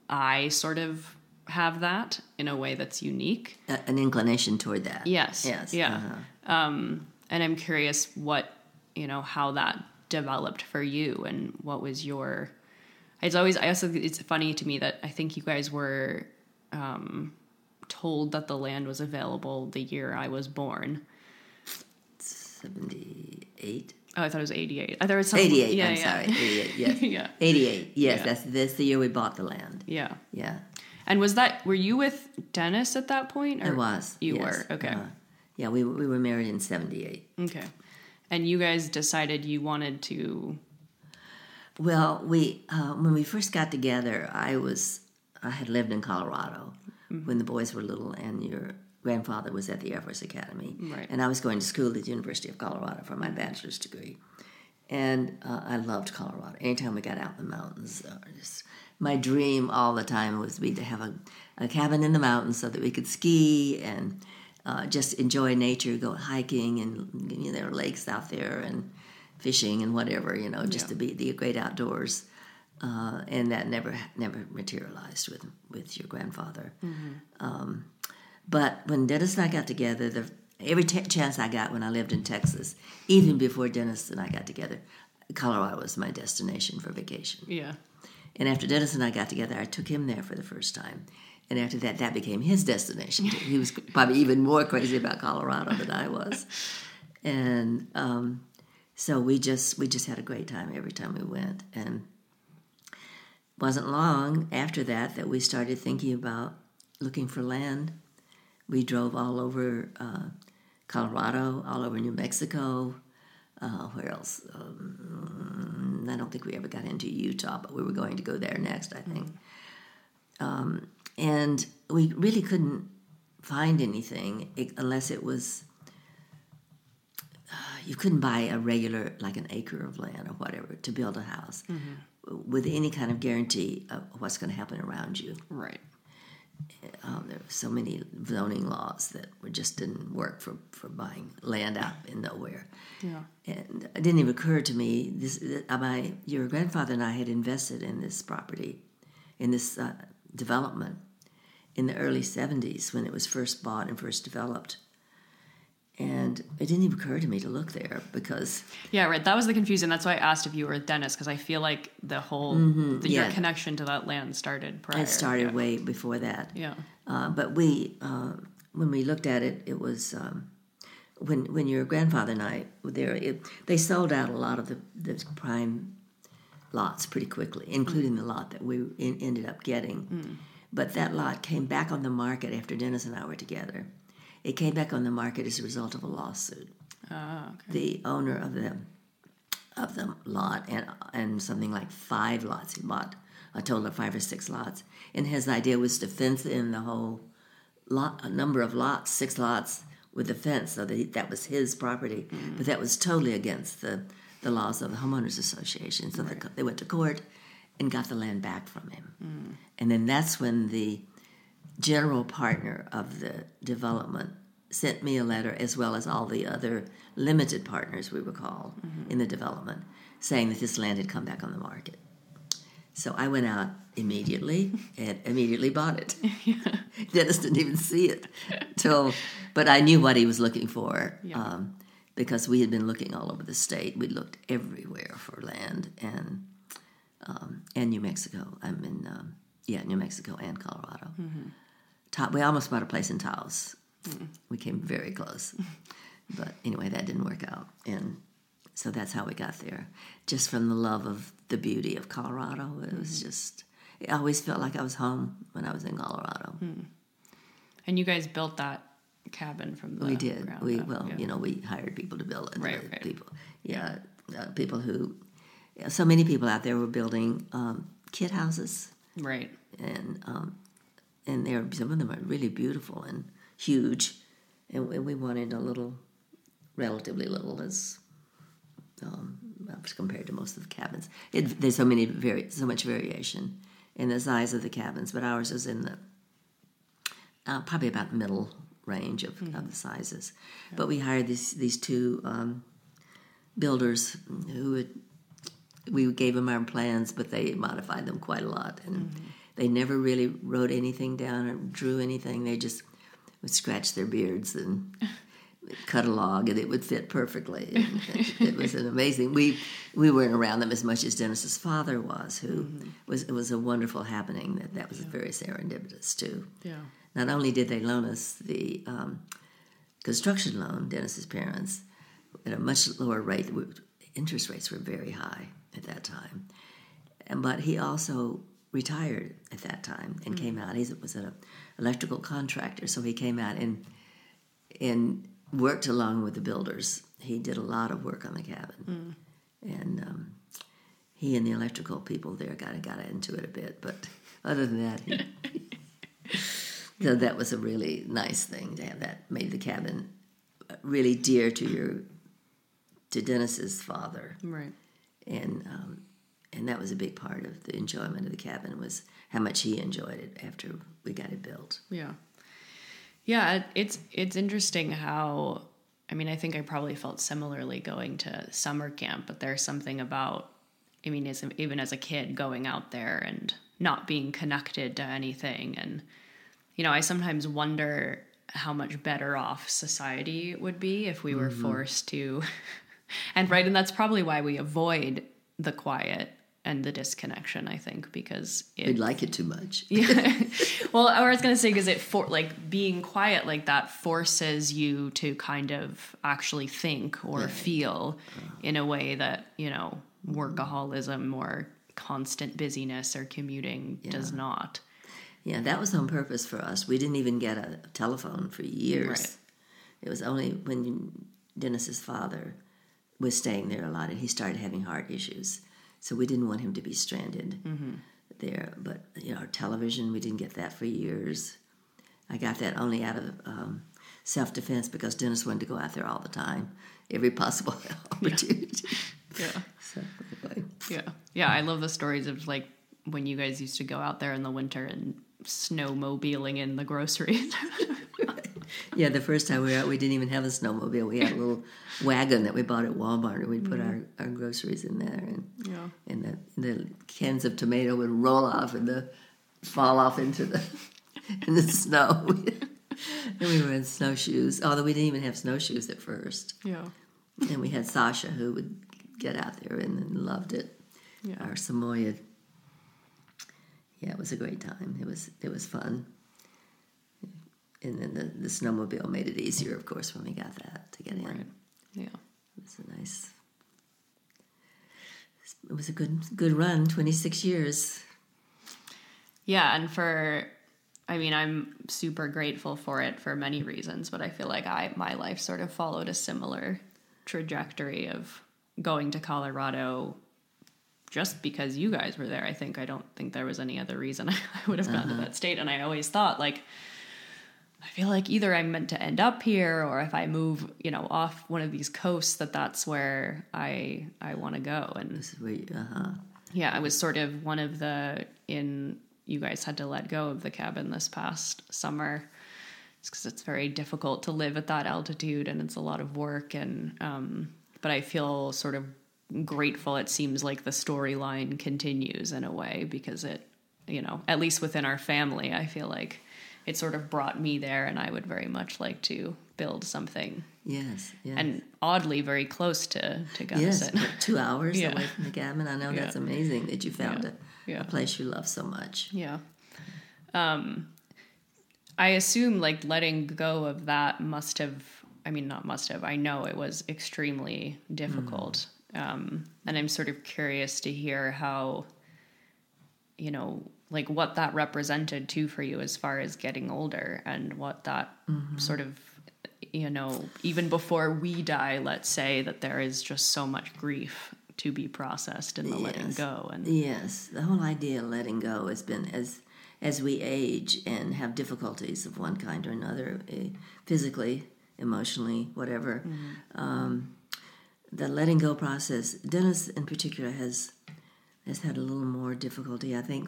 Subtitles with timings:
[0.09, 1.15] I sort of
[1.47, 3.59] have that in a way that's unique.
[3.67, 5.05] A- an inclination toward that.
[5.07, 5.45] Yes.
[5.45, 5.73] Yes.
[5.73, 5.95] Yeah.
[5.95, 6.51] uh-huh.
[6.53, 8.51] Um, and I'm curious what,
[8.95, 12.49] you know, how that developed for you and what was your.
[13.21, 16.25] It's always, I also, it's funny to me that I think you guys were
[16.71, 17.33] um,
[17.87, 21.01] told that the land was available the year I was born.
[22.19, 23.93] Seventy-eight.
[24.17, 24.97] Oh, I thought it was 88.
[24.99, 25.45] I thought it was something.
[25.51, 26.11] 88, Yeah, I'm yeah.
[26.11, 26.23] sorry.
[26.25, 27.01] 88, yes.
[27.01, 27.27] Yeah.
[27.39, 28.17] 88, yes.
[28.19, 28.23] Yeah.
[28.25, 29.83] That's, that's the year we bought the land.
[29.87, 30.13] Yeah.
[30.33, 30.59] Yeah.
[31.07, 33.63] And was that, were you with Dennis at that point?
[33.63, 34.17] I was.
[34.21, 34.43] You yes.
[34.69, 34.89] were, okay.
[34.89, 35.05] Uh-huh.
[35.57, 37.29] Yeah, we, we were married in 78.
[37.39, 37.63] Okay.
[38.29, 40.57] And you guys decided you wanted to.
[41.79, 45.01] Well, we uh, when we first got together, I was
[45.41, 46.73] I had lived in Colorado
[47.11, 47.27] Mm-hmm.
[47.27, 48.71] when the boys were little, and your
[49.03, 51.07] grandfather was at the Air Force Academy, Right.
[51.09, 54.15] and I was going to school at the University of Colorado for my bachelor's degree,
[54.89, 56.55] and uh, I loved Colorado.
[56.61, 58.63] Anytime we got out in the mountains, uh, just
[59.01, 61.13] my dream all the time was be to have a,
[61.57, 64.21] a cabin in the mountains so that we could ski and
[64.65, 68.89] uh, just enjoy nature, go hiking, and you know, there are lakes out there and
[69.39, 70.89] fishing and whatever, you know, just Yeah.
[70.89, 72.25] to be the great outdoors.
[72.83, 76.73] Uh, and that never never materialized with with your grandfather.
[77.39, 77.85] Um,
[78.49, 80.23] but when Dennis and I got together, the
[80.59, 82.75] every chance I got when I lived in Texas,
[83.07, 84.79] even before Dennis and I got together,
[85.35, 87.45] Colorado was my destination for vacation.
[87.47, 87.73] Yeah.
[88.35, 91.05] And after Dennis and I got together, I took him there for the first time.
[91.49, 93.25] And after that, that became his destination.
[93.25, 96.45] he was probably even more crazy about Colorado than I was.
[97.23, 98.45] And um,
[98.95, 101.63] so we just we just had a great time every time we went.
[101.73, 102.07] And
[103.59, 106.53] wasn't long after that that we started thinking about
[106.99, 107.91] looking for land.
[108.67, 110.29] We drove all over uh,
[110.87, 112.95] Colorado, all over New Mexico.
[113.61, 114.41] Uh, where else?
[114.55, 118.37] Um, I don't think we ever got into Utah, but we were going to go
[118.37, 119.27] there next, I think.
[120.39, 122.89] Um, and we really couldn't
[123.41, 125.63] find anything unless it was.
[127.51, 127.55] Uh,
[127.85, 131.21] you couldn't buy a regular, like an acre of land or whatever, to build a
[131.21, 131.63] house
[132.25, 135.35] with any kind of guarantee of what's going to happen around you.
[135.49, 135.79] Right.
[137.03, 141.31] Um, there were so many zoning laws that were just didn't work for, for buying
[141.41, 142.67] land out in nowhere.
[143.01, 143.21] Yeah.
[143.47, 145.11] And it didn't even occur to me.
[145.15, 148.79] This, that my your grandfather and I had invested in this property,
[149.39, 149.93] in this uh,
[150.35, 150.97] development,
[151.75, 154.77] in the early '70s when it was first bought and first developed.
[155.99, 159.23] And it didn't even occur to me to look there because Yeah, right.
[159.23, 159.89] That was the confusion.
[159.89, 162.59] That's why I asked if you were Dennis because I feel like the whole the,
[162.61, 163.05] your Mm-hmm.
[163.05, 163.31] yeah.
[163.31, 165.03] connection to that land started prior.
[165.03, 165.53] it started Yeah.
[165.53, 166.51] way before that.
[166.55, 166.73] Yeah.
[167.05, 168.33] Uh, but we, uh,
[168.73, 170.49] when we looked at it, it was um,
[171.19, 173.15] when when your grandfather and I were there.
[173.15, 175.97] It, they sold out a lot of the, the prime
[176.71, 180.37] lots pretty quickly, including the lot that we in, ended up getting.
[180.73, 183.85] But that lot came back on the market after Dennis and I were together.
[184.43, 186.69] It came back on the market as a result of a lawsuit.
[187.09, 187.63] Ah, okay.
[187.69, 188.77] The owner of the
[189.77, 192.75] of the lot and and something like five lots.
[192.75, 193.15] He bought
[193.53, 196.81] a total of five or six lots, and his idea was to fence in the
[196.81, 197.21] whole
[197.89, 201.45] lot, a number of lots, six lots with a fence, so that he, that was
[201.45, 202.27] his property.
[202.57, 204.03] But that was totally against the
[204.41, 206.11] the laws of the homeowners association.
[206.11, 207.21] So they, they went to court
[207.79, 211.01] and got the land back from him, and then that's when the
[211.81, 213.33] general partner of the
[213.63, 214.29] development
[214.69, 216.85] sent me a letter as well as all the other
[217.15, 218.73] limited partners we were called
[219.09, 219.81] in the development
[220.19, 221.97] saying that this land had come back on the market.
[222.93, 226.15] So i went out immediately and immediately bought it.
[227.13, 228.27] Dennis didn't even see it
[228.77, 229.13] till
[229.53, 231.75] but i knew what he was looking for um,
[232.15, 233.97] because we had been looking all over the state.
[233.97, 236.45] We looked everywhere for land and
[237.27, 238.57] um, and new mexico.
[238.61, 239.35] I'm in um,
[239.67, 241.07] yeah new mexico and colorado.
[241.17, 241.60] Ta-
[242.31, 243.75] we almost bought a place in Taos.
[244.49, 245.53] We came very close.
[246.37, 247.67] but anyway, that didn't work out.
[247.85, 248.17] And
[248.73, 249.87] so that's how we got there.
[250.27, 252.81] Just from the love of the beauty of Colorado.
[252.83, 253.63] It was just,
[254.07, 256.55] I always felt like I was home when I was in Colorado.
[257.87, 258.81] And you guys built that
[259.31, 260.45] cabin from the We did.
[260.45, 261.17] ground We, up, well, yeah.
[261.17, 262.61] you know, we hired people to build it.
[262.61, 263.01] Right, right.
[263.01, 263.27] People,
[263.63, 263.99] yeah,
[264.37, 265.15] uh, people who,
[265.75, 268.89] yeah, so many people out there were building um, kit houses.
[269.17, 269.51] Right.
[269.79, 270.55] and um,
[271.27, 273.25] and they're some of them are really beautiful and
[273.57, 274.15] huge,
[274.69, 275.93] and we, wanted a little,
[276.75, 277.99] relatively little as
[279.03, 279.37] um,
[279.95, 281.09] compared to most of the cabins.
[281.31, 283.59] It, there's so many vari- so much variation
[283.95, 285.97] in the size of the cabins, but ours is in the
[287.47, 288.49] uh, probably about middle
[288.85, 290.33] range of, of the sizes.
[290.75, 292.63] But we hired these these two um,
[293.57, 294.17] builders
[294.51, 294.99] who would
[295.91, 299.11] we gave them our plans, but they modified them quite a lot, and
[299.61, 302.43] they never really wrote anything down or drew anything.
[302.43, 302.81] They just
[303.43, 304.91] would scratch their beards and
[305.85, 307.69] cut a log, and it would fit perfectly.
[307.71, 309.35] It, it was an amazing.
[309.35, 309.59] We
[309.93, 312.65] we weren't around them as much as Dennis's father was, who
[313.05, 314.55] was it was a wonderful happening.
[314.55, 316.47] That that was very serendipitous too.
[316.63, 316.81] Yeah.
[317.13, 319.21] Not only did they loan us the um,
[320.03, 321.81] construction loan, Dennis's parents,
[322.47, 323.51] at a much lower rate,
[324.15, 326.47] interest rates were very high at that time.
[327.27, 328.41] And, but he also
[328.71, 330.75] retired at that time and came out.
[330.75, 331.33] He was an
[331.77, 333.85] electrical contractor, so he came out and
[334.79, 337.03] and worked along with the builders.
[337.19, 339.15] He did a lot of work on the cabin,
[339.61, 340.31] and um,
[341.13, 343.81] he and the electrical people there got got into it a bit.
[343.81, 344.07] But
[344.45, 345.19] other than that, he,
[347.01, 350.09] so that was a really nice thing to have that made the cabin
[350.83, 351.95] really dear to your
[353.11, 354.71] to Dennis's father Right.
[355.27, 356.01] and um,
[356.53, 359.61] and that was a big part of the enjoyment of the cabin was how much
[359.61, 360.69] he enjoyed it after
[361.03, 361.79] we got it built.
[361.89, 362.11] Yeah.
[363.23, 365.61] Yeah, it's it's interesting how
[366.09, 370.01] I mean, I think I probably felt similarly going to summer camp, but there's something
[370.01, 370.49] about
[371.05, 375.03] I mean, as, even as a kid going out there and not being connected to
[375.03, 376.01] anything and
[376.75, 381.49] you know, I sometimes wonder how much better off society would be if we were
[381.49, 381.61] mm-hmm.
[381.61, 382.41] forced to
[383.35, 385.23] and right and that's probably why we avoid
[385.57, 386.29] the quiet
[386.63, 389.85] and the disconnection, I think, because it We'd like it too much.
[389.89, 390.43] yeah.
[390.91, 395.09] well, I was gonna say because it for like being quiet like that forces you
[395.11, 398.41] to kind of actually think or feel uh.
[398.61, 399.97] in a way that you know
[400.27, 400.39] mm-hmm.
[400.39, 404.79] workaholism or constant busyness or commuting does not.
[405.43, 406.87] Yeah, that was on purpose for us.
[406.87, 409.09] We didn't even get a telephone for years.
[409.09, 409.37] Right.
[410.03, 411.11] It was only when
[411.57, 412.55] Dennis's father
[413.19, 415.61] was staying there a lot and he started having heart issues.
[416.01, 417.59] So we didn't want him to be stranded
[418.39, 418.73] there.
[418.77, 421.57] But, you know, our television, we didn't get that for years.
[422.29, 423.83] I got that only out of um,
[424.23, 426.71] self defense because Dennis wanted to go out there all the time,
[427.09, 427.75] every possible
[428.11, 428.87] opportunity.
[429.39, 429.47] Yeah.
[429.81, 430.01] So,
[430.43, 430.63] anyway.
[430.89, 431.01] Yeah.
[431.33, 431.47] Yeah.
[431.49, 432.67] I love the stories of like
[433.05, 435.15] when you guys used to go out there in the winter and
[435.45, 437.53] snowmobiling in the groceries.
[438.95, 441.07] Yeah, the first time we were out, we didn't even have a snowmobile.
[441.07, 441.63] We had a little
[442.03, 445.49] wagon that we bought at Walmart, and we'd put our, our groceries in there, and
[445.65, 445.89] Yeah.
[446.07, 449.09] and the, the cans of tomato would roll off and the
[449.63, 450.61] fall off into the
[451.47, 452.25] in the snow.
[452.27, 456.55] and we were in snowshoes, although we didn't even have snowshoes at first.
[456.63, 456.85] yeah.
[457.49, 458.75] And we had Sasha who would
[459.17, 460.79] get out there and, and loved it.
[461.23, 461.35] Yeah.
[461.41, 462.19] Our Samoyed.
[463.99, 464.97] Yeah, it was a great time.
[464.99, 466.05] It was it was fun.
[467.83, 471.03] And then the, the snowmobile made it easier, of course, when we got that to
[471.03, 471.23] get in.
[471.23, 471.45] Right.
[471.93, 472.03] Yeah.
[472.03, 473.29] It was a nice.
[475.69, 476.85] It was a good good run.
[476.85, 478.01] Twenty six years.
[479.45, 480.47] Yeah, and for
[481.07, 484.93] I mean, I'm super grateful for it for many reasons, but I feel like I
[484.95, 486.79] my life sort of followed a similar
[487.25, 488.41] trajectory of
[488.81, 490.15] going to Colorado
[491.09, 492.43] just because you guys were there.
[492.43, 494.35] I think I don't think there was any other reason I
[494.67, 495.23] would have gone to uh-huh.
[495.25, 496.61] that state and I always thought like
[497.83, 500.91] I feel like either I'm meant to end up here or if I move, you
[500.91, 505.11] know, off one of these coasts that that's where I I want to go and
[505.11, 506.11] This is where you, uh-huh.
[506.53, 510.29] yeah, I was sort of one of the in you guys had to let go
[510.29, 512.29] of the cabin this past summer
[513.03, 516.53] because it's very difficult to live at that altitude and it's a lot of work
[516.53, 518.85] and um, but I feel sort of
[519.45, 519.95] grateful.
[519.95, 523.47] It seems like the storyline continues in a way because it
[523.87, 526.19] you know at least within our family, I feel like
[526.65, 530.43] it sort of brought me there, and I would very much like to build something
[530.65, 531.35] Yes, yes.
[531.37, 533.01] and oddly very close to
[533.35, 533.93] to yes, Gunnison.
[533.95, 534.91] but two hours Yeah.
[534.93, 535.67] away from the cabin.
[535.67, 536.01] I know Yeah.
[536.01, 537.29] that's amazing that you found Yeah.
[537.29, 537.81] a, Yeah.
[537.81, 539.09] a place you love so much.
[539.11, 539.39] Yeah.
[540.33, 540.89] Um,
[541.97, 544.81] I assume like letting go of that must have,
[545.25, 548.65] I mean, not must have, I know it was extremely difficult.
[548.93, 551.85] Um, and I'm sort of curious to hear how,
[553.17, 557.53] you know, like what that represented too for you as far as getting older and
[557.53, 558.15] what that
[558.57, 558.97] sort of,
[559.73, 564.33] you know, even before we die, let's say that there is just so much grief
[564.57, 566.49] to be processed in the letting go.
[566.53, 569.41] And Yes, the whole idea of letting go has been as
[569.81, 573.47] as we age and have difficulties of one kind or another, eh,
[573.85, 574.47] physically,
[574.77, 576.03] emotionally, whatever.
[576.53, 577.15] Um,
[577.91, 580.71] the letting go process, Dennis in particular has
[581.47, 583.27] has had a little more difficulty, I think,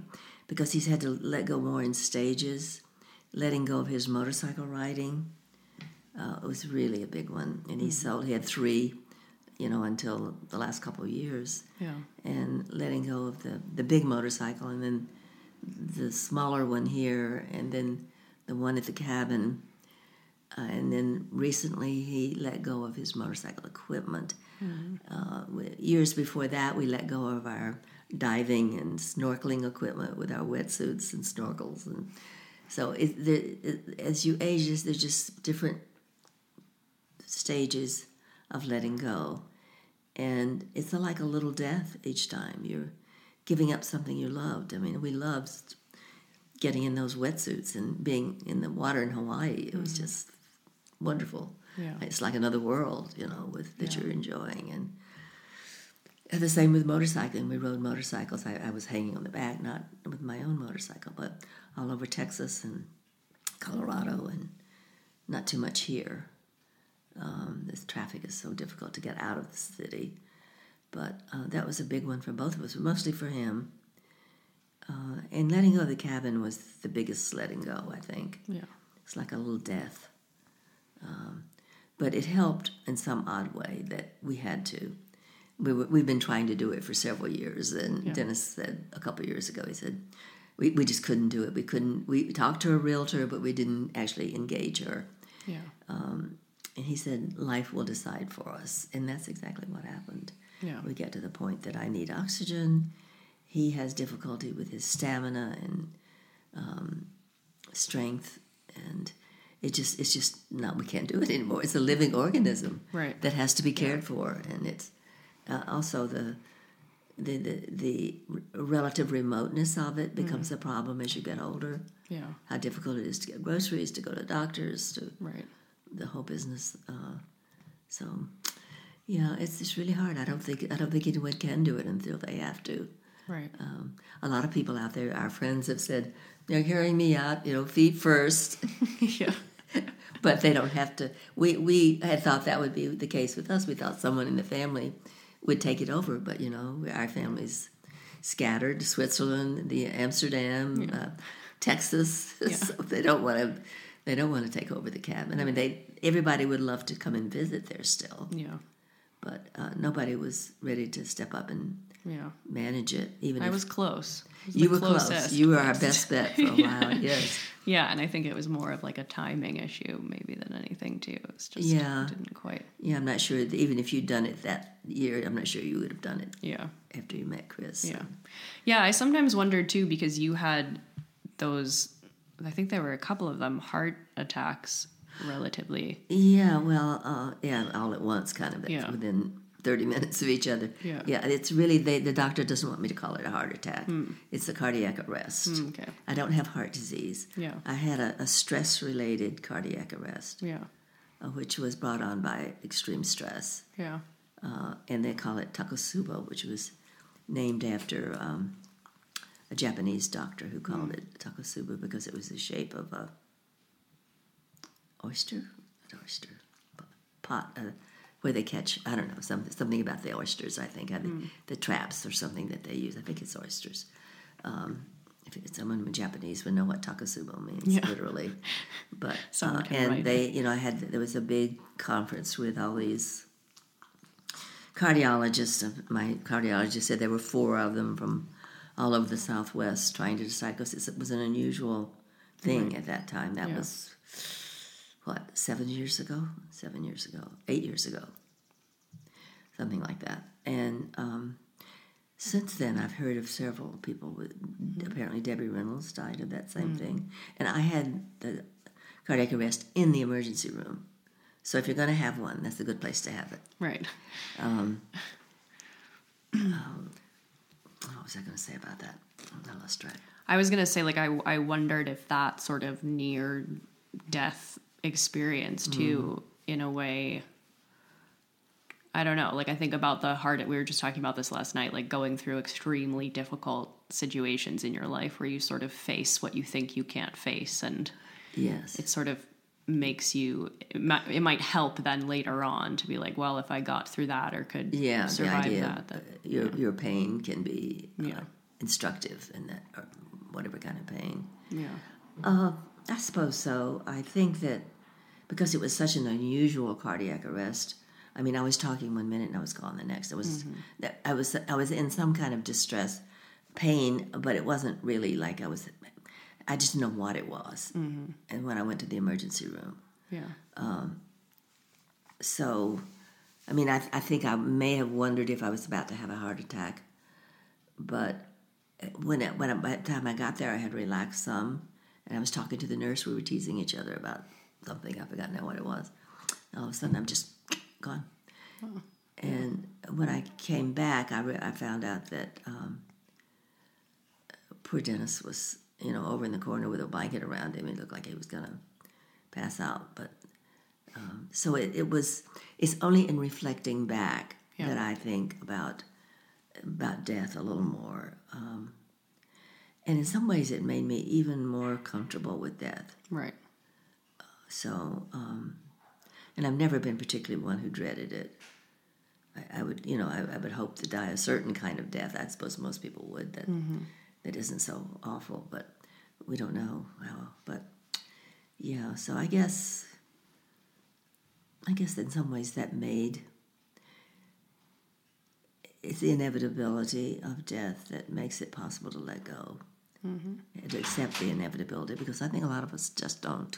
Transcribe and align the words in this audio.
because 0.54 0.72
he's 0.72 0.86
had 0.86 1.02
to 1.02 1.10
let 1.10 1.46
go 1.46 1.60
more 1.60 1.82
in 1.82 1.96
stages. 1.96 2.82
Letting 3.34 3.66
go 3.66 3.80
of 3.80 3.88
his 3.88 4.08
motorcycle 4.08 4.66
riding 4.66 5.32
uh, 6.20 6.36
was 6.44 6.68
really 6.68 7.02
a 7.02 7.08
big 7.08 7.32
one, 7.32 7.66
and 7.68 7.82
he 7.82 7.90
sold. 7.90 8.26
He 8.26 8.34
had 8.34 8.46
three, 8.46 8.94
you 9.58 9.68
know, 9.68 9.82
until 9.82 10.36
the 10.50 10.60
last 10.60 10.84
couple 10.84 11.04
of 11.06 11.10
years 11.10 11.64
yeah. 11.80 11.96
and 12.24 12.72
letting 12.72 13.08
go 13.08 13.26
of 13.26 13.42
the, 13.42 13.60
the 13.74 13.84
big 13.84 14.04
motorcycle 14.04 14.68
and 14.68 14.84
then 14.84 15.08
the 15.98 16.12
smaller 16.12 16.66
one 16.68 16.86
here 16.86 17.48
and 17.52 17.72
then 17.72 18.08
the 18.46 18.54
one 18.54 18.78
at 18.78 18.84
the 18.84 18.92
cabin 18.92 19.64
uh, 20.58 20.62
and 20.62 20.92
then 20.92 21.28
recently 21.32 22.02
he 22.02 22.36
let 22.36 22.62
go 22.62 22.84
of 22.84 22.96
his 22.96 23.16
motorcycle 23.16 23.66
equipment 23.66 24.34
uh, 25.10 25.44
years 25.80 26.14
before 26.14 26.48
that 26.48 26.76
we 26.76 26.86
let 26.86 27.08
go 27.08 27.28
of 27.28 27.48
our 27.48 27.80
diving 28.18 28.80
and 28.80 29.00
snorkeling 29.00 29.68
equipment 29.68 30.18
with 30.18 30.32
our 30.32 30.46
wetsuits 30.46 31.14
and 31.14 31.24
snorkels 31.24 31.86
and 31.86 32.12
so 32.68 32.92
it, 32.92 33.24
the, 33.24 33.58
it, 33.64 34.00
as 34.00 34.26
you 34.26 34.38
age 34.42 34.68
there's 34.84 35.02
just 35.02 35.44
different 35.44 35.80
stages 37.26 38.06
of 38.52 38.68
letting 38.68 38.96
go 38.96 39.44
and 40.16 40.70
it's 40.76 40.94
like 40.94 41.20
a 41.20 41.26
little 41.26 41.52
death 41.52 41.98
each 42.04 42.30
time 42.30 42.62
you're 42.64 42.92
giving 43.46 43.74
up 43.74 43.84
something 43.84 44.18
you 44.18 44.30
loved. 44.30 44.74
I 44.74 44.78
mean, 44.78 45.02
we 45.02 45.12
loved 45.12 45.76
getting 46.60 46.84
in 46.84 46.96
those 46.96 47.16
wetsuits 47.16 47.76
and 47.76 48.02
being 48.04 48.42
in 48.46 48.62
the 48.62 48.70
water 48.70 49.04
in 49.04 49.12
Hawaii. 49.12 49.70
It 49.74 49.76
was 49.76 49.94
mm-hmm. 49.94 50.04
just 50.04 50.32
wonderful. 51.02 51.56
Yeah. 51.78 51.96
It's 52.02 52.22
like 52.22 52.36
another 52.36 52.60
world, 52.60 53.14
you 53.18 53.28
know, 53.28 53.50
with 53.52 53.78
that 53.80 53.96
you're 53.96 54.12
enjoying. 54.12 54.70
And 54.72 54.96
the 56.40 56.50
same 56.50 56.74
with 56.74 56.88
motorcycling. 56.88 57.50
We 57.50 57.58
rode 57.58 57.80
motorcycles. 57.80 58.46
I, 58.46 58.60
I 58.66 58.70
was 58.70 58.86
hanging 58.86 59.18
on 59.18 59.24
the 59.24 59.30
back, 59.30 59.62
not 59.62 59.84
with 60.06 60.22
my 60.22 60.40
own 60.40 60.60
motorcycle, 60.60 61.14
but 61.16 61.34
all 61.78 61.92
over 61.92 62.06
Texas 62.06 62.64
and 62.64 62.86
Colorado, 63.60 64.28
and 64.28 64.50
not 65.28 65.48
too 65.48 65.58
much 65.58 65.82
here. 65.82 66.30
Um, 67.20 67.64
this 67.66 67.86
traffic 67.86 68.24
is 68.26 68.36
so 68.36 68.54
difficult 68.54 68.94
to 68.94 69.02
get 69.02 69.22
out 69.22 69.38
of 69.38 69.52
the 69.52 69.58
city. 69.58 70.18
But 70.92 71.20
uh, 71.34 71.46
that 71.48 71.66
was 71.66 71.80
a 71.80 71.86
big 71.86 72.06
one 72.06 72.22
for 72.22 72.32
both 72.32 72.56
of 72.56 72.64
us, 72.64 72.76
mostly 72.76 73.12
for 73.12 73.28
him. 73.28 73.72
Uh, 74.88 75.22
and 75.32 75.52
letting 75.52 75.76
go 75.76 75.82
of 75.82 75.88
the 75.88 75.96
cabin 75.96 76.42
was 76.42 76.58
the 76.82 76.90
biggest 76.90 77.34
letting 77.34 77.62
go, 77.62 77.92
I 77.92 78.00
think. 78.00 78.42
Yeah. 78.48 78.62
It's 79.04 79.16
like 79.16 79.32
a 79.32 79.38
little 79.38 79.58
death. 79.58 80.10
Um, 81.04 81.46
but 81.98 82.14
it 82.14 82.26
helped 82.26 82.72
in 82.86 82.98
some 82.98 83.28
odd 83.28 83.54
way 83.54 83.86
that 83.88 84.14
we 84.22 84.38
had 84.38 84.66
to. 84.68 84.96
We 85.60 85.72
were, 85.74 85.86
we've 85.86 86.06
been 86.06 86.20
trying 86.20 86.48
to 86.48 86.56
do 86.56 86.72
it 86.72 86.84
for 86.84 86.94
several 86.94 87.30
years, 87.32 87.72
and 87.74 88.06
Yeah. 88.06 88.14
Dennis 88.14 88.44
said 88.44 88.86
a 88.94 89.00
couple 89.00 89.24
of 89.24 89.30
years 89.30 89.50
ago, 89.50 89.64
he 89.68 89.74
said, 89.74 90.02
we, 90.58 90.72
we 90.72 90.86
just 90.86 91.04
couldn't 91.04 91.30
do 91.30 91.44
it. 91.44 91.54
We 91.54 91.64
couldn't, 91.64 92.08
we 92.08 92.32
talked 92.32 92.62
to 92.64 92.74
a 92.74 92.78
realtor, 92.78 93.26
but 93.28 93.42
we 93.42 93.54
didn't 93.54 93.92
actually 93.96 94.36
engage 94.36 94.84
her. 94.84 95.06
Yeah. 95.48 95.58
And 96.76 96.86
he 96.86 96.96
said, 96.96 97.38
life 97.38 97.72
will 97.72 97.84
decide 97.84 98.34
for 98.34 98.50
us. 98.50 98.88
And 98.94 99.08
that's 99.08 99.28
exactly 99.28 99.68
what 99.70 99.84
happened. 99.86 100.32
Yeah. 100.62 100.80
We 100.84 100.94
get 100.96 101.12
to 101.12 101.20
the 101.22 101.30
point 101.30 101.62
that 101.64 101.76
I 101.76 101.88
need 101.88 102.10
oxygen. 102.10 102.92
He 103.46 103.72
has 103.72 103.94
difficulty 103.94 104.52
with 104.52 104.72
his 104.72 104.84
stamina 104.84 105.56
and 105.62 105.94
um, 106.56 107.06
strength. 107.74 108.40
And 108.88 109.12
it 109.62 109.74
just, 109.74 110.00
it's 110.00 110.14
just 110.14 110.52
not, 110.52 110.76
we 110.78 110.86
can't 110.86 111.08
do 111.08 111.22
it 111.22 111.30
anymore. 111.30 111.62
It's 111.62 111.76
a 111.76 111.80
living 111.80 112.16
organism 112.16 112.82
Right. 112.92 113.22
that 113.22 113.34
has 113.34 113.54
to 113.56 113.64
be 113.64 113.72
cared 113.74 114.04
for. 114.04 114.42
And 114.50 114.66
it's 114.66 114.90
uh, 115.50 115.62
also 115.68 116.08
the, 116.08 116.36
the, 117.18 117.38
the, 117.38 117.64
the 117.70 118.16
relative 118.56 119.12
remoteness 119.12 119.78
of 119.78 119.98
it 120.00 120.16
becomes 120.16 120.52
a 120.52 120.58
problem 120.58 121.02
as 121.02 121.16
you 121.16 121.22
get 121.22 121.40
older. 121.42 121.82
Yeah. 122.10 122.26
How 122.46 122.58
difficult 122.58 122.98
it 122.98 123.08
is 123.08 123.20
to 123.20 123.28
get 123.28 123.44
groceries, 123.44 123.92
to 123.92 124.02
go 124.02 124.12
to 124.14 124.24
doctors, 124.24 124.92
to 124.94 125.12
Right. 125.20 125.46
the 125.94 126.06
whole 126.08 126.24
business. 126.24 126.76
Uh, 126.88 127.18
so, 127.88 128.06
yeah, 129.06 129.36
it's 129.40 129.62
it's 129.62 129.78
really 129.78 129.94
hard. 129.94 130.18
I 130.18 130.26
don't 130.26 130.42
think 130.44 130.72
I 130.72 130.76
don't 130.76 130.92
think 130.92 131.08
anyone 131.08 131.34
can 131.34 131.64
do 131.64 131.78
it 131.78 131.86
until 131.86 132.18
they 132.18 132.38
have 132.38 132.64
to. 132.64 132.88
Right. 133.28 133.50
Um, 133.60 133.96
a 134.22 134.28
lot 134.28 134.44
of 134.44 134.52
people 134.52 134.78
out 134.78 134.94
there, 134.94 135.16
our 135.16 135.30
friends, 135.30 135.68
have 135.68 135.80
said 135.80 136.14
they're 136.48 136.64
carrying 136.64 136.98
me 136.98 137.16
out, 137.16 137.46
you 137.46 137.54
know, 137.54 137.66
feet 137.66 137.96
first, 137.96 138.58
yeah. 139.00 139.34
but 140.22 140.42
they 140.42 140.54
don't 140.54 140.72
have 140.72 140.96
to. 140.98 141.10
We 141.36 141.58
we 141.58 142.00
had 142.04 142.24
thought 142.24 142.46
that 142.46 142.60
would 142.60 142.74
be 142.76 142.88
the 142.88 143.08
case 143.08 143.36
with 143.36 143.50
us. 143.50 143.66
We 143.68 143.76
thought 143.76 144.00
someone 144.00 144.28
in 144.28 144.36
the 144.36 144.44
family 144.44 144.94
would 145.46 145.62
take 145.62 145.82
it 145.82 145.90
over, 145.90 146.18
but 146.18 146.40
you 146.42 146.50
know, 146.50 146.86
our 146.94 147.08
family's 147.08 147.70
scattered: 148.22 148.80
to 148.80 148.86
Switzerland, 148.86 149.70
the 149.70 149.86
Amsterdam, 149.88 150.90
uh, 150.94 151.10
Texas. 151.60 152.34
so 152.52 152.74
they 152.84 153.02
don't 153.02 153.24
want 153.24 153.38
to. 153.40 153.62
They 154.06 154.16
don't 154.16 154.32
want 154.32 154.46
to 154.52 154.60
take 154.60 154.70
over 154.72 154.90
the 154.90 155.00
cabin. 155.00 155.40
I 155.40 155.46
mean, 155.46 155.56
they 155.56 155.86
everybody 156.04 156.46
would 156.46 156.60
love 156.62 156.86
to 156.88 156.96
come 156.96 157.16
and 157.16 157.32
visit 157.32 157.68
there 157.68 157.84
still, 157.84 158.28
Yeah. 158.32 158.58
but 159.22 159.48
uh, 159.56 159.70
nobody 159.78 160.16
was 160.18 160.52
ready 160.62 160.88
to 160.90 161.06
step 161.06 161.34
up 161.34 161.50
and 161.50 161.78
Yeah. 162.06 162.32
manage 162.50 162.94
it. 162.94 163.12
Even 163.22 163.42
I 163.44 163.48
if 163.48 163.54
was 163.54 163.64
close. 163.64 164.26
You 164.52 164.70
were 164.70 164.80
close, 164.80 165.32
you 165.34 165.50
were 165.50 165.58
our 165.60 165.74
best 165.74 166.10
bet 166.10 166.36
for 166.36 166.42
a 166.42 166.46
while. 166.52 166.98
Yes. 166.98 167.40
Yeah, 167.66 167.90
and 167.90 168.02
I 168.02 168.08
think 168.08 168.26
it 168.26 168.34
was 168.36 168.50
more 168.50 168.72
of 168.74 168.84
like 168.84 168.98
a 168.98 169.06
timing 169.06 169.56
issue 169.58 169.98
maybe 170.04 170.36
than 170.36 170.54
anything 170.54 171.00
too. 171.00 171.18
It's 171.30 171.48
just 171.48 171.68
Yeah. 171.68 172.08
didn't 172.10 172.34
quite. 172.34 172.66
Yeah, 172.82 172.98
I'm 172.98 173.06
not 173.06 173.22
sure. 173.22 173.38
that 173.46 173.54
Even 173.54 173.80
if 173.80 173.94
you'd 173.94 174.06
done 174.06 174.26
it 174.26 174.42
that 174.44 174.78
year, 174.86 175.24
I'm 175.26 175.34
not 175.36 175.48
sure 175.48 175.62
you 175.62 175.80
would 175.80 175.92
have 175.92 176.02
done 176.02 176.20
it 176.20 176.30
Yeah. 176.42 176.68
after 176.96 177.16
you 177.16 177.26
met 177.26 177.48
Chris. 177.48 177.86
Yeah. 177.86 178.02
Yeah, 178.66 178.84
I 178.84 178.92
sometimes 178.92 179.34
wondered 179.36 179.70
too 179.70 179.86
because 179.86 180.20
you 180.20 180.34
had 180.34 180.82
those 181.38 181.90
I 182.46 182.50
think 182.50 182.70
there 182.70 182.82
were 182.82 182.92
a 182.94 182.98
couple 182.98 183.30
of 183.30 183.40
them 183.40 183.60
heart 183.60 183.96
attacks 184.18 184.88
relatively. 185.26 186.02
Yeah, 186.10 186.58
well, 186.58 187.00
uh, 187.06 187.32
yeah, 187.42 187.70
all 187.74 187.94
at 187.94 188.02
once, 188.02 188.34
kind 188.34 188.54
of 188.56 188.70
Yeah. 188.70 188.90
within 188.92 189.40
30 189.64 189.86
minutes 189.94 190.22
of 190.22 190.28
each 190.28 190.48
other. 190.48 190.70
Yeah. 190.84 191.02
Yeah, 191.06 191.26
it's 191.26 191.52
really, 191.52 191.78
they, 191.78 192.00
the 192.00 192.14
doctor 192.14 192.44
doesn't 192.44 192.68
want 192.68 192.82
me 192.82 192.88
to 192.90 192.94
call 192.94 193.16
it 193.16 193.26
a 193.26 193.30
heart 193.30 193.54
attack. 193.54 193.88
It's 194.32 194.48
a 194.50 194.54
cardiac 194.54 195.08
arrest. 195.08 195.48
Mm, 195.50 195.70
okay. 195.70 195.90
I 196.08 196.14
don't 196.14 196.32
have 196.34 196.48
heart 196.48 196.74
disease. 196.74 197.28
Yeah. 197.38 197.56
I 197.66 197.74
had 197.74 198.00
a, 198.00 198.16
a 198.20 198.28
stress 198.28 198.82
related 198.82 199.42
cardiac 199.44 199.94
arrest, 199.94 200.42
Yeah. 200.42 200.66
uh, 201.22 201.28
which 201.30 201.58
was 201.58 201.76
brought 201.76 202.02
on 202.02 202.22
by 202.22 202.54
extreme 202.64 203.04
stress. 203.04 203.64
Yeah. 203.78 204.00
uh, 204.44 204.74
and 204.90 205.04
they 205.06 205.14
call 205.14 205.38
it 205.38 205.54
Takotsubo, 205.54 206.28
which 206.30 206.44
was 206.44 206.72
named 207.28 207.64
after 207.64 208.18
um, 208.20 208.58
a 209.50 209.56
Japanese 209.56 210.08
doctor 210.10 210.46
who 210.48 210.60
called 210.60 210.90
Hmm. 210.90 210.92
it 211.00 211.20
Takotsubo 211.20 211.80
because 211.80 212.08
it 212.08 212.14
was 212.14 212.28
the 212.30 212.38
shape 212.38 212.74
of 212.74 212.92
a 212.92 213.10
oyster, 215.06 215.44
Not 215.92 216.02
oyster 216.04 216.30
pot 217.22 217.58
uh, 217.58 217.72
where 218.24 218.34
they 218.34 218.44
catch. 218.44 218.80
I 218.86 218.96
don't 218.96 219.10
know 219.14 219.22
something 219.22 219.52
something 219.52 219.82
about 219.82 220.02
the 220.04 220.16
oysters. 220.18 220.58
I 220.58 220.66
think 220.66 220.92
I 220.92 221.00
think 221.00 221.14
Hmm. 221.14 221.26
the 221.48 221.56
traps 221.56 222.06
or 222.06 222.12
something 222.12 222.48
that 222.48 222.64
they 222.64 222.76
use. 222.76 222.96
I 222.98 223.02
think 223.02 223.22
it's 223.22 223.36
oysters. 223.36 223.86
Um, 224.46 224.86
if 225.28 225.38
it's 225.38 225.58
someone 225.58 225.86
in 225.86 225.94
Japanese 225.94 226.44
would 226.46 226.54
know 226.54 226.66
what 226.66 226.82
takotsubo 226.82 227.36
means 227.46 227.68
Yeah. 227.76 227.88
literally, 227.88 228.30
but 229.06 229.18
uh, 229.42 229.62
and 229.72 230.04
they, 230.06 230.30
you 230.30 230.42
know, 230.44 230.52
I 230.52 230.56
had 230.68 230.80
there 230.92 231.00
was 231.00 231.16
a 231.16 231.22
big 231.22 231.60
conference 231.78 232.38
with 232.38 232.58
all 232.58 232.76
these 232.76 233.26
cardiologists. 234.76 235.90
My 235.90 236.16
cardiologist 236.24 236.84
said 236.84 237.00
there 237.00 237.10
were 237.10 237.20
four 237.20 237.58
of 237.58 237.76
them 237.76 237.96
from 237.98 238.30
all 238.78 238.94
over 238.96 239.08
the 239.08 239.18
Southwest 239.18 239.96
trying 239.96 240.18
to 240.18 240.24
decide 240.24 240.58
because 240.58 240.74
it 240.74 240.98
was 240.98 241.12
an 241.12 241.20
unusual 241.20 241.94
thing 242.40 242.76
at 242.76 242.86
that 242.88 243.08
time. 243.08 243.36
That 243.36 243.50
Yeah. 243.50 243.58
was 243.58 243.92
what 245.06 245.38
seven 245.38 245.70
years 245.70 246.00
ago, 246.00 246.24
seven 246.50 246.84
years 246.84 247.06
ago, 247.06 247.24
eight 247.48 247.64
years 247.64 247.86
ago, 247.86 248.04
something 249.58 249.82
like 249.82 250.00
that. 250.00 250.24
And 250.46 250.94
um, 250.98 251.40
since 252.18 252.56
then, 252.56 252.78
I've 252.78 252.94
heard 252.94 253.18
of 253.18 253.30
several 253.30 253.80
people 253.82 254.10
with. 254.10 254.34
Apparently, 254.86 255.20
Debbie 255.20 255.48
Reynolds 255.48 255.92
died 255.94 256.22
of 256.22 256.30
that 256.32 256.52
same 256.52 256.72
hmm. 256.72 256.78
thing, 256.78 257.12
and 257.38 257.48
I 257.48 257.60
had 257.60 258.04
the 258.20 258.44
cardiac 259.06 259.34
arrest 259.34 259.66
in 259.76 259.92
the 259.92 260.02
emergency 260.02 260.50
room. 260.50 260.86
So 261.44 261.58
if 261.58 261.68
you're 261.68 261.76
going 261.76 261.90
to 261.90 261.94
have 261.94 262.20
one, 262.20 262.40
that's 262.42 262.60
a 262.62 262.64
good 262.64 262.80
place 262.80 263.02
to 263.02 263.12
have 263.12 263.34
it. 263.34 263.40
Right. 263.60 263.86
Um, 264.40 264.82
um, 266.34 266.92
what 267.82 268.04
was 268.04 268.16
I 268.16 268.22
going 268.22 268.32
to 268.32 268.38
say 268.38 268.56
about 268.56 268.80
that? 268.80 268.98
I 269.50 269.60
lost 269.60 269.82
track. 269.82 269.98
I 270.28 270.38
was 270.38 270.50
gonna 270.50 270.66
say, 270.66 270.84
like, 270.84 270.98
I 270.98 271.06
I 271.26 271.38
wondered 271.40 271.90
if 271.90 272.08
that 272.08 272.40
sort 272.40 272.64
of 272.64 272.84
near 272.84 273.46
death 274.10 274.58
experience 274.84 275.68
too, 275.68 276.24
in 276.48 276.62
a 276.62 276.70
way. 276.70 277.24
I 278.96 279.04
don't 279.04 279.18
know. 279.18 279.32
Like, 279.34 279.50
I 279.50 279.56
think 279.56 279.74
about 279.74 280.02
the 280.02 280.14
heart. 280.14 280.46
We 280.48 280.56
were 280.56 280.64
just 280.64 280.80
talking 280.80 281.00
about 281.00 281.16
this 281.16 281.32
last 281.32 281.56
night. 281.56 281.74
Like 281.74 281.90
going 281.90 282.16
through 282.16 282.38
extremely 282.38 283.10
difficult 283.10 283.76
situations 283.90 284.64
in 284.64 284.74
your 284.74 284.86
life 284.88 285.20
where 285.20 285.28
you 285.28 285.40
sort 285.40 285.64
of 285.64 285.72
face 285.74 286.22
what 286.22 286.36
you 286.36 286.44
think 286.44 286.78
you 286.78 286.84
can't 286.84 287.18
face, 287.18 287.64
and 287.64 287.90
Yes. 288.36 288.78
it 288.78 288.88
sort 288.90 289.08
of 289.08 289.18
makes 289.66 290.14
you. 290.14 290.52
It 290.70 290.82
might, 290.82 291.08
it 291.10 291.22
might 291.22 291.42
help 291.42 291.84
then 291.84 292.08
later 292.08 292.44
on 292.44 292.78
to 292.78 292.88
be 292.88 292.98
like, 293.00 293.18
well, 293.18 293.40
if 293.40 293.50
I 293.50 293.62
got 293.62 293.90
through 293.90 294.08
that 294.08 294.36
or 294.36 294.44
could 294.44 294.76
yeah, 294.76 295.08
survive 295.08 295.52
that, 295.60 295.88
that 295.88 295.98
uh, 295.98 296.18
your 296.24 296.50
your 296.56 296.72
pain 296.72 297.22
can 297.22 297.42
be 297.42 297.90
uh, 298.00 298.04
Yeah. 298.10 298.20
instructive 298.60 299.32
in 299.34 299.48
that, 299.48 299.64
or 299.76 299.88
whatever 300.34 300.58
kind 300.60 300.78
of 300.78 300.86
pain. 300.86 301.28
yeah, 301.50 301.68
Uh, 302.24 302.52
I 302.90 302.98
suppose 302.98 303.36
so. 303.38 303.82
I 303.88 304.02
think 304.04 304.40
that 304.42 304.62
because 305.28 305.56
it 305.56 305.62
was 305.62 305.76
such 305.76 305.96
an 305.96 306.08
unusual 306.08 306.76
cardiac 306.76 307.26
arrest. 307.26 307.76
I 308.16 308.22
mean, 308.22 308.36
I 308.36 308.42
was 308.42 308.58
talking 308.58 308.94
one 308.94 309.10
minute 309.10 309.30
and 309.30 309.38
I 309.38 309.42
was 309.42 309.54
gone 309.54 309.78
the 309.78 309.84
next. 309.84 310.14
I 310.14 310.16
was 310.16 310.44
mm-hmm. 310.44 310.60
that 310.80 311.00
I 311.06 311.14
was 311.14 311.36
I 311.48 311.56
was 311.56 311.72
in 311.72 311.90
some 311.90 312.14
kind 312.14 312.34
of 312.34 312.44
distress, 312.44 313.02
pain, 313.56 314.10
but 314.12 314.36
it 314.36 314.46
wasn't 314.46 314.80
really 314.84 315.16
like 315.16 315.42
I 315.42 315.48
was. 315.48 315.68
I 316.48 316.58
just 316.58 316.74
didn't 316.74 316.90
know 316.90 317.02
what 317.02 317.16
it 317.16 317.28
was. 317.28 317.72
Mm-hmm. 317.76 318.12
And 318.30 318.46
when 318.46 318.58
I 318.58 318.64
went 318.64 318.82
to 318.82 318.86
the 318.86 318.98
emergency 318.98 319.48
room, 319.48 319.80
yeah, 320.12 320.26
um, 320.58 321.02
so 322.22 322.82
I 323.48 323.54
mean, 323.54 323.70
I 323.70 323.82
I 323.92 324.00
think 324.00 324.26
I 324.26 324.36
may 324.36 324.76
have 324.76 324.92
wondered 324.92 325.30
if 325.30 325.42
I 325.42 325.50
was 325.50 325.66
about 325.66 325.88
to 325.88 325.96
have 325.96 326.10
a 326.10 326.16
heart 326.16 326.40
attack, 326.40 326.84
but 327.80 328.18
when 328.98 329.22
it, 329.22 329.38
when 329.38 329.50
I, 329.50 329.54
by 329.54 329.76
the 329.76 329.84
time 329.84 330.08
I 330.08 330.14
got 330.14 330.38
there, 330.38 330.52
I 330.52 330.58
had 330.58 330.74
relaxed 330.74 331.24
some, 331.24 331.68
and 332.08 332.18
I 332.18 332.20
was 332.20 332.32
talking 332.32 332.60
to 332.60 332.68
the 332.68 332.78
nurse. 332.78 333.06
We 333.06 333.14
were 333.14 333.22
teasing 333.22 333.58
each 333.58 333.76
other 333.76 333.94
about 333.94 334.24
something. 334.66 335.00
I 335.00 335.06
forgot 335.06 335.32
now 335.32 335.46
what 335.46 335.56
it 335.56 335.66
was. 335.66 335.92
All 336.56 336.66
of 336.66 336.70
a 336.70 336.74
sudden, 336.74 336.96
I'm 336.96 337.06
just 337.06 337.30
gone. 337.82 338.06
And 339.18 339.68
when 339.96 340.10
I 340.10 340.24
came 340.38 340.74
back, 340.74 341.12
I, 341.12 341.22
re- 341.22 341.40
I 341.42 341.52
found 341.52 341.84
out 341.84 342.10
that 342.10 342.40
um, 342.46 342.82
poor 344.64 344.82
Dennis 344.82 345.22
was, 345.22 345.58
you 345.80 345.92
know, 345.94 346.06
over 346.06 346.26
in 346.26 346.32
the 346.32 346.38
corner 346.38 346.70
with 346.70 346.82
a 346.82 346.88
blanket 346.88 347.24
around 347.24 347.56
him. 347.56 347.68
He 347.68 347.74
looked 347.74 347.92
like 347.92 348.06
he 348.06 348.16
was 348.16 348.26
gonna 348.26 348.60
pass 349.32 349.60
out. 349.60 349.96
But 349.96 350.12
um, 350.96 351.30
so 351.32 351.56
it, 351.56 351.72
it 351.76 351.90
was. 351.90 352.24
It's 352.58 352.76
only 352.82 353.08
in 353.08 353.20
reflecting 353.20 353.86
back 353.86 354.36
Yeah. 354.58 354.68
that 354.68 354.78
I 354.78 354.96
think 354.96 355.38
about 355.42 355.84
about 356.62 357.04
death 357.04 357.36
a 357.36 357.42
little 357.42 357.64
more. 357.64 358.18
Um, 358.32 358.74
and 359.86 359.98
in 360.00 360.06
some 360.06 360.28
ways, 360.28 360.52
it 360.52 360.64
made 360.64 360.86
me 360.86 360.98
even 361.00 361.46
more 361.46 361.76
comfortable 361.78 362.38
with 362.38 362.60
death. 362.60 362.96
right, 363.10 363.34
So, 364.54 365.08
um, 365.14 365.58
and 366.38 366.46
I've 366.46 366.54
never 366.54 366.80
been 366.80 366.98
particularly 366.98 367.44
one 367.44 367.58
who 367.58 367.70
dreaded 367.72 368.14
it. 368.14 368.36
I, 369.36 369.60
I 369.60 369.64
would, 369.64 369.86
you 369.86 369.98
know, 369.98 370.08
I, 370.08 370.36
I 370.36 370.38
would 370.38 370.52
hope 370.52 370.78
to 370.80 370.88
die 370.88 371.08
a 371.10 371.18
certain 371.18 371.54
kind 371.56 371.80
of 371.80 371.90
death. 371.90 372.16
I 372.18 372.28
suppose 372.28 372.58
most 372.60 372.82
people 372.84 373.06
would 373.10 373.34
that 373.34 373.48
that 374.24 374.36
isn't 374.36 374.60
so 374.60 374.88
awful, 375.04 375.48
but 375.50 375.70
we 376.28 376.38
don't 376.38 376.54
know 376.54 376.86
how. 377.04 377.30
But 377.46 377.64
yeah, 378.60 378.94
so 378.94 379.14
I 379.16 379.26
guess, 379.26 379.86
I 381.68 381.72
guess 381.74 381.98
in 381.98 382.12
some 382.12 382.30
ways 382.32 382.52
that 382.52 382.74
made 382.74 383.22
it's 385.82 386.00
the 386.00 386.12
inevitability 386.12 387.20
of 387.24 387.46
death 387.46 387.88
that 387.90 388.10
makes 388.10 388.40
it 388.42 388.52
possible 388.52 388.92
to 388.92 389.00
let 389.00 389.24
go 389.24 389.58
and 390.62 390.70
to 390.72 390.78
accept 390.78 391.20
the 391.20 391.30
inevitability 391.30 391.96
because 391.96 392.22
I 392.22 392.28
think 392.28 392.44
a 392.44 392.48
lot 392.48 392.64
of 392.64 392.74
us 392.74 392.90
just 392.90 393.22
don't 393.22 393.58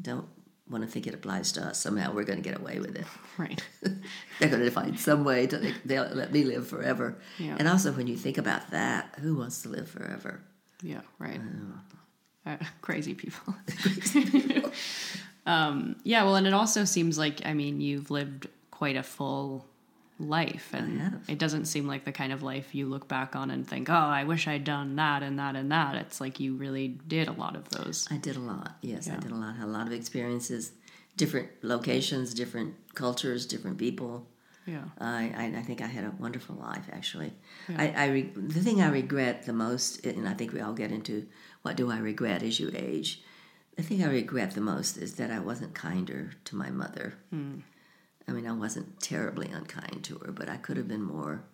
don't 0.00 0.28
want 0.68 0.84
to 0.84 0.90
think 0.90 1.06
it 1.06 1.14
applies 1.14 1.52
to 1.52 1.62
us. 1.62 1.80
Somehow 1.80 2.12
we're 2.12 2.24
going 2.24 2.42
to 2.42 2.48
get 2.48 2.58
away 2.58 2.80
with 2.80 2.96
it. 2.96 3.06
Right. 3.38 3.62
They're 4.40 4.48
going 4.48 4.62
to 4.62 4.70
find 4.70 4.98
some 4.98 5.24
way 5.24 5.46
to 5.46 5.72
they'll 5.84 6.08
let 6.08 6.32
me 6.32 6.44
live 6.44 6.66
forever. 6.66 7.18
Yeah. 7.38 7.56
And 7.58 7.68
also, 7.68 7.92
when 7.92 8.06
you 8.06 8.16
think 8.16 8.38
about 8.38 8.70
that, 8.70 9.14
who 9.20 9.36
wants 9.36 9.62
to 9.62 9.68
live 9.68 9.88
forever? 9.88 10.40
Yeah, 10.82 11.00
right. 11.18 11.40
Uh, 12.44 12.56
crazy 12.80 13.14
people. 13.14 13.54
um, 15.46 15.96
yeah, 16.02 16.24
well, 16.24 16.36
and 16.36 16.46
it 16.46 16.54
also 16.54 16.84
seems 16.84 17.16
like, 17.16 17.44
I 17.44 17.54
mean, 17.54 17.80
you've 17.80 18.10
lived 18.10 18.48
quite 18.70 18.96
a 18.96 19.02
full 19.02 19.66
life, 20.18 20.70
and 20.72 21.00
have. 21.00 21.20
it 21.28 21.38
doesn't 21.38 21.66
seem 21.66 21.86
like 21.86 22.04
the 22.04 22.12
kind 22.12 22.32
of 22.32 22.42
life 22.42 22.74
you 22.74 22.86
look 22.86 23.06
back 23.08 23.36
on 23.36 23.50
and 23.50 23.66
think, 23.66 23.90
oh, 23.90 23.92
I 23.92 24.24
wish 24.24 24.48
I'd 24.48 24.64
done 24.64 24.96
that 24.96 25.22
and 25.22 25.38
that 25.38 25.56
and 25.56 25.70
that. 25.72 25.96
It's 25.96 26.20
like 26.20 26.40
you 26.40 26.56
really 26.56 26.88
did 26.88 27.28
a 27.28 27.32
lot 27.32 27.56
of 27.56 27.68
those. 27.70 28.08
I 28.10 28.16
did 28.16 28.36
a 28.36 28.40
lot. 28.40 28.76
Yes, 28.80 29.08
I 29.10 29.16
did 29.16 29.30
a 29.30 29.34
lot. 29.34 29.56
Had 29.56 29.66
a 29.66 29.70
lot 29.70 29.86
of 29.86 29.92
experiences, 29.92 30.72
different 31.16 31.48
locations, 31.62 32.32
different 32.32 32.74
cultures, 32.94 33.46
different 33.46 33.78
people. 33.78 34.26
Yeah. 34.66 34.84
I, 34.98 35.32
I, 35.36 35.58
I 35.58 35.62
think 35.62 35.80
I 35.80 35.86
had 35.86 36.04
a 36.04 36.12
wonderful 36.18 36.56
life, 36.56 36.86
actually. 36.92 37.32
I, 37.76 37.90
I 37.90 38.06
re, 38.08 38.22
the 38.34 38.60
thing 38.60 38.82
I 38.82 38.88
regret 38.88 39.46
the 39.46 39.52
most, 39.52 40.04
and 40.04 40.28
I 40.28 40.34
think 40.34 40.52
we 40.52 40.60
all 40.60 40.72
get 40.72 40.90
into 40.90 41.26
what 41.62 41.76
do 41.76 41.90
I 41.90 41.98
regret 41.98 42.42
as 42.42 42.58
you 42.58 42.72
age. 42.74 43.22
The 43.76 43.82
thing 43.82 44.02
I 44.02 44.08
regret 44.08 44.52
the 44.52 44.60
most 44.60 44.96
is 44.96 45.14
that 45.16 45.30
I 45.30 45.38
wasn't 45.38 45.74
kinder 45.74 46.32
to 46.46 46.56
my 46.56 46.70
mother. 46.70 47.14
Hmm. 47.30 47.58
I 48.28 48.32
mean, 48.32 48.46
I 48.46 48.52
wasn't 48.52 49.00
terribly 49.00 49.48
unkind 49.48 50.04
to 50.04 50.18
her, 50.18 50.32
but 50.32 50.48
I 50.48 50.56
could 50.56 50.76
have 50.76 50.88
been 50.88 51.02
more. 51.02 51.44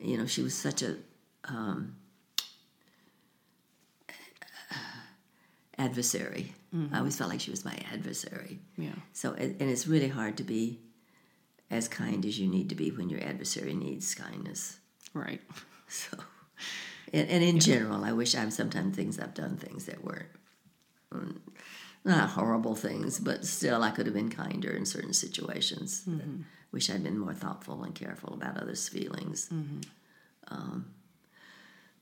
You 0.00 0.18
know, 0.18 0.26
she 0.26 0.42
was 0.42 0.54
such 0.54 0.82
a 0.82 0.96
um, 1.44 1.96
adversary. 5.78 6.52
I 6.92 6.98
always 6.98 7.16
felt 7.16 7.30
like 7.30 7.40
she 7.40 7.50
was 7.50 7.64
my 7.64 7.76
adversary. 7.92 8.58
Yeah. 8.76 8.90
So, 9.14 9.32
and 9.32 9.56
and 9.60 9.70
it's 9.70 9.86
really 9.86 10.08
hard 10.08 10.36
to 10.36 10.44
be 10.44 10.80
as 11.70 11.88
kind 11.88 12.24
as 12.26 12.38
you 12.38 12.46
need 12.46 12.68
to 12.68 12.74
be 12.74 12.90
when 12.90 13.08
your 13.08 13.22
adversary 13.22 13.74
needs 13.74 14.14
kindness. 14.14 14.78
Right. 15.14 15.40
So, 15.90 16.18
and, 17.14 17.30
and 17.30 17.42
in 17.42 17.60
general, 17.60 18.04
I 18.04 18.12
wish 18.12 18.34
I've 18.34 18.52
sometimes 18.52 18.94
things 18.94 19.18
I've 19.18 19.32
done 19.32 19.56
things 19.56 19.86
that 19.86 20.04
weren't 20.04 20.28
mm, 21.10 21.38
not 22.04 22.30
horrible 22.30 22.74
things, 22.74 23.18
but 23.18 23.44
still 23.44 23.82
I 23.82 23.90
could 23.90 24.06
have 24.06 24.14
been 24.14 24.30
kinder 24.30 24.70
in 24.70 24.86
certain 24.86 25.12
situations. 25.12 26.04
Wish 26.72 26.90
I'd 26.90 27.02
been 27.02 27.18
more 27.18 27.34
thoughtful 27.34 27.82
and 27.82 27.94
careful 27.94 28.34
about 28.34 28.56
others' 28.58 28.88
feelings. 28.88 29.48
Um, 30.48 30.86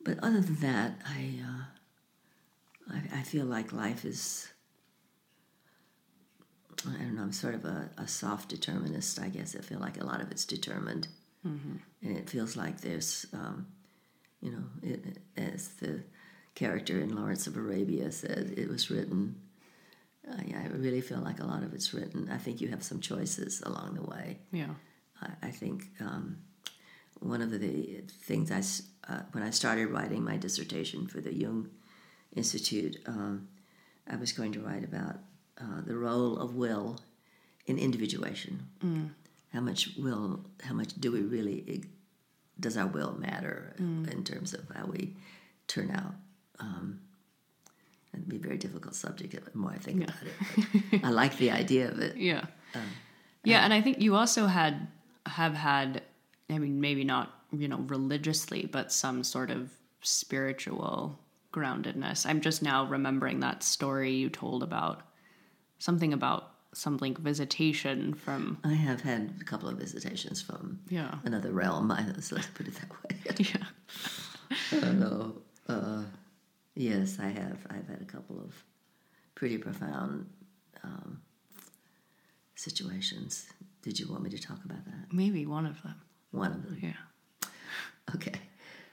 but 0.05 0.19
other 0.23 0.41
than 0.41 0.57
that, 0.61 1.01
I, 1.05 1.41
uh, 1.43 2.95
I 2.95 3.19
I 3.21 3.23
feel 3.23 3.47
like 3.47 3.73
life 3.73 4.05
is. 4.05 4.49
I 6.87 7.03
don't 7.03 7.15
know. 7.17 7.23
I'm 7.23 7.33
sort 7.33 7.55
of 7.55 7.65
a, 7.65 7.91
a 7.97 8.07
soft 8.07 8.49
determinist. 8.49 9.19
I 9.21 9.29
guess 9.29 9.57
I 9.57 9.61
feel 9.61 9.81
like 9.81 10.01
a 10.01 10.05
lot 10.05 10.21
of 10.21 10.31
it's 10.31 10.45
determined, 10.45 11.09
and 12.03 12.17
it 12.17 12.29
feels 12.31 12.57
like 12.57 12.81
there's, 12.81 13.27
um, 13.33 13.67
you 14.41 14.51
know, 14.53 14.65
it, 14.83 15.19
as 15.37 15.69
the 15.81 16.03
character 16.55 17.01
in 17.01 17.15
Lawrence 17.17 17.47
of 17.47 17.57
Arabia 17.57 18.11
said, 18.13 18.55
it 18.57 18.69
was 18.69 18.91
written. 18.91 19.37
I, 20.31 20.55
I 20.65 20.67
really 20.77 21.01
feel 21.01 21.19
like 21.21 21.41
a 21.41 21.45
lot 21.47 21.63
of 21.63 21.73
it's 21.73 21.95
written. 21.95 22.29
I 22.31 22.39
think 22.39 22.61
you 22.61 22.69
have 22.69 22.83
some 22.83 23.01
choices 23.01 23.63
along 23.65 23.95
the 23.95 24.03
way. 24.03 24.39
Yeah. 24.53 24.75
I, 25.23 25.49
I 25.49 25.51
think 25.51 25.85
um, 26.01 26.39
one 27.21 27.41
of 27.43 27.51
the 27.51 28.03
things 28.23 28.51
I, 28.51 28.63
uh, 29.13 29.23
when 29.33 29.43
I 29.45 29.51
started 29.51 29.89
writing 29.89 30.23
my 30.25 30.37
dissertation 30.37 31.07
for 31.07 31.21
the 31.21 31.35
Jung 31.35 31.71
Institute, 32.35 32.97
um, 33.07 33.49
I 34.09 34.17
was 34.17 34.33
going 34.33 34.53
to 34.53 34.61
write 34.61 34.85
about 34.85 35.17
uh, 35.61 35.81
the 35.85 35.97
role 35.97 36.39
of 36.39 36.55
will 36.55 36.99
in 37.67 37.79
individuation. 37.79 38.67
How 39.53 39.61
much 39.61 39.91
will, 39.97 40.45
how 40.63 40.75
much 40.75 41.01
do 41.01 41.13
we 41.13 41.21
really, 41.21 41.85
does 42.61 42.77
our 42.77 42.87
will 42.87 43.17
matter 43.19 43.75
in 43.79 44.23
terms 44.25 44.53
of 44.53 44.69
how 44.75 44.87
we 44.87 45.15
turn 45.67 45.91
out? 45.91 46.15
Um, 46.59 47.01
it'd 48.15 48.29
be 48.29 48.37
a 48.37 48.41
very 48.41 48.57
difficult 48.59 48.95
subject 48.95 49.33
the 49.45 49.59
more 49.59 49.71
I 49.73 49.79
think 49.79 50.05
about 50.05 50.17
it. 50.23 51.05
I 51.05 51.11
like 51.11 51.37
the 51.39 51.51
idea 51.51 51.91
of 51.91 51.99
it. 52.01 52.17
Yeah. 52.31 52.45
yeah, 53.45 53.65
and 53.65 53.73
I 53.73 53.81
think 53.81 54.01
you 54.01 54.15
also 54.17 54.47
had 54.47 54.89
have 55.27 55.55
had 55.55 56.03
I 56.51 56.59
mean 56.59 56.81
maybe 56.81 57.05
not, 57.05 57.33
you 57.53 57.69
know, 57.69 57.79
religiously, 57.79 58.67
but 58.71 58.93
some 58.93 59.23
sort 59.25 59.51
of 59.51 59.71
spiritual 60.03 61.19
groundedness. 61.53 62.27
I'm 62.27 62.41
just 62.41 62.63
now 62.63 62.85
remembering 62.87 63.41
that 63.41 63.63
story 63.63 64.13
you 64.13 64.29
told 64.29 64.63
about 64.63 65.03
something 65.79 66.13
about 66.13 66.53
some 66.75 66.99
like 66.99 67.17
visitation 67.19 68.13
from 68.13 68.59
I 68.65 68.75
have 68.75 69.01
had 69.01 69.35
a 69.41 69.45
couple 69.45 69.69
of 69.69 69.79
visitations 69.79 70.43
from 70.43 70.81
Yeah. 70.91 71.15
another 71.25 71.51
realm. 71.53 71.91
I, 71.91 72.05
so 72.21 72.35
let's 72.37 72.49
put 72.49 72.69
it 72.69 72.75
that 72.75 72.91
way. 72.91 73.17
Yeah. 73.39 73.67
I 74.73 74.81
don't 74.81 75.01
know. 75.01 75.37
Uh, 75.69 76.03
yes, 76.77 77.19
I 77.19 77.29
have. 77.29 77.67
I've 77.71 77.89
had 77.89 78.01
a 78.01 78.05
couple 78.05 78.39
of 78.39 78.63
pretty 79.35 79.59
profound 79.59 80.27
um, 80.85 81.23
situations. 82.55 83.47
Did 83.83 83.99
you 83.99 84.09
want 84.09 84.23
me 84.23 84.31
to 84.31 84.39
talk 84.39 84.65
about 84.65 84.85
that? 84.85 85.13
Maybe 85.13 85.47
one 85.47 85.67
of 85.67 85.83
them. 85.83 85.95
One 86.31 86.53
of 86.53 86.63
them. 86.63 86.79
Yeah. 86.81 87.49
Okay. 88.15 88.41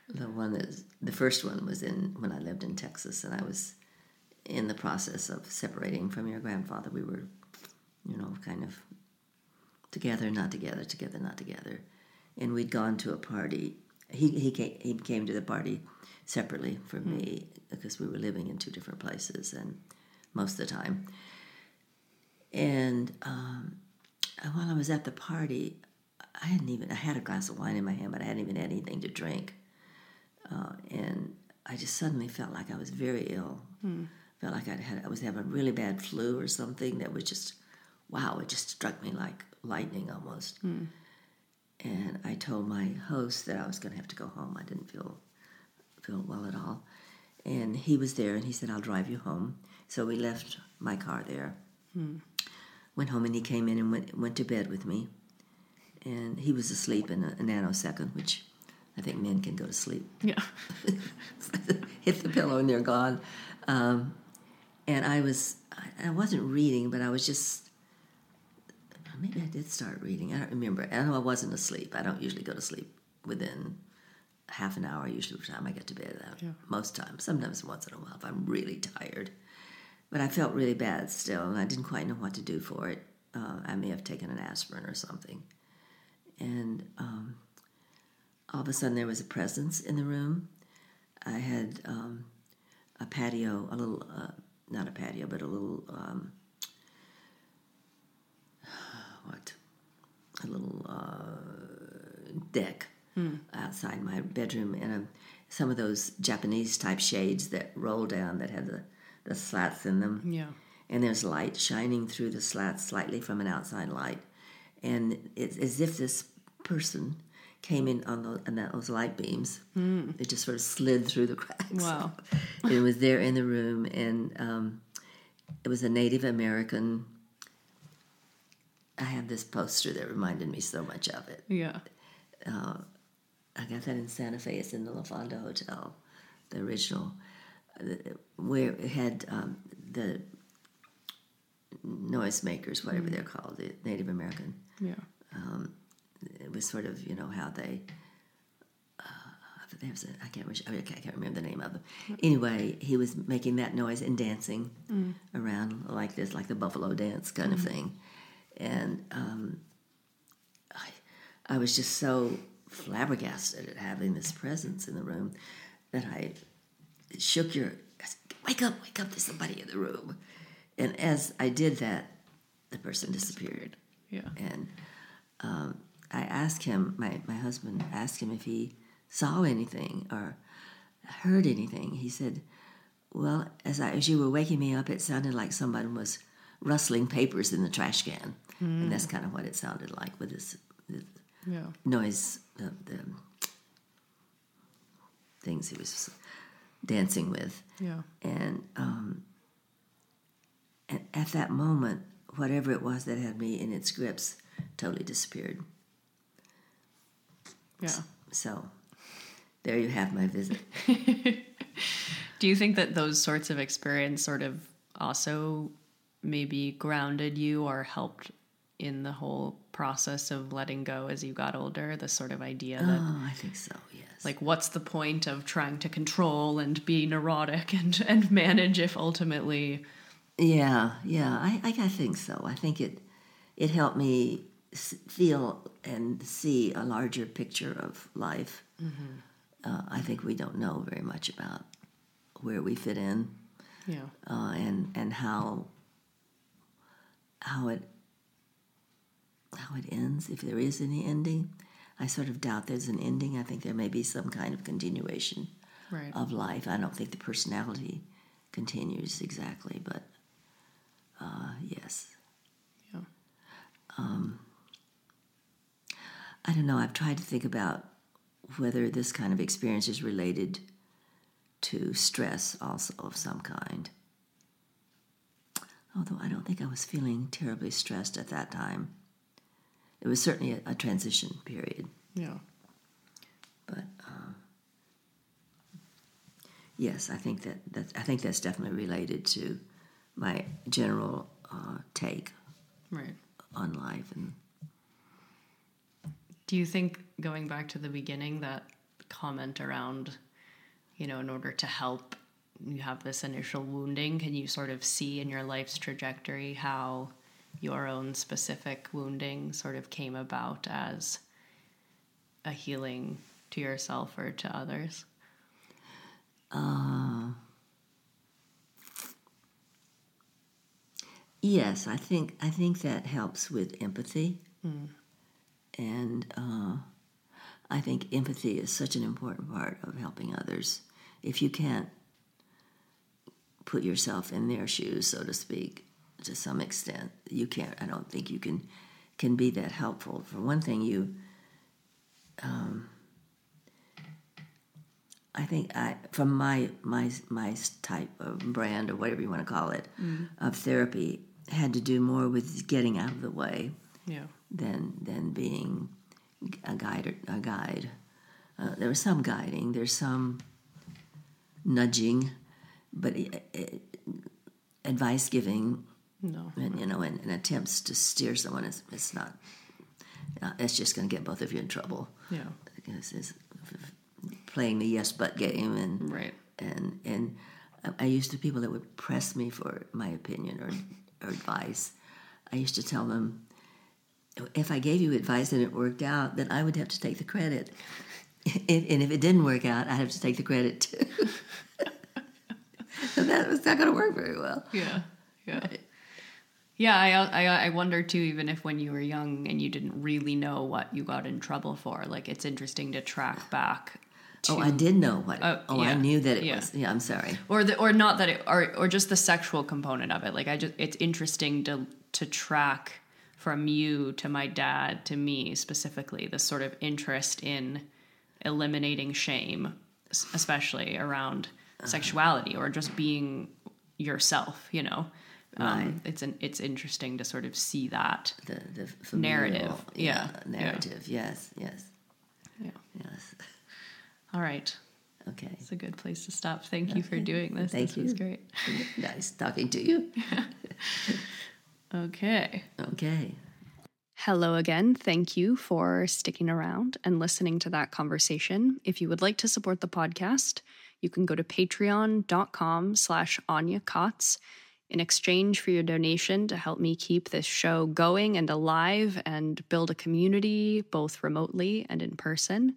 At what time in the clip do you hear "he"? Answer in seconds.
14.09-14.29, 14.29-14.51, 14.81-14.93, 47.75-47.97, 48.45-48.53, 53.35-53.41, 56.39-56.51, 152.79-152.95, 178.43-178.75, 181.91-182.09, 195.69-195.77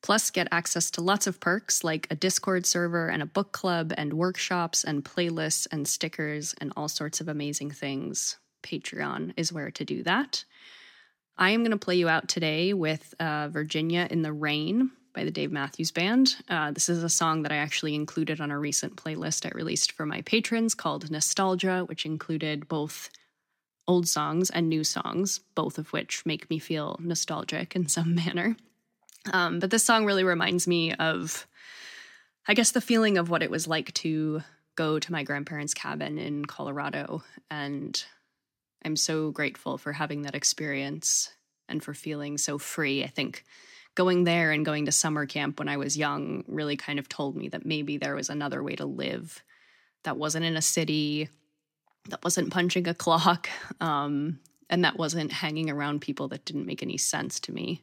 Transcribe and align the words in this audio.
Plus, 0.00 0.30
get 0.30 0.46
access 0.52 0.92
to 0.92 1.00
lots 1.00 1.26
of 1.26 1.40
perks 1.40 1.82
like 1.82 2.06
a 2.10 2.14
Discord 2.14 2.64
server 2.64 3.08
and 3.08 3.20
a 3.20 3.26
book 3.26 3.50
club 3.50 3.92
and 3.96 4.14
workshops 4.14 4.84
and 4.84 5.04
playlists 5.04 5.66
and 5.72 5.88
stickers 5.88 6.54
and 6.60 6.72
all 6.76 6.88
sorts 6.88 7.20
of 7.20 7.26
amazing 7.26 7.72
things. 7.72 8.38
Patreon 8.62 9.32
is 9.36 9.52
where 9.52 9.72
to 9.72 9.84
do 9.84 10.04
that. 10.04 10.44
I 11.36 11.50
am 11.50 11.62
going 11.62 11.72
to 11.72 11.76
play 11.76 11.96
you 11.96 12.08
out 12.08 12.28
today 12.28 12.72
with 12.72 13.14
uh, 13.18 13.48
Virginia 13.48 14.06
in 14.08 14.22
the 14.22 14.32
Rain 14.32 14.92
by 15.12 15.24
the 15.24 15.30
Dave 15.30 15.52
Matthews 15.52 15.90
Band. 15.90 16.36
Uh, 16.48 16.70
this 16.70 16.88
is 16.88 17.02
a 17.02 17.08
song 17.08 17.42
that 17.42 17.52
I 17.52 17.56
actually 17.56 17.94
included 17.94 18.40
on 18.40 18.50
a 18.50 18.58
recent 18.58 18.96
playlist 18.96 19.46
I 19.46 19.50
released 19.54 19.92
for 19.92 20.06
my 20.06 20.22
patrons 20.22 20.74
called 20.74 21.10
Nostalgia, 21.10 21.84
which 21.86 22.06
included 22.06 22.68
both 22.68 23.10
old 23.86 24.06
songs 24.06 24.50
and 24.50 24.68
new 24.68 24.84
songs, 24.84 25.40
both 25.54 25.78
of 25.78 25.92
which 25.92 26.24
make 26.26 26.48
me 26.50 26.58
feel 26.58 26.96
nostalgic 27.00 27.74
in 27.74 27.88
some 27.88 28.14
manner. 28.26 28.56
Um, 29.32 29.58
but 29.58 29.70
this 29.70 29.84
song 29.84 30.04
really 30.04 30.24
reminds 30.24 30.66
me 30.66 30.94
of, 30.94 31.46
I 32.46 32.54
guess, 32.54 32.70
the 32.70 32.80
feeling 32.80 33.18
of 33.18 33.30
what 33.30 33.42
it 33.42 33.50
was 33.50 33.66
like 33.66 33.92
to 33.94 34.42
go 34.76 34.98
to 34.98 35.12
my 35.12 35.24
grandparents' 35.24 35.74
cabin 35.74 36.18
in 36.18 36.44
Colorado. 36.44 37.22
And 37.50 38.02
I'm 38.84 38.96
so 38.96 39.32
grateful 39.32 39.76
for 39.76 39.92
having 39.92 40.22
that 40.22 40.36
experience 40.36 41.30
and 41.68 41.82
for 41.82 41.94
feeling 41.94 42.38
so 42.38 42.58
free. 42.58 43.02
I 43.02 43.08
think 43.08 43.44
going 43.98 44.24
there 44.24 44.50
and 44.52 44.64
going 44.64 44.86
to 44.86 44.92
summer 44.92 45.26
camp 45.26 45.58
when 45.58 45.68
I 45.68 45.76
was 45.76 45.98
young 45.98 46.44
really 46.48 46.76
kind 46.76 46.98
of 46.98 47.08
told 47.08 47.36
me 47.36 47.48
that 47.50 47.66
maybe 47.66 47.98
there 47.98 48.14
was 48.14 48.30
another 48.30 48.62
way 48.62 48.76
to 48.76 48.86
live 48.86 49.42
that 50.04 50.16
wasn't 50.16 50.46
in 50.46 50.56
a 50.56 50.62
city, 50.62 51.28
that 52.08 52.24
wasn't 52.24 52.52
punching 52.52 52.88
a 52.88 52.94
clock, 52.94 53.50
um, 53.80 54.40
and 54.70 54.84
that 54.84 54.96
wasn't 54.96 55.32
hanging 55.32 55.68
around 55.68 56.00
people 56.00 56.28
that 56.28 56.46
didn't 56.46 56.66
make 56.66 56.82
any 56.82 56.96
sense 56.96 57.38
to 57.40 57.52
me 57.52 57.82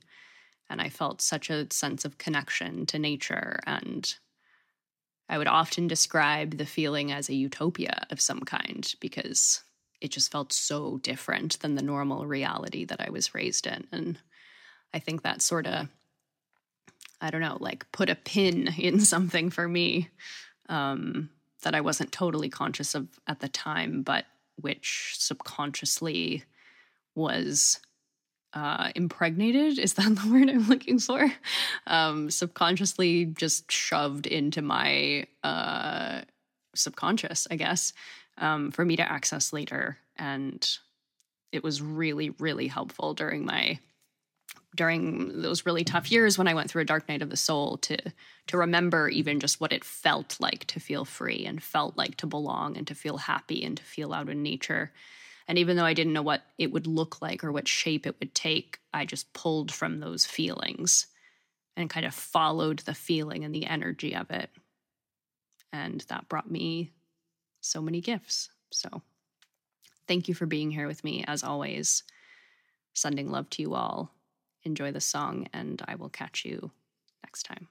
and 0.70 0.82
I 0.82 0.90
felt 0.90 1.22
such 1.22 1.50
a 1.50 1.68
sense 1.72 2.06
of 2.06 2.18
connection 2.18 2.86
to 2.88 3.00
nature. 3.00 3.60
And 3.66 4.14
I 5.30 5.38
would 5.38 5.48
often 5.48 5.88
describe 5.88 6.58
the 6.58 6.66
feeling 6.66 7.12
as 7.12 7.30
a 7.30 7.36
utopia 7.36 8.08
of 8.10 8.22
some 8.22 8.42
kind 8.42 8.94
because 9.00 9.62
it 10.02 10.12
just 10.12 10.32
felt 10.32 10.52
so 10.52 10.98
different 10.98 11.60
than 11.60 11.76
the 11.76 11.84
normal 11.84 12.26
reality 12.26 12.86
that 12.86 13.02
I 13.02 13.10
was 13.10 13.34
raised 13.34 13.68
in. 13.68 13.88
And 13.92 14.20
I 14.94 15.00
think 15.00 15.22
that 15.22 15.42
sort 15.42 15.68
of, 15.68 15.88
I 17.22 17.32
don't 17.32 17.42
know, 17.42 17.58
like 17.60 17.92
put 17.92 18.10
a 18.10 18.16
pin 18.16 18.68
in 18.78 19.00
something 19.00 19.50
for 19.50 19.68
me 19.68 20.10
um, 20.70 21.30
that 21.64 21.76
I 21.76 21.82
wasn't 21.82 22.12
totally 22.12 22.50
conscious 22.50 22.96
of 22.96 23.08
at 23.28 23.40
the 23.40 23.50
time, 23.50 24.02
but 24.02 24.26
which 24.62 25.16
subconsciously 25.18 26.44
was 27.14 27.80
uh, 28.54 28.92
impregnated. 28.96 29.78
Is 29.80 29.94
that 29.96 30.16
the 30.16 30.32
word 30.32 30.50
i'm 30.50 30.68
looking 30.68 31.00
for? 31.00 31.32
Um, 31.88 32.32
subconsciously 32.32 33.26
just 33.26 33.72
shoved 33.72 34.28
into 34.28 34.62
my 34.62 35.26
uh, 35.44 36.22
subconscious 36.74 37.48
i 37.50 37.56
guess 37.56 37.94
um, 38.38 38.72
for 38.72 38.84
me 38.84 38.96
to 38.96 39.12
access 39.12 39.54
later. 39.54 39.98
And 40.18 40.68
it 41.52 41.64
was 41.64 41.82
really 41.82 42.32
really 42.32 42.68
helpful 42.68 43.14
during 43.14 43.46
my 43.46 43.80
during 44.76 45.42
those 45.42 45.66
really 45.66 45.84
tough 45.84 46.12
years 46.12 46.38
when 46.38 46.48
i 46.48 46.54
went 46.54 46.70
through 46.70 46.82
a 46.82 46.86
dark 46.86 47.08
night 47.08 47.22
of 47.22 47.30
the 47.30 47.38
soul 47.38 47.78
to 47.78 47.98
to 48.48 48.58
remember 48.58 49.08
even 49.08 49.40
just 49.40 49.60
what 49.62 49.74
it 49.74 49.84
felt 49.84 50.38
like 50.40 50.66
to 50.66 50.80
feel 50.80 51.06
free 51.06 51.46
and 51.46 51.64
felt 51.64 51.98
like 51.98 52.16
to 52.18 52.28
belong 52.28 52.78
and 52.78 52.88
to 52.88 52.96
feel 52.96 53.18
happy 53.18 53.64
and 53.64 53.78
to 53.78 53.84
feel 53.84 54.14
out 54.14 54.30
in 54.30 54.44
nature 54.44 54.92
and 55.48 55.58
even 55.58 55.78
though 55.78 55.86
I 55.86 55.94
didn't 55.94 56.14
know 56.14 56.22
what 56.22 56.44
it 56.58 56.72
would 56.72 56.88
look 56.88 57.22
like 57.22 57.44
or 57.44 57.52
what 57.52 57.68
shape 57.68 58.08
it 58.08 58.16
would 58.20 58.34
take, 58.34 58.80
I 58.94 59.06
just 59.06 59.32
pulled 59.34 59.72
from 59.72 60.00
those 60.00 60.26
feelings 60.26 61.08
and 61.78 61.90
kind 61.90 62.06
of 62.06 62.14
followed 62.14 62.80
the 62.80 62.94
feeling 62.94 63.44
and 63.44 63.54
the 63.54 63.66
energy 63.66 64.16
of 64.16 64.32
it. 64.32 64.50
And 65.72 66.02
that 66.08 66.30
brought 66.30 66.50
me 66.50 66.94
so 67.62 67.82
many 67.82 68.02
gifts. 68.02 68.50
So 68.72 69.02
thank 70.08 70.28
you 70.28 70.34
for 70.34 70.46
being 70.46 70.72
here 70.72 70.88
with 70.88 71.04
me 71.04 71.24
as 71.28 71.44
always. 71.44 72.04
Sending 72.94 73.30
love 73.30 73.50
to 73.52 73.62
you 73.62 73.76
all. 73.76 74.15
Enjoy 74.66 74.92
the 74.92 75.00
song, 75.00 75.48
and 75.54 75.82
I 75.88 75.96
will 75.96 76.10
catch 76.10 76.44
you 76.44 76.72
next 77.24 77.44
time. 77.44 77.70